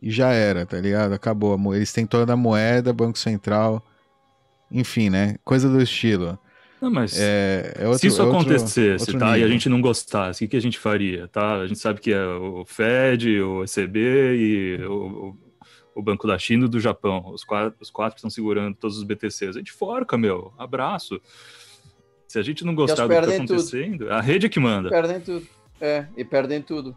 e 0.00 0.10
já 0.10 0.32
era, 0.32 0.66
tá 0.66 0.76
ligado? 0.80 1.12
Acabou. 1.12 1.56
Eles 1.74 1.92
têm 1.92 2.04
toda 2.04 2.32
a 2.32 2.36
moeda, 2.36 2.92
Banco 2.92 3.16
Central, 3.18 3.80
enfim, 4.70 5.08
né? 5.08 5.36
Coisa 5.44 5.68
do 5.68 5.80
estilo. 5.80 6.36
Não, 6.82 6.90
mas 6.90 7.16
É, 7.18 7.74
é 7.78 7.84
outro, 7.86 8.00
se 8.00 8.08
isso 8.08 8.20
é 8.20 8.24
outro- 8.24 8.40
acontecesse, 8.40 9.02
outro 9.04 9.18
tá? 9.20 9.38
E 9.38 9.44
a 9.44 9.48
gente 9.48 9.68
não 9.68 9.80
gostasse, 9.80 10.38
o 10.38 10.46
que, 10.46 10.50
que 10.50 10.56
a 10.56 10.60
gente 10.60 10.78
faria, 10.80 11.28
tá? 11.28 11.60
A 11.60 11.66
gente 11.68 11.78
sabe 11.78 12.00
que 12.00 12.12
é 12.12 12.26
o 12.26 12.64
Fed, 12.66 13.40
o 13.40 13.62
ECB 13.62 14.00
e 14.36 14.84
o, 14.84 14.92
o- 14.92 15.38
o 15.94 16.02
Banco 16.02 16.26
da 16.26 16.36
China 16.38 16.64
e 16.66 16.68
do 16.68 16.80
Japão. 16.80 17.30
Os 17.32 17.44
quatro, 17.44 17.76
os 17.80 17.88
quatro 17.90 18.14
que 18.14 18.18
estão 18.18 18.30
segurando 18.30 18.74
todos 18.74 18.96
os 18.98 19.04
BTCs. 19.04 19.54
A 19.56 19.58
gente 19.60 19.70
forca, 19.70 20.18
meu. 20.18 20.52
Abraço. 20.58 21.20
Se 22.26 22.38
a 22.38 22.42
gente 22.42 22.64
não 22.64 22.74
gostar 22.74 23.02
do 23.06 23.08
que 23.10 23.14
tá 23.14 23.20
perdem 23.20 23.46
tudo. 23.46 23.52
acontecendo, 23.60 24.10
a 24.10 24.20
rede 24.20 24.46
é 24.46 24.48
que 24.48 24.58
manda. 24.58 24.88
Perdem 24.88 25.20
tudo. 25.20 25.46
É, 25.80 26.06
e 26.16 26.24
perdem 26.24 26.60
tudo. 26.62 26.96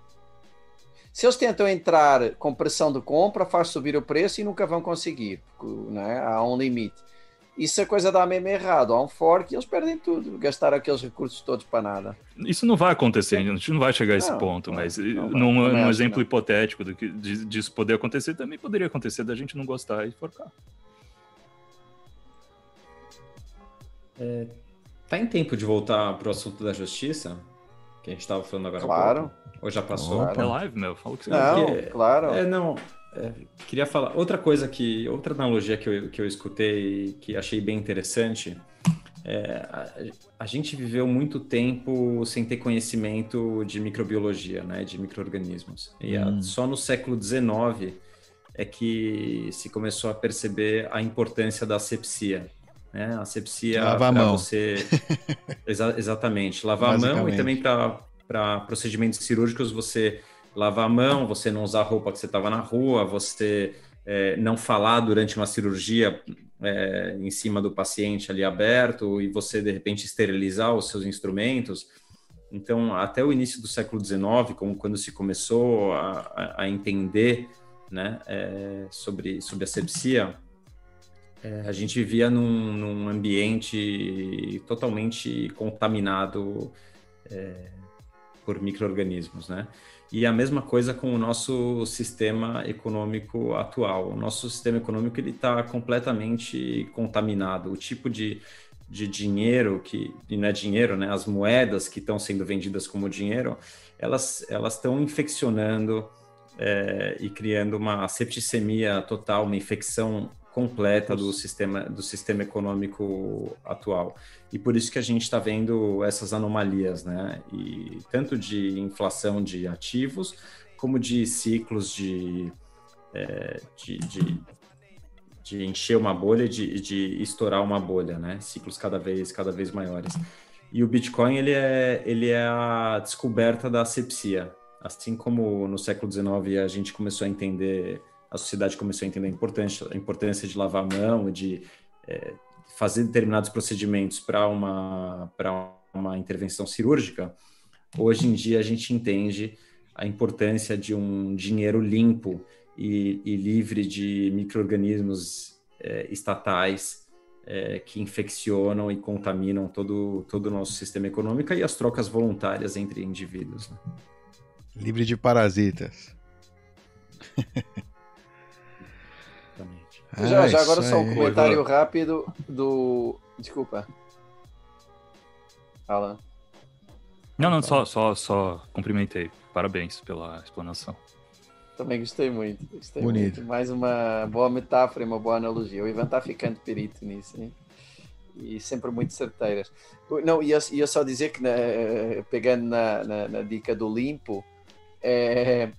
Se 1.13 1.25
eles 1.25 1.35
tentam 1.35 1.67
entrar 1.67 2.31
com 2.35 2.53
pressão 2.53 2.91
de 2.91 2.99
compra, 3.01 3.45
faz 3.45 3.67
subir 3.67 3.95
o 3.95 4.01
preço 4.01 4.41
e 4.41 4.43
nunca 4.43 4.65
vão 4.65 4.81
conseguir, 4.81 5.41
porque 5.57 5.73
né, 5.91 6.19
há 6.25 6.43
um 6.43 6.57
limite. 6.57 6.95
Se 7.67 7.81
a 7.81 7.85
coisa 7.85 8.11
dá 8.11 8.25
mesmo 8.25 8.47
errado, 8.49 8.91
há 8.93 9.01
um 9.01 9.07
fork 9.07 9.53
e 9.53 9.55
eles 9.55 9.65
perdem 9.65 9.97
tudo, 9.97 10.37
gastaram 10.37 10.75
aqueles 10.75 11.01
recursos 11.01 11.39
todos 11.41 11.63
para 11.65 11.81
nada. 11.81 12.17
Isso 12.37 12.65
não 12.65 12.75
vai 12.75 12.91
acontecer, 12.91 13.37
a 13.37 13.41
gente 13.41 13.71
não 13.71 13.79
vai 13.79 13.93
chegar 13.93 14.15
a 14.15 14.17
esse 14.17 14.29
Não, 14.31 14.37
ponto, 14.37 14.69
não, 14.71 14.77
mas 14.77 14.97
não 14.97 15.29
num, 15.29 15.53
num 15.69 15.89
exemplo 15.89 16.21
hipotético 16.21 16.83
do 16.83 16.93
que, 16.93 17.07
de- 17.07 17.45
disso 17.45 17.71
poder 17.71 17.93
acontecer, 17.93 18.33
também 18.35 18.59
poderia 18.59 18.87
acontecer 18.87 19.23
da 19.23 19.33
gente 19.35 19.55
não 19.55 19.65
gostar 19.65 20.05
e 20.05 20.11
forcar. 20.11 20.51
Tá 25.07 25.17
em 25.17 25.27
tempo 25.27 25.55
de 25.55 25.63
voltar 25.65 26.13
pro 26.17 26.31
assunto 26.31 26.63
da 26.63 26.73
justiça? 26.73 27.37
Que 28.03 28.11
a 28.11 28.13
gente 28.13 28.27
tava 28.27 28.43
falando 28.43 28.67
agora. 28.67 28.83
Claro. 28.85 29.19
pouco? 29.21 29.35
Ou 29.61 29.71
já 29.71 29.81
passou? 29.81 30.23
Opa. 30.23 30.41
É 30.41 30.45
live, 30.45 30.77
meu. 30.79 30.95
Fala 30.95 31.15
o 31.15 31.17
que 31.17 31.23
você 31.25 31.29
Não, 31.31 31.65
porque- 31.65 31.81
claro. 31.87 32.27
É, 32.33 32.43
não. 32.45 32.75
É, 33.17 33.31
queria 33.67 33.85
falar. 33.85 34.15
Outra 34.15 34.37
coisa 34.37 34.67
que. 34.67 35.07
Outra 35.09 35.33
analogia 35.33 35.77
que 35.77 35.87
eu, 35.89 36.09
que 36.09 36.21
eu 36.21 36.25
escutei 36.27 37.17
que 37.21 37.35
achei 37.35 37.59
bem 37.61 37.77
interessante. 37.77 38.57
É, 39.27 39.65
a, 39.71 39.89
a 40.41 40.45
gente 40.45 40.75
viveu 40.75 41.07
muito 41.07 41.39
tempo 41.39 42.23
sem 42.25 42.45
ter 42.45 42.57
conhecimento 42.57 43.63
de 43.65 43.79
microbiologia, 43.79 44.63
né, 44.63 44.83
de 44.83 44.99
micro-organismos. 45.01 45.95
E 45.99 46.15
a- 46.15 46.27
Hum. 46.27 46.41
só 46.43 46.67
no 46.67 46.77
século 46.77 47.19
XIX 47.19 47.93
é 48.53 48.63
que 48.63 49.49
se 49.51 49.67
começou 49.69 50.11
a 50.11 50.13
perceber 50.13 50.87
a 50.91 51.01
importância 51.01 51.65
da 51.65 51.77
asepsia. 51.77 52.51
Né? 52.93 53.15
A 53.15 53.21
asepsia 53.21 53.83
Lavar 53.83 54.09
a 54.09 54.11
mão. 54.11 54.37
você. 54.37 54.75
Exa- 55.65 55.95
exatamente. 55.97 56.65
Lavar 56.65 56.93
a 56.93 56.97
mão 56.97 57.27
e 57.27 57.35
também 57.35 57.57
para 57.57 58.59
procedimentos 58.61 59.19
cirúrgicos 59.19 59.71
você 59.71 60.21
lavar 60.55 60.85
a 60.85 60.89
mão, 60.89 61.27
você 61.27 61.51
não 61.51 61.63
usar 61.63 61.83
roupa 61.83 62.11
que 62.11 62.19
você 62.19 62.25
estava 62.25 62.49
na 62.49 62.59
rua, 62.59 63.03
você 63.05 63.75
é, 64.05 64.37
não 64.37 64.55
falar 64.55 65.01
durante 65.01 65.35
uma 65.37 65.45
cirurgia 65.45 66.21
é, 66.61 67.17
em 67.19 67.29
cima 67.31 67.61
do 67.61 67.71
paciente 67.71 68.31
ali 68.31 68.43
aberto 68.43 69.21
e 69.21 69.27
você 69.27 69.61
de 69.61 69.71
repente 69.71 70.05
esterilizar 70.05 70.73
os 70.73 70.87
seus 70.89 71.05
instrumentos. 71.05 71.87
Então, 72.51 72.95
até 72.95 73.23
o 73.23 73.33
início 73.33 73.61
do 73.61 73.67
século 73.67 74.03
XIX, 74.03 74.53
como 74.55 74.75
quando 74.75 74.97
se 74.97 75.11
começou 75.11 75.91
a, 75.93 76.19
a- 76.35 76.55
a 76.63 76.69
entender 76.69 77.49
né, 77.91 78.19
é, 78.27 78.87
sobre, 78.89 79.41
sobre 79.41 79.63
asepsia, 79.65 80.35
é, 81.43 81.61
a 81.67 81.71
gente 81.71 81.99
vivia 81.99 82.29
num, 82.29 82.73
num 82.73 83.09
ambiente 83.09 84.61
totalmente 84.67 85.49
contaminado 85.55 86.71
é, 87.29 87.69
por 88.45 88.61
micro-organismos, 88.61 89.49
né? 89.49 89.67
E 90.15 90.25
a 90.25 90.31
mesma 90.31 90.61
coisa 90.61 90.93
com 90.93 91.13
o 91.13 91.17
nosso 91.17 91.85
sistema 91.85 92.63
econômico 92.65 93.53
atual. 93.53 94.11
O 94.11 94.15
nosso 94.15 94.49
sistema 94.49 94.77
econômico 94.77 95.19
ele 95.19 95.31
está 95.31 95.61
completamente 95.61 96.89
contaminado. 96.93 97.69
O 97.69 97.75
tipo 97.75 98.09
de, 98.09 98.41
de 98.89 99.09
dinheiro, 99.09 99.81
que 99.83 100.15
e 100.29 100.37
não 100.37 100.47
é 100.47 100.53
dinheiro, 100.53 100.95
né? 100.95 101.11
As 101.11 101.25
moedas 101.25 101.89
que 101.89 101.99
estão 101.99 102.17
sendo 102.17 102.45
vendidas 102.45 102.87
como 102.87 103.09
dinheiro, 103.09 103.57
elas 103.99 104.45
elas 104.49 104.75
estão 104.75 105.01
infeccionando 105.01 106.07
é, 106.57 107.17
e 107.19 107.29
criando 107.29 107.75
uma 107.75 108.07
septicemia 108.07 109.01
total, 109.01 109.43
uma 109.43 109.57
infecção 109.57 110.29
completa 110.55 111.17
do 111.17 111.33
sistema 111.33 111.81
do 111.81 112.01
sistema 112.01 112.41
econômico 112.41 113.57
atual 113.65 114.15
e 114.53 114.57
por 114.57 114.73
isso 114.77 114.89
que 114.89 114.97
a 114.97 115.01
gente 115.01 115.23
está 115.23 115.37
vendo 115.37 116.01
essas 116.01 116.31
anomalias, 116.31 117.03
né? 117.03 117.41
E 117.51 117.99
tanto 118.09 118.37
de 118.37 118.79
inflação 118.79 119.43
de 119.43 119.67
ativos 119.67 120.33
como 120.77 120.97
de 120.97 121.27
ciclos 121.27 121.93
de, 121.93 122.53
é, 123.13 123.59
de, 123.75 123.97
de, 123.97 124.39
de, 125.43 125.65
encher 125.65 125.97
uma 125.97 126.13
bolha, 126.13 126.47
de, 126.47 126.79
de 126.79 127.21
estourar 127.21 127.61
uma 127.61 127.77
bolha, 127.77 128.17
né? 128.17 128.39
Ciclos 128.39 128.77
cada 128.77 128.97
vez 128.97 129.33
cada 129.33 129.51
vez 129.51 129.71
maiores. 129.71 130.13
E 130.71 130.85
o 130.85 130.87
Bitcoin 130.87 131.35
ele 131.35 131.51
é 131.51 132.01
ele 132.05 132.29
é 132.29 132.47
a 132.47 132.99
descoberta 133.03 133.69
da 133.69 133.81
asepsia, 133.81 134.55
assim 134.81 135.17
como 135.17 135.67
no 135.67 135.77
século 135.77 136.09
XIX 136.09 136.63
a 136.63 136.67
gente 136.69 136.93
começou 136.93 137.25
a 137.25 137.29
entender 137.29 138.01
a 138.29 138.37
sociedade 138.37 138.77
começou 138.77 139.05
a 139.05 139.09
entender 139.09 139.27
a 139.27 139.29
importância, 139.29 139.87
a 139.91 139.95
importância 139.95 140.47
de 140.47 140.57
lavar 140.57 140.83
a 140.83 140.95
mão, 140.95 141.31
de 141.31 141.63
é, 142.07 142.33
fazer 142.75 143.03
determinados 143.03 143.49
procedimentos 143.49 144.19
para 144.19 144.47
uma, 144.47 145.31
uma 145.93 146.17
intervenção 146.17 146.67
cirúrgica, 146.67 147.35
hoje 147.97 148.27
em 148.27 148.33
dia 148.33 148.59
a 148.59 148.63
gente 148.63 148.93
entende 148.93 149.57
a 149.93 150.05
importância 150.05 150.77
de 150.77 150.93
um 150.93 151.35
dinheiro 151.35 151.79
limpo 151.79 152.43
e, 152.77 153.21
e 153.23 153.35
livre 153.37 153.85
de 153.85 154.29
micro-organismos 154.33 155.57
é, 155.79 156.07
estatais 156.11 157.07
é, 157.45 157.79
que 157.79 158.01
infeccionam 158.01 158.91
e 158.91 158.97
contaminam 158.97 159.67
todo, 159.67 160.25
todo 160.29 160.47
o 160.47 160.51
nosso 160.51 160.73
sistema 160.73 161.07
econômico 161.07 161.53
e 161.53 161.63
as 161.63 161.75
trocas 161.75 162.07
voluntárias 162.07 162.75
entre 162.75 163.01
indivíduos. 163.01 163.69
Né? 163.69 163.77
Livre 164.75 165.05
de 165.05 165.15
parasitas. 165.15 166.13
Ah, 170.17 170.25
já, 170.25 170.47
já 170.47 170.61
agora 170.61 170.81
só 170.81 170.97
um 170.97 171.13
comentário 171.13 171.61
rápido 171.63 172.25
do. 172.47 173.19
Desculpa. 173.37 173.87
Alan. 175.87 176.17
Não, 177.37 177.49
não, 177.49 177.61
só, 177.61 177.83
só, 177.85 178.15
só 178.15 178.63
cumprimentei. 178.71 179.29
Parabéns 179.53 179.99
pela 179.99 180.41
explanação. 180.43 180.95
Também 181.77 181.99
gostei 181.99 182.29
muito. 182.29 182.65
Gostei 182.71 183.03
Bonito. 183.03 183.37
Muito. 183.37 183.47
Mais 183.47 183.69
uma 183.69 184.25
boa 184.27 184.49
metáfora 184.49 185.03
e 185.03 185.07
uma 185.07 185.19
boa 185.19 185.35
analogia. 185.35 185.83
O 185.83 185.87
Ivan 185.87 186.03
está 186.03 186.21
ficando 186.21 186.57
perito 186.59 187.03
nisso, 187.05 187.41
hein? 187.41 187.53
E 188.37 188.59
sempre 188.59 188.91
muito 188.91 189.13
certeiras. 189.13 189.71
Não, 190.23 190.41
ia, 190.41 190.57
ia 190.71 190.87
só 190.87 191.03
dizer 191.03 191.29
que, 191.29 191.41
na, 191.41 191.51
pegando 192.29 192.65
na, 192.65 193.03
na, 193.03 193.27
na, 193.27 193.41
dica 193.41 193.75
do 193.75 193.93
limpo, 193.93 194.43
é, 195.01 195.69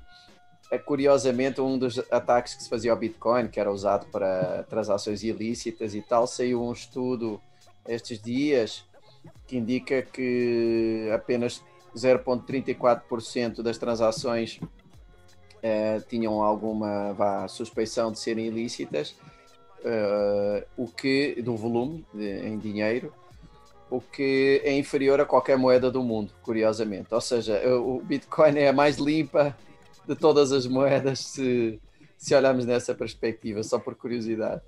é 0.71 0.79
curiosamente 0.79 1.61
um 1.61 1.79
dos 1.79 1.99
ataques 2.11 2.55
que 2.55 2.63
se 2.63 2.69
fazia 2.69 2.91
ao 2.91 2.97
Bitcoin, 2.97 3.49
que 3.49 3.61
era 3.61 3.71
usado 3.71 4.07
para 4.07 4.65
transações 4.65 5.23
ilícitas 5.23 5.95
e 5.95 6.03
tal, 6.03 6.27
saiu 6.27 6.63
um 6.63 6.73
estudo 6.73 7.41
estes 7.87 8.21
dias 8.21 8.85
que 9.47 9.57
indica 9.57 10.03
que 10.03 11.09
apenas 11.15 11.63
0,34% 11.95 13.63
das 13.63 13.79
transações 13.79 14.61
eh, 15.63 16.01
tinham 16.09 16.43
alguma 16.43 17.13
vá, 17.13 17.49
suspeição 17.49 18.13
de 18.13 18.19
serem 18.19 18.47
ilícitas, 18.47 19.17
uh, 19.81 20.65
o 20.77 20.87
que 20.87 21.41
do 21.43 21.57
volume 21.57 22.05
de, 22.13 22.47
em 22.47 22.59
dinheiro, 22.59 23.13
o 23.91 24.01
que 24.01 24.61
é 24.65 24.77
inferior 24.77 25.21
a 25.21 25.25
qualquer 25.25 25.57
moeda 25.57 25.91
do 25.91 26.03
mundo, 26.03 26.33
curiosamente. 26.43 27.13
Ou 27.13 27.21
seja, 27.21 27.61
o 27.79 28.01
Bitcoin 28.01 28.59
é 28.59 28.69
a 28.69 28.73
mais 28.73 28.97
limpa 28.97 29.57
de 30.07 30.15
todas 30.15 30.53
as 30.53 30.67
moedas 30.67 31.19
se, 31.21 31.81
se 32.17 32.35
olharmos 32.35 32.65
nessa 32.65 32.95
perspectiva, 32.95 33.63
só 33.63 33.79
por 33.79 33.95
curiosidade. 33.95 34.63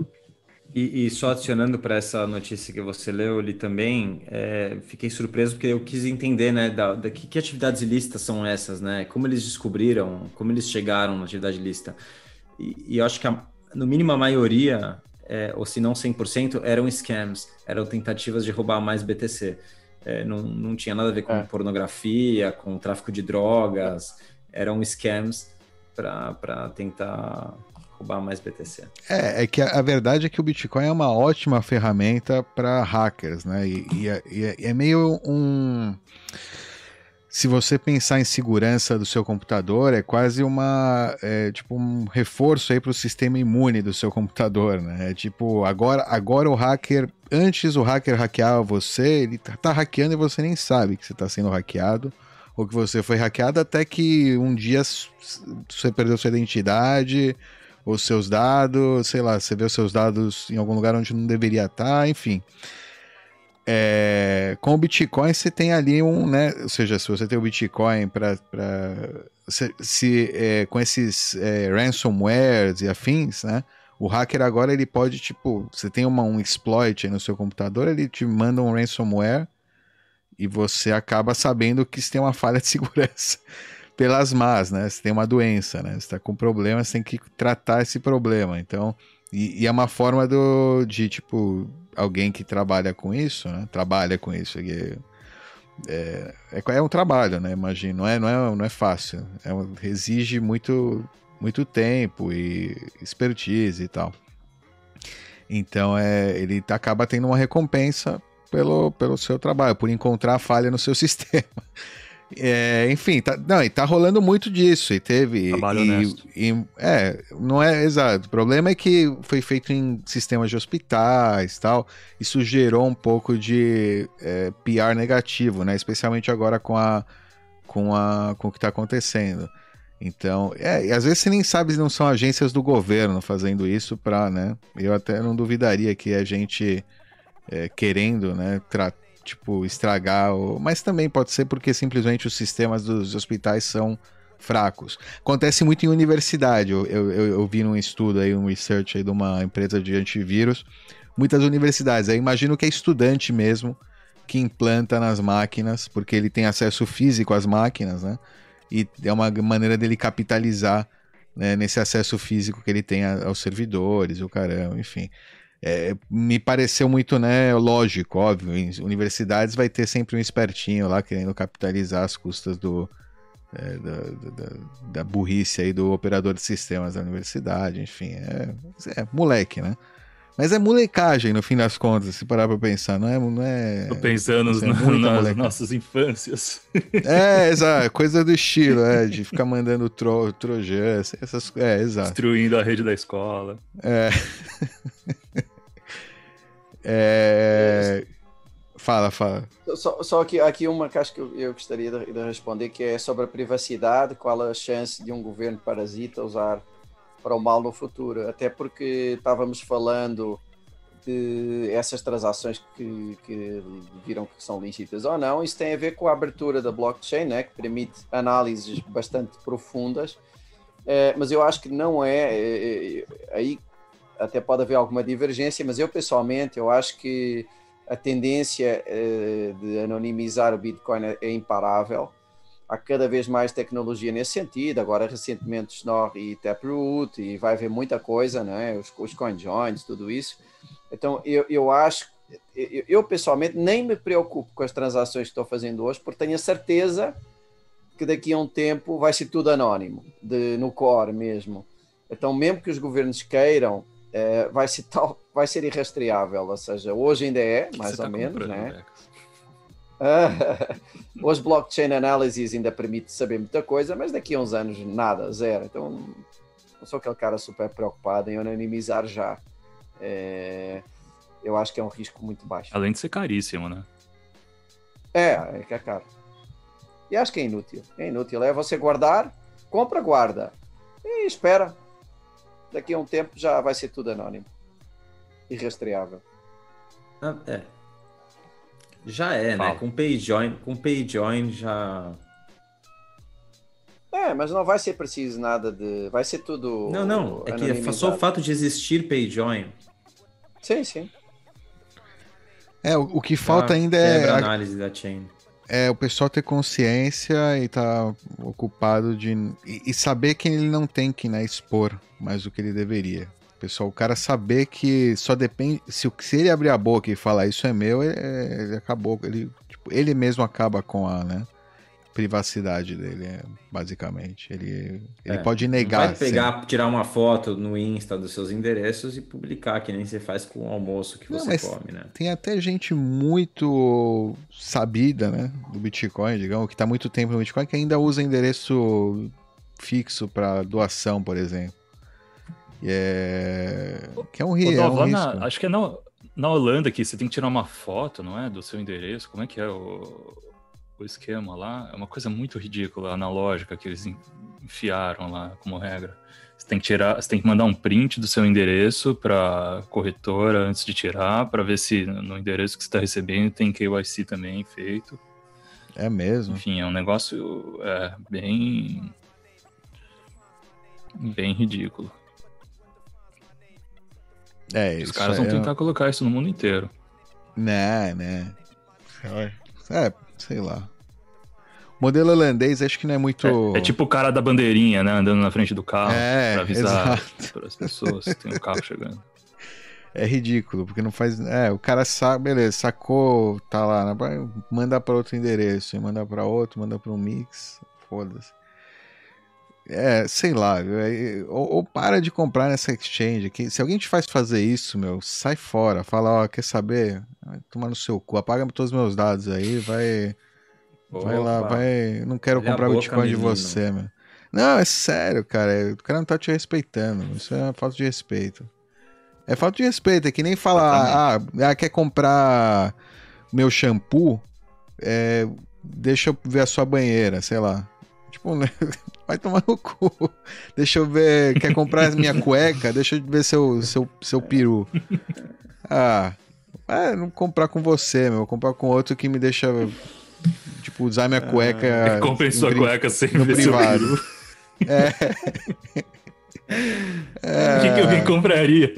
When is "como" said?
9.07-9.27, 10.35-10.53, 349.31-349.45, 355.61-355.79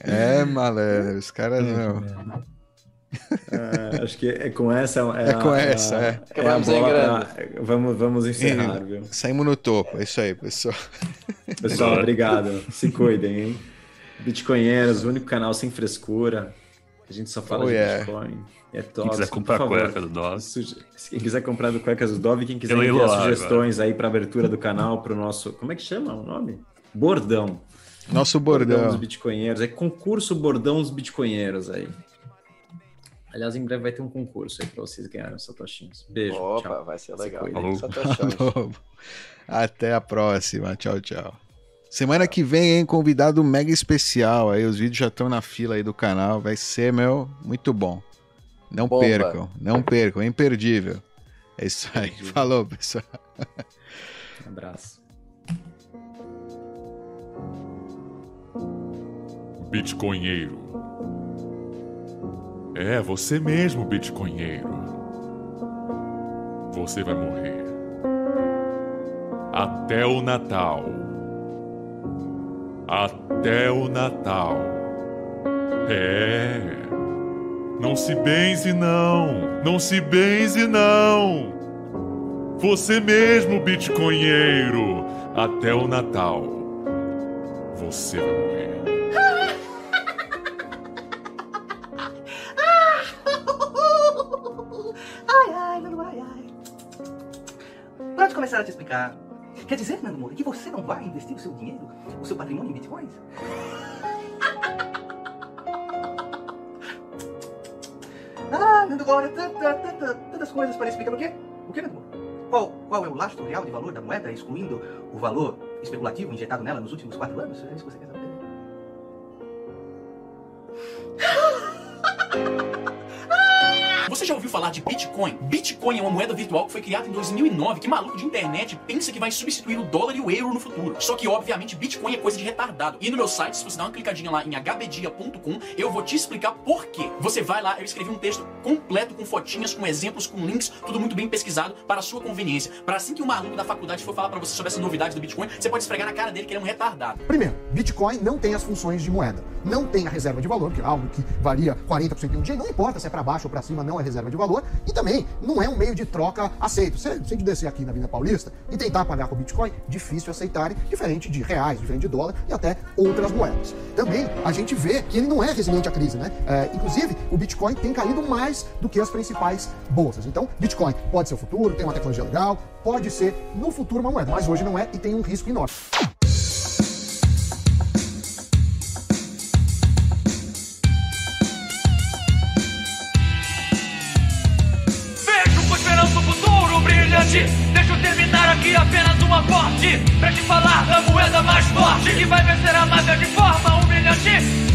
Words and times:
É, 0.00 0.44
malandro, 0.44 1.18
os 1.18 1.30
caras 1.30 1.64
não. 1.64 2.02
É, 3.50 4.02
acho 4.02 4.18
que 4.18 4.28
é 4.28 4.50
com 4.50 4.70
essa. 4.70 5.00
É, 5.16 5.30
É 5.30 5.32
com 5.34 5.48
a- 5.50 5.60
essa, 5.60 5.94
é. 5.96 6.08
a 6.10 6.12
Acabamos 6.30 6.68
em 6.68 6.72
bola 6.72 6.88
grande. 6.92 7.26
pra- 7.52 7.62
Vamos, 7.62 7.96
vamos 7.96 8.26
encerrar, 8.26 8.78
viu? 8.84 9.02
Saímos 9.10 9.46
no 9.46 9.56
topo. 9.56 9.96
É 9.98 10.02
isso 10.02 10.20
aí, 10.20 10.34
pessoal. 10.34 10.74
Pessoal, 11.62 11.94
obrigado. 11.98 12.62
Se 12.70 12.90
cuidem, 12.92 13.40
hein? 13.40 13.58
Bitcoinheiros, 14.20 15.04
o 15.04 15.08
único 15.08 15.26
canal 15.26 15.54
sem 15.54 15.70
frescura. 15.70 16.54
A 17.08 17.12
gente 17.12 17.30
só 17.30 17.40
fala 17.40 17.64
Oh, 17.64 17.68
de 17.68 17.72
yeah. 17.74 17.98
Bitcoin. 18.04 18.38
É 18.74 18.82
Quem 18.82 18.90
tóxico. 18.92 19.10
quiser 19.16 19.28
comprar 19.30 19.58
cueca 19.66 20.00
do 20.02 20.08
Dove. 20.10 20.44
Quem 21.08 21.18
quiser 21.20 21.40
comprar 21.40 21.70
do 21.70 21.80
Cuecas 21.80 22.10
do 22.10 22.18
Dove, 22.18 22.44
quem 22.44 22.58
quiser 22.58 22.76
enviar 22.76 23.08
sugestões 23.22 23.80
aí 23.80 23.94
para 23.94 24.08
abertura 24.08 24.46
do 24.46 24.58
canal, 24.58 25.00
para 25.00 25.14
o 25.14 25.16
nosso. 25.16 25.54
Como 25.54 25.72
é 25.72 25.74
que 25.74 25.80
chama 25.82 26.12
o 26.12 26.22
nome? 26.22 26.58
Bordão. 26.92 27.62
Nosso 28.12 28.38
dos 28.38 28.44
bordão. 28.44 28.98
Bitcoinheiros. 28.98 29.62
É 29.62 29.66
concurso 29.66 30.34
Bordão 30.34 30.82
dos 30.82 30.90
Bitcoinheiros 30.90 31.70
aí. 31.70 31.88
Aliás, 33.38 33.54
em 33.54 33.64
breve 33.64 33.84
vai 33.84 33.92
ter 33.92 34.02
um 34.02 34.08
concurso 34.08 34.60
aí 34.60 34.66
para 34.68 34.80
vocês 34.80 35.06
ganharem 35.06 35.36
os 35.36 35.44
satoshinhos. 35.44 36.04
Beijo. 36.10 36.34
Opa, 36.34 36.68
tchau. 36.68 36.84
vai 36.84 36.98
ser 36.98 37.16
Se 37.16 37.22
legal. 37.22 37.44
achando. 37.46 38.74
Até 39.46 39.94
a 39.94 40.00
próxima. 40.00 40.74
Tchau, 40.74 41.00
tchau. 41.00 41.32
Semana 41.88 42.26
que 42.26 42.42
vem, 42.42 42.78
hein? 42.78 42.84
Convidado 42.84 43.44
mega 43.44 43.70
especial. 43.70 44.50
Aí 44.50 44.64
os 44.64 44.76
vídeos 44.76 44.98
já 44.98 45.06
estão 45.06 45.28
na 45.28 45.40
fila 45.40 45.76
aí 45.76 45.84
do 45.84 45.94
canal. 45.94 46.40
Vai 46.40 46.56
ser, 46.56 46.92
meu, 46.92 47.30
muito 47.44 47.72
bom. 47.72 48.02
Não 48.68 48.88
Bomba. 48.88 49.04
percam, 49.06 49.48
não 49.60 49.80
percam. 49.82 50.20
É 50.20 50.26
imperdível. 50.26 51.00
É 51.56 51.66
isso 51.66 51.88
aí. 51.94 52.08
Imperdível. 52.08 52.32
Falou, 52.32 52.66
pessoal. 52.66 53.04
Um 54.44 54.48
abraço. 54.48 55.00
Bitcoinheiro. 59.70 60.58
É, 62.80 63.00
você 63.00 63.40
mesmo, 63.40 63.84
Bitcoinheiro. 63.84 64.68
Você 66.74 67.02
vai 67.02 67.12
morrer. 67.12 67.64
Até 69.52 70.06
o 70.06 70.22
Natal. 70.22 70.84
Até 72.86 73.68
o 73.68 73.88
Natal. 73.88 74.58
É. 75.88 76.60
Não 77.80 77.96
se 77.96 78.14
benze, 78.14 78.72
não. 78.72 79.60
Não 79.64 79.80
se 79.80 80.00
benze, 80.00 80.68
não. 80.68 81.52
Você 82.58 83.00
mesmo, 83.00 83.58
Bitcoinheiro. 83.58 85.04
Até 85.34 85.74
o 85.74 85.88
Natal. 85.88 86.44
Você 87.74 88.18
vai 88.18 88.30
morrer. 88.30 88.97
Começar 98.48 98.60
a 98.60 98.64
te 98.64 98.70
explicar. 98.70 99.14
Quer 99.66 99.76
dizer, 99.76 100.02
Nando 100.02 100.16
Moura, 100.16 100.34
que 100.34 100.42
você 100.42 100.70
não 100.70 100.82
vai 100.82 101.04
investir 101.04 101.36
o 101.36 101.38
seu 101.38 101.52
dinheiro, 101.52 101.86
o 102.18 102.24
seu 102.24 102.34
patrimônio 102.34 102.70
em 102.70 102.74
bitcoins? 102.74 103.10
Ah, 108.50 108.86
Nando 108.88 109.04
Moura, 109.04 109.28
tanta, 109.28 109.74
tanta, 109.74 110.14
tantas 110.14 110.50
coisas 110.50 110.76
para 110.76 110.88
explicar. 110.88 111.12
O 111.12 111.18
quê? 111.18 111.34
O 111.68 111.72
quê, 111.74 111.82
Nando 111.82 111.94
Moura? 111.94 112.08
Qual, 112.48 112.72
qual 112.88 113.04
é 113.04 113.08
o 113.08 113.14
lastro 113.14 113.44
real 113.44 113.66
de 113.66 113.70
valor 113.70 113.92
da 113.92 114.00
moeda, 114.00 114.32
excluindo 114.32 114.80
o 115.12 115.18
valor 115.18 115.58
especulativo 115.82 116.32
injetado 116.32 116.64
nela 116.64 116.80
nos 116.80 116.92
últimos 116.92 117.16
quatro 117.16 117.38
anos? 117.38 117.62
É 117.64 117.74
isso 117.74 117.84
que 117.84 117.92
você 117.92 117.98
quer 117.98 118.06
saber? 118.06 118.18
Já 124.28 124.34
ouviu 124.34 124.50
falar 124.50 124.70
de 124.70 124.82
Bitcoin? 124.82 125.38
Bitcoin 125.40 125.98
é 126.00 126.02
uma 126.02 126.10
moeda 126.10 126.34
virtual 126.34 126.66
que 126.66 126.72
foi 126.72 126.82
criada 126.82 127.08
em 127.08 127.12
2009. 127.12 127.80
Que 127.80 127.88
maluco 127.88 128.14
de 128.18 128.26
internet 128.26 128.78
pensa 128.86 129.10
que 129.10 129.18
vai 129.18 129.30
substituir 129.30 129.78
o 129.78 129.84
dólar 129.84 130.14
e 130.14 130.20
o 130.20 130.30
euro 130.30 130.52
no 130.52 130.60
futuro. 130.60 130.96
Só 130.98 131.16
que, 131.16 131.26
obviamente, 131.26 131.74
Bitcoin 131.74 132.12
é 132.12 132.18
coisa 132.18 132.36
de 132.36 132.44
retardado. 132.44 132.98
E 133.00 133.10
no 133.10 133.16
meu 133.16 133.26
site, 133.26 133.56
se 133.56 133.64
você 133.64 133.78
dar 133.78 133.84
uma 133.84 133.90
clicadinha 133.90 134.30
lá 134.30 134.44
em 134.44 134.50
hbdia.com, 134.50 135.58
eu 135.78 135.90
vou 135.90 136.02
te 136.02 136.14
explicar 136.14 136.52
por 136.52 136.84
quê. 136.88 137.10
Você 137.20 137.40
vai 137.40 137.62
lá, 137.62 137.78
eu 137.78 137.86
escrevi 137.86 138.10
um 138.10 138.18
texto 138.18 138.46
completo 138.62 139.14
com 139.14 139.24
fotinhas, 139.24 139.72
com 139.72 139.86
exemplos, 139.86 140.26
com 140.26 140.44
links, 140.44 140.68
tudo 140.84 141.00
muito 141.00 141.16
bem 141.16 141.26
pesquisado 141.26 141.72
para 141.86 142.00
a 142.00 142.02
sua 142.02 142.20
conveniência. 142.20 142.70
Para 142.84 142.96
assim 142.96 143.14
que 143.14 143.22
um 143.22 143.26
maluco 143.26 143.56
da 143.56 143.64
faculdade 143.64 144.04
for 144.04 144.14
falar 144.14 144.28
para 144.28 144.40
você 144.40 144.54
sobre 144.54 144.68
essa 144.68 144.78
novidade 144.78 145.14
do 145.14 145.22
Bitcoin, 145.22 145.48
você 145.58 145.70
pode 145.70 145.84
esfregar 145.84 146.06
na 146.06 146.12
cara 146.12 146.30
dele 146.30 146.44
que 146.44 146.52
ele 146.52 146.60
é 146.60 146.62
um 146.62 146.66
retardado. 146.66 147.24
Primeiro, 147.24 147.54
Bitcoin 147.72 148.18
não 148.18 148.36
tem 148.36 148.54
as 148.54 148.62
funções 148.62 149.00
de 149.00 149.10
moeda. 149.10 149.42
Não 149.64 149.86
tem 149.86 150.06
a 150.06 150.10
reserva 150.10 150.40
de 150.40 150.48
valor, 150.48 150.72
que 150.72 150.80
é 150.80 150.84
algo 150.84 151.08
que 151.08 151.22
varia 151.40 151.76
40% 151.88 152.34
em 152.34 152.36
um 152.36 152.42
dia. 152.42 152.56
Não 152.56 152.68
importa 152.68 152.98
se 152.98 153.06
é 153.06 153.10
para 153.10 153.22
baixo 153.22 153.46
ou 153.46 153.50
para 153.50 153.62
cima, 153.62 153.82
não 153.82 153.98
é 153.98 154.02
reserva 154.02 154.17
de 154.30 154.36
valor. 154.36 154.62
E 154.86 154.92
também 154.92 155.26
não 155.40 155.62
é 155.62 155.68
um 155.68 155.76
meio 155.76 155.94
de 155.94 156.04
troca 156.04 156.50
aceito. 156.60 156.98
Se 156.98 157.08
a 157.08 157.14
gente 157.16 157.44
descer 157.44 157.66
aqui 157.66 157.82
na 157.84 157.90
Avenida 157.90 158.08
Paulista 158.08 158.52
e 158.70 158.76
tentar 158.76 159.04
pagar 159.04 159.28
com 159.28 159.36
Bitcoin, 159.36 159.72
difícil 159.88 160.30
aceitarem, 160.30 160.76
diferente 160.88 161.30
de 161.30 161.42
reais, 161.42 161.80
diferente 161.80 162.02
de 162.02 162.08
dólar 162.08 162.34
e 162.48 162.52
até 162.52 162.76
outras 162.96 163.30
moedas. 163.30 163.74
Também 163.94 164.26
a 164.44 164.52
gente 164.52 164.74
vê 164.74 165.02
que 165.02 165.18
ele 165.18 165.26
não 165.26 165.42
é 165.42 165.52
resiliente 165.52 165.88
à 165.88 165.92
crise, 165.92 166.16
né? 166.16 166.30
É, 166.46 166.70
inclusive, 166.74 167.16
o 167.30 167.36
Bitcoin 167.36 167.74
tem 167.74 167.92
caído 167.92 168.22
mais 168.22 168.66
do 168.80 168.88
que 168.88 169.00
as 169.00 169.10
principais 169.10 169.68
bolsas. 169.90 170.26
Então, 170.26 170.48
Bitcoin 170.58 170.94
pode 171.10 171.28
ser 171.28 171.34
o 171.34 171.38
futuro, 171.38 171.74
tem 171.74 171.84
uma 171.84 171.92
tecnologia 171.92 172.24
legal, 172.24 172.58
pode 172.82 173.10
ser 173.10 173.34
no 173.54 173.70
futuro 173.70 174.00
uma 174.00 174.10
moeda, 174.10 174.32
mas 174.32 174.48
hoje 174.48 174.64
não 174.64 174.78
é 174.78 174.88
e 174.92 174.98
tem 174.98 175.14
um 175.14 175.20
risco 175.20 175.48
enorme. 175.48 175.72
Uma. 189.28 189.42
Pra 190.18 190.32
te 190.32 190.40
falar 190.42 190.84
da 190.86 191.00
moeda 191.02 191.42
mais 191.42 191.64
forte 191.66 192.10
que 192.14 192.24
vai 192.24 192.42
vencer 192.42 192.74
a 192.74 192.86
máfia 192.86 193.16
de 193.16 193.26
forma 193.26 193.74
humilhante. 193.76 194.30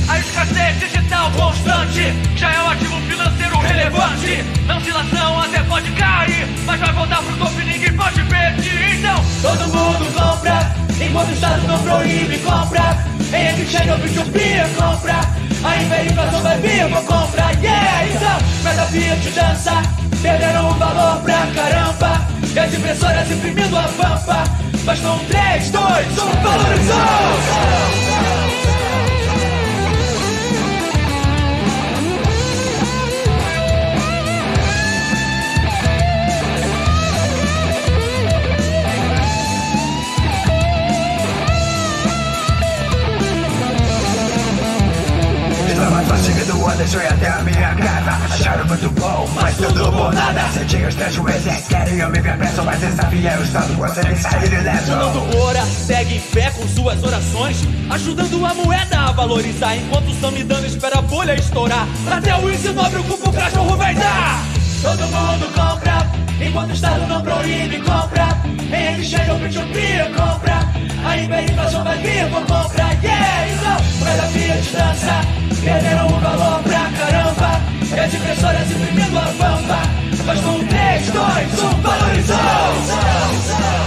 A 0.07 0.19
escassez 0.19 0.79
digital 0.79 1.31
constante 1.31 2.13
já 2.35 2.51
é 2.51 2.61
um 2.61 2.69
ativo 2.69 3.01
financeiro 3.01 3.57
relevante. 3.57 4.43
Na 4.67 4.77
oscilação 4.77 5.41
até 5.41 5.63
pode 5.63 5.91
cair, 5.91 6.47
mas 6.65 6.79
vai 6.79 6.93
voltar 6.93 7.21
pro 7.23 7.35
topo 7.37 7.59
e 7.61 7.65
ninguém 7.65 7.93
pode 7.93 8.23
pedir. 8.23 8.99
Então, 8.99 9.25
todo 9.41 9.63
mundo 9.69 10.13
compra, 10.13 10.75
enquanto 11.01 11.29
o 11.29 11.33
Estado 11.33 11.67
não 11.67 11.79
proíbe, 11.79 12.37
compra. 12.39 12.97
Em 13.33 13.61
exchange 13.61 13.89
ou 13.89 13.97
Bitcoin, 13.97 14.73
compra. 14.77 15.19
A 15.63 15.81
hiperinflação 15.81 16.41
vai 16.41 16.57
vir, 16.59 16.87
vou 16.89 17.01
comprar, 17.03 17.51
yeah! 17.63 18.05
Então, 18.05 18.63
meta 18.63 18.85
Fiat 18.87 19.29
dança, 19.31 19.81
perderam 20.23 20.69
o 20.69 20.73
valor 20.75 21.21
pra 21.21 21.45
caramba. 21.53 22.25
E 22.55 22.57
as 22.57 22.73
impressoras 22.73 23.29
imprimindo 23.29 23.77
a 23.77 23.83
pampa. 23.83 24.43
Bastou 24.85 25.15
um 25.15 25.25
3, 25.25 25.69
2, 25.69 25.83
1, 25.83 26.41
valorizou! 26.41 28.12
Quando 46.63 46.87
fui 46.87 47.05
até 47.05 47.27
a 47.27 47.39
minha 47.39 47.75
casa 47.75 48.33
Acharam 48.33 48.65
muito 48.65 48.89
bom, 48.91 49.29
mas 49.35 49.57
tudo 49.57 49.91
por 49.91 50.13
nada 50.13 50.41
Senti 50.53 50.77
os 50.77 50.95
três 50.95 51.13
juízes, 51.13 51.67
queriam 51.67 52.09
me 52.09 52.19
ver 52.19 52.37
preso 52.37 52.63
Mas 52.63 52.81
essa 52.81 53.03
via 53.07 53.33
eu 53.33 53.43
estando 53.43 53.77
você 53.77 54.01
nem 54.03 54.15
sair 54.15 54.53
ileso 54.53 54.85
Fernando 54.85 55.33
Moura 55.33 55.63
segue 55.65 56.15
em 56.15 56.19
fé 56.19 56.51
com 56.51 56.67
suas 56.67 57.03
orações, 57.03 57.57
ajudando 57.89 58.45
a 58.45 58.53
moeda 58.53 58.99
a 58.99 59.11
valorizar. 59.11 59.75
Enquanto 59.75 60.09
o 60.09 60.15
Samidana 60.19 60.65
espera 60.65 60.99
a 60.99 61.01
bolha 61.01 61.35
estourar, 61.35 61.87
até 62.09 62.35
o 62.35 62.49
índice 62.49 62.69
preocupa, 62.73 63.29
o 63.29 63.33
cachorro 63.33 63.75
vai 63.75 63.93
dar. 63.95 64.43
Todo 64.81 65.01
mundo 65.07 65.53
compra, 65.53 66.09
enquanto 66.45 66.69
o 66.69 66.73
Estado 66.73 67.05
não 67.07 67.21
proíbe, 67.21 67.81
compra. 67.81 68.27
Em 68.75 69.01
exchange 69.01 69.31
ou 69.31 69.39
Bitcoin, 69.39 70.13
compra. 70.15 70.59
A 71.05 71.17
hiperinflação 71.17 71.83
vai 71.83 71.97
vir, 71.97 72.29
vou 72.29 72.41
comprar, 72.41 73.03
yeah! 73.03 73.49
Então, 73.49 73.99
moeda 73.99 74.23
Fiat 74.23 74.71
dança, 74.71 75.52
perderam 75.63 76.07
o 76.07 76.19
valor 76.19 76.61
pra 76.63 76.91
caramba. 76.91 77.61
E 77.95 77.99
as 77.99 78.11
impressoras 78.13 78.71
imprimindo 78.71 79.17
a 79.17 79.21
pampa. 79.21 79.81
Mas 80.25 80.41
com 80.41 80.59
3, 80.65 81.11
2, 81.11 81.63
1, 81.63 81.69
valorizou! 81.81 83.82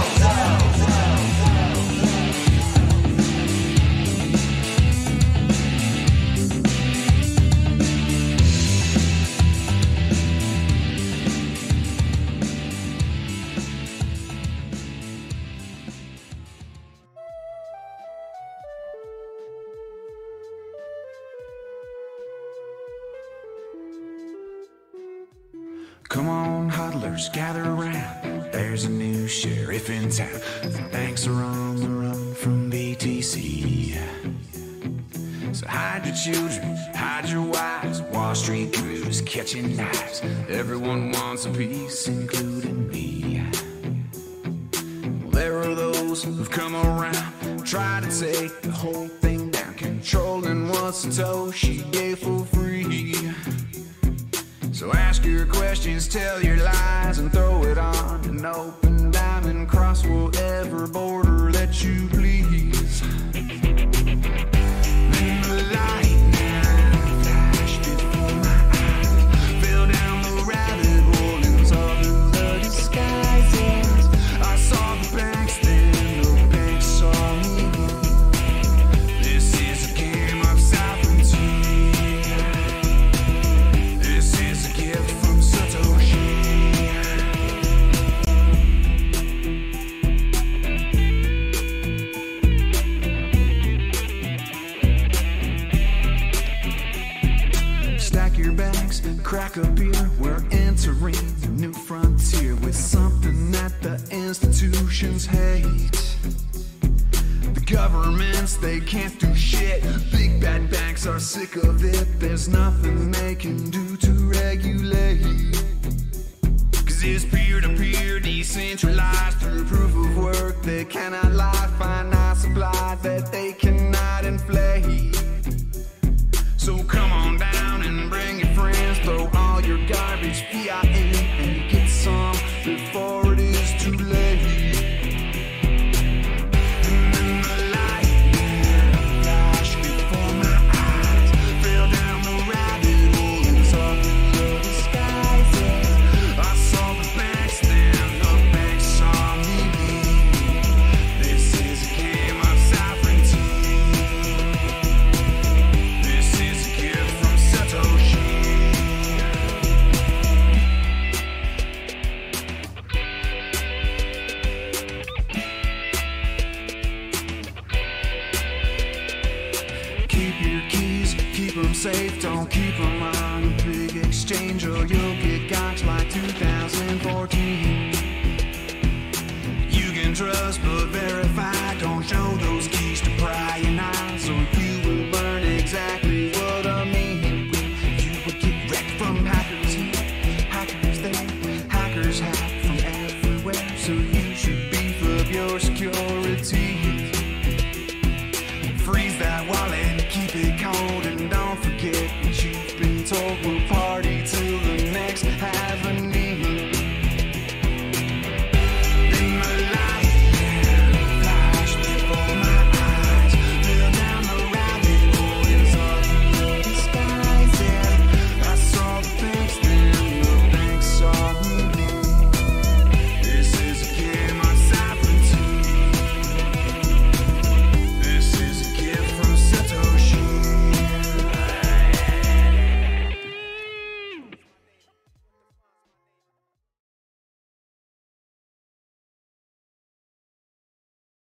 Cannot 120.97 121.31
lie, 121.33 121.69
finite 121.77 122.37
supply 122.37 122.97
that 123.03 123.31
they 123.31 123.53
cannot 123.53 123.66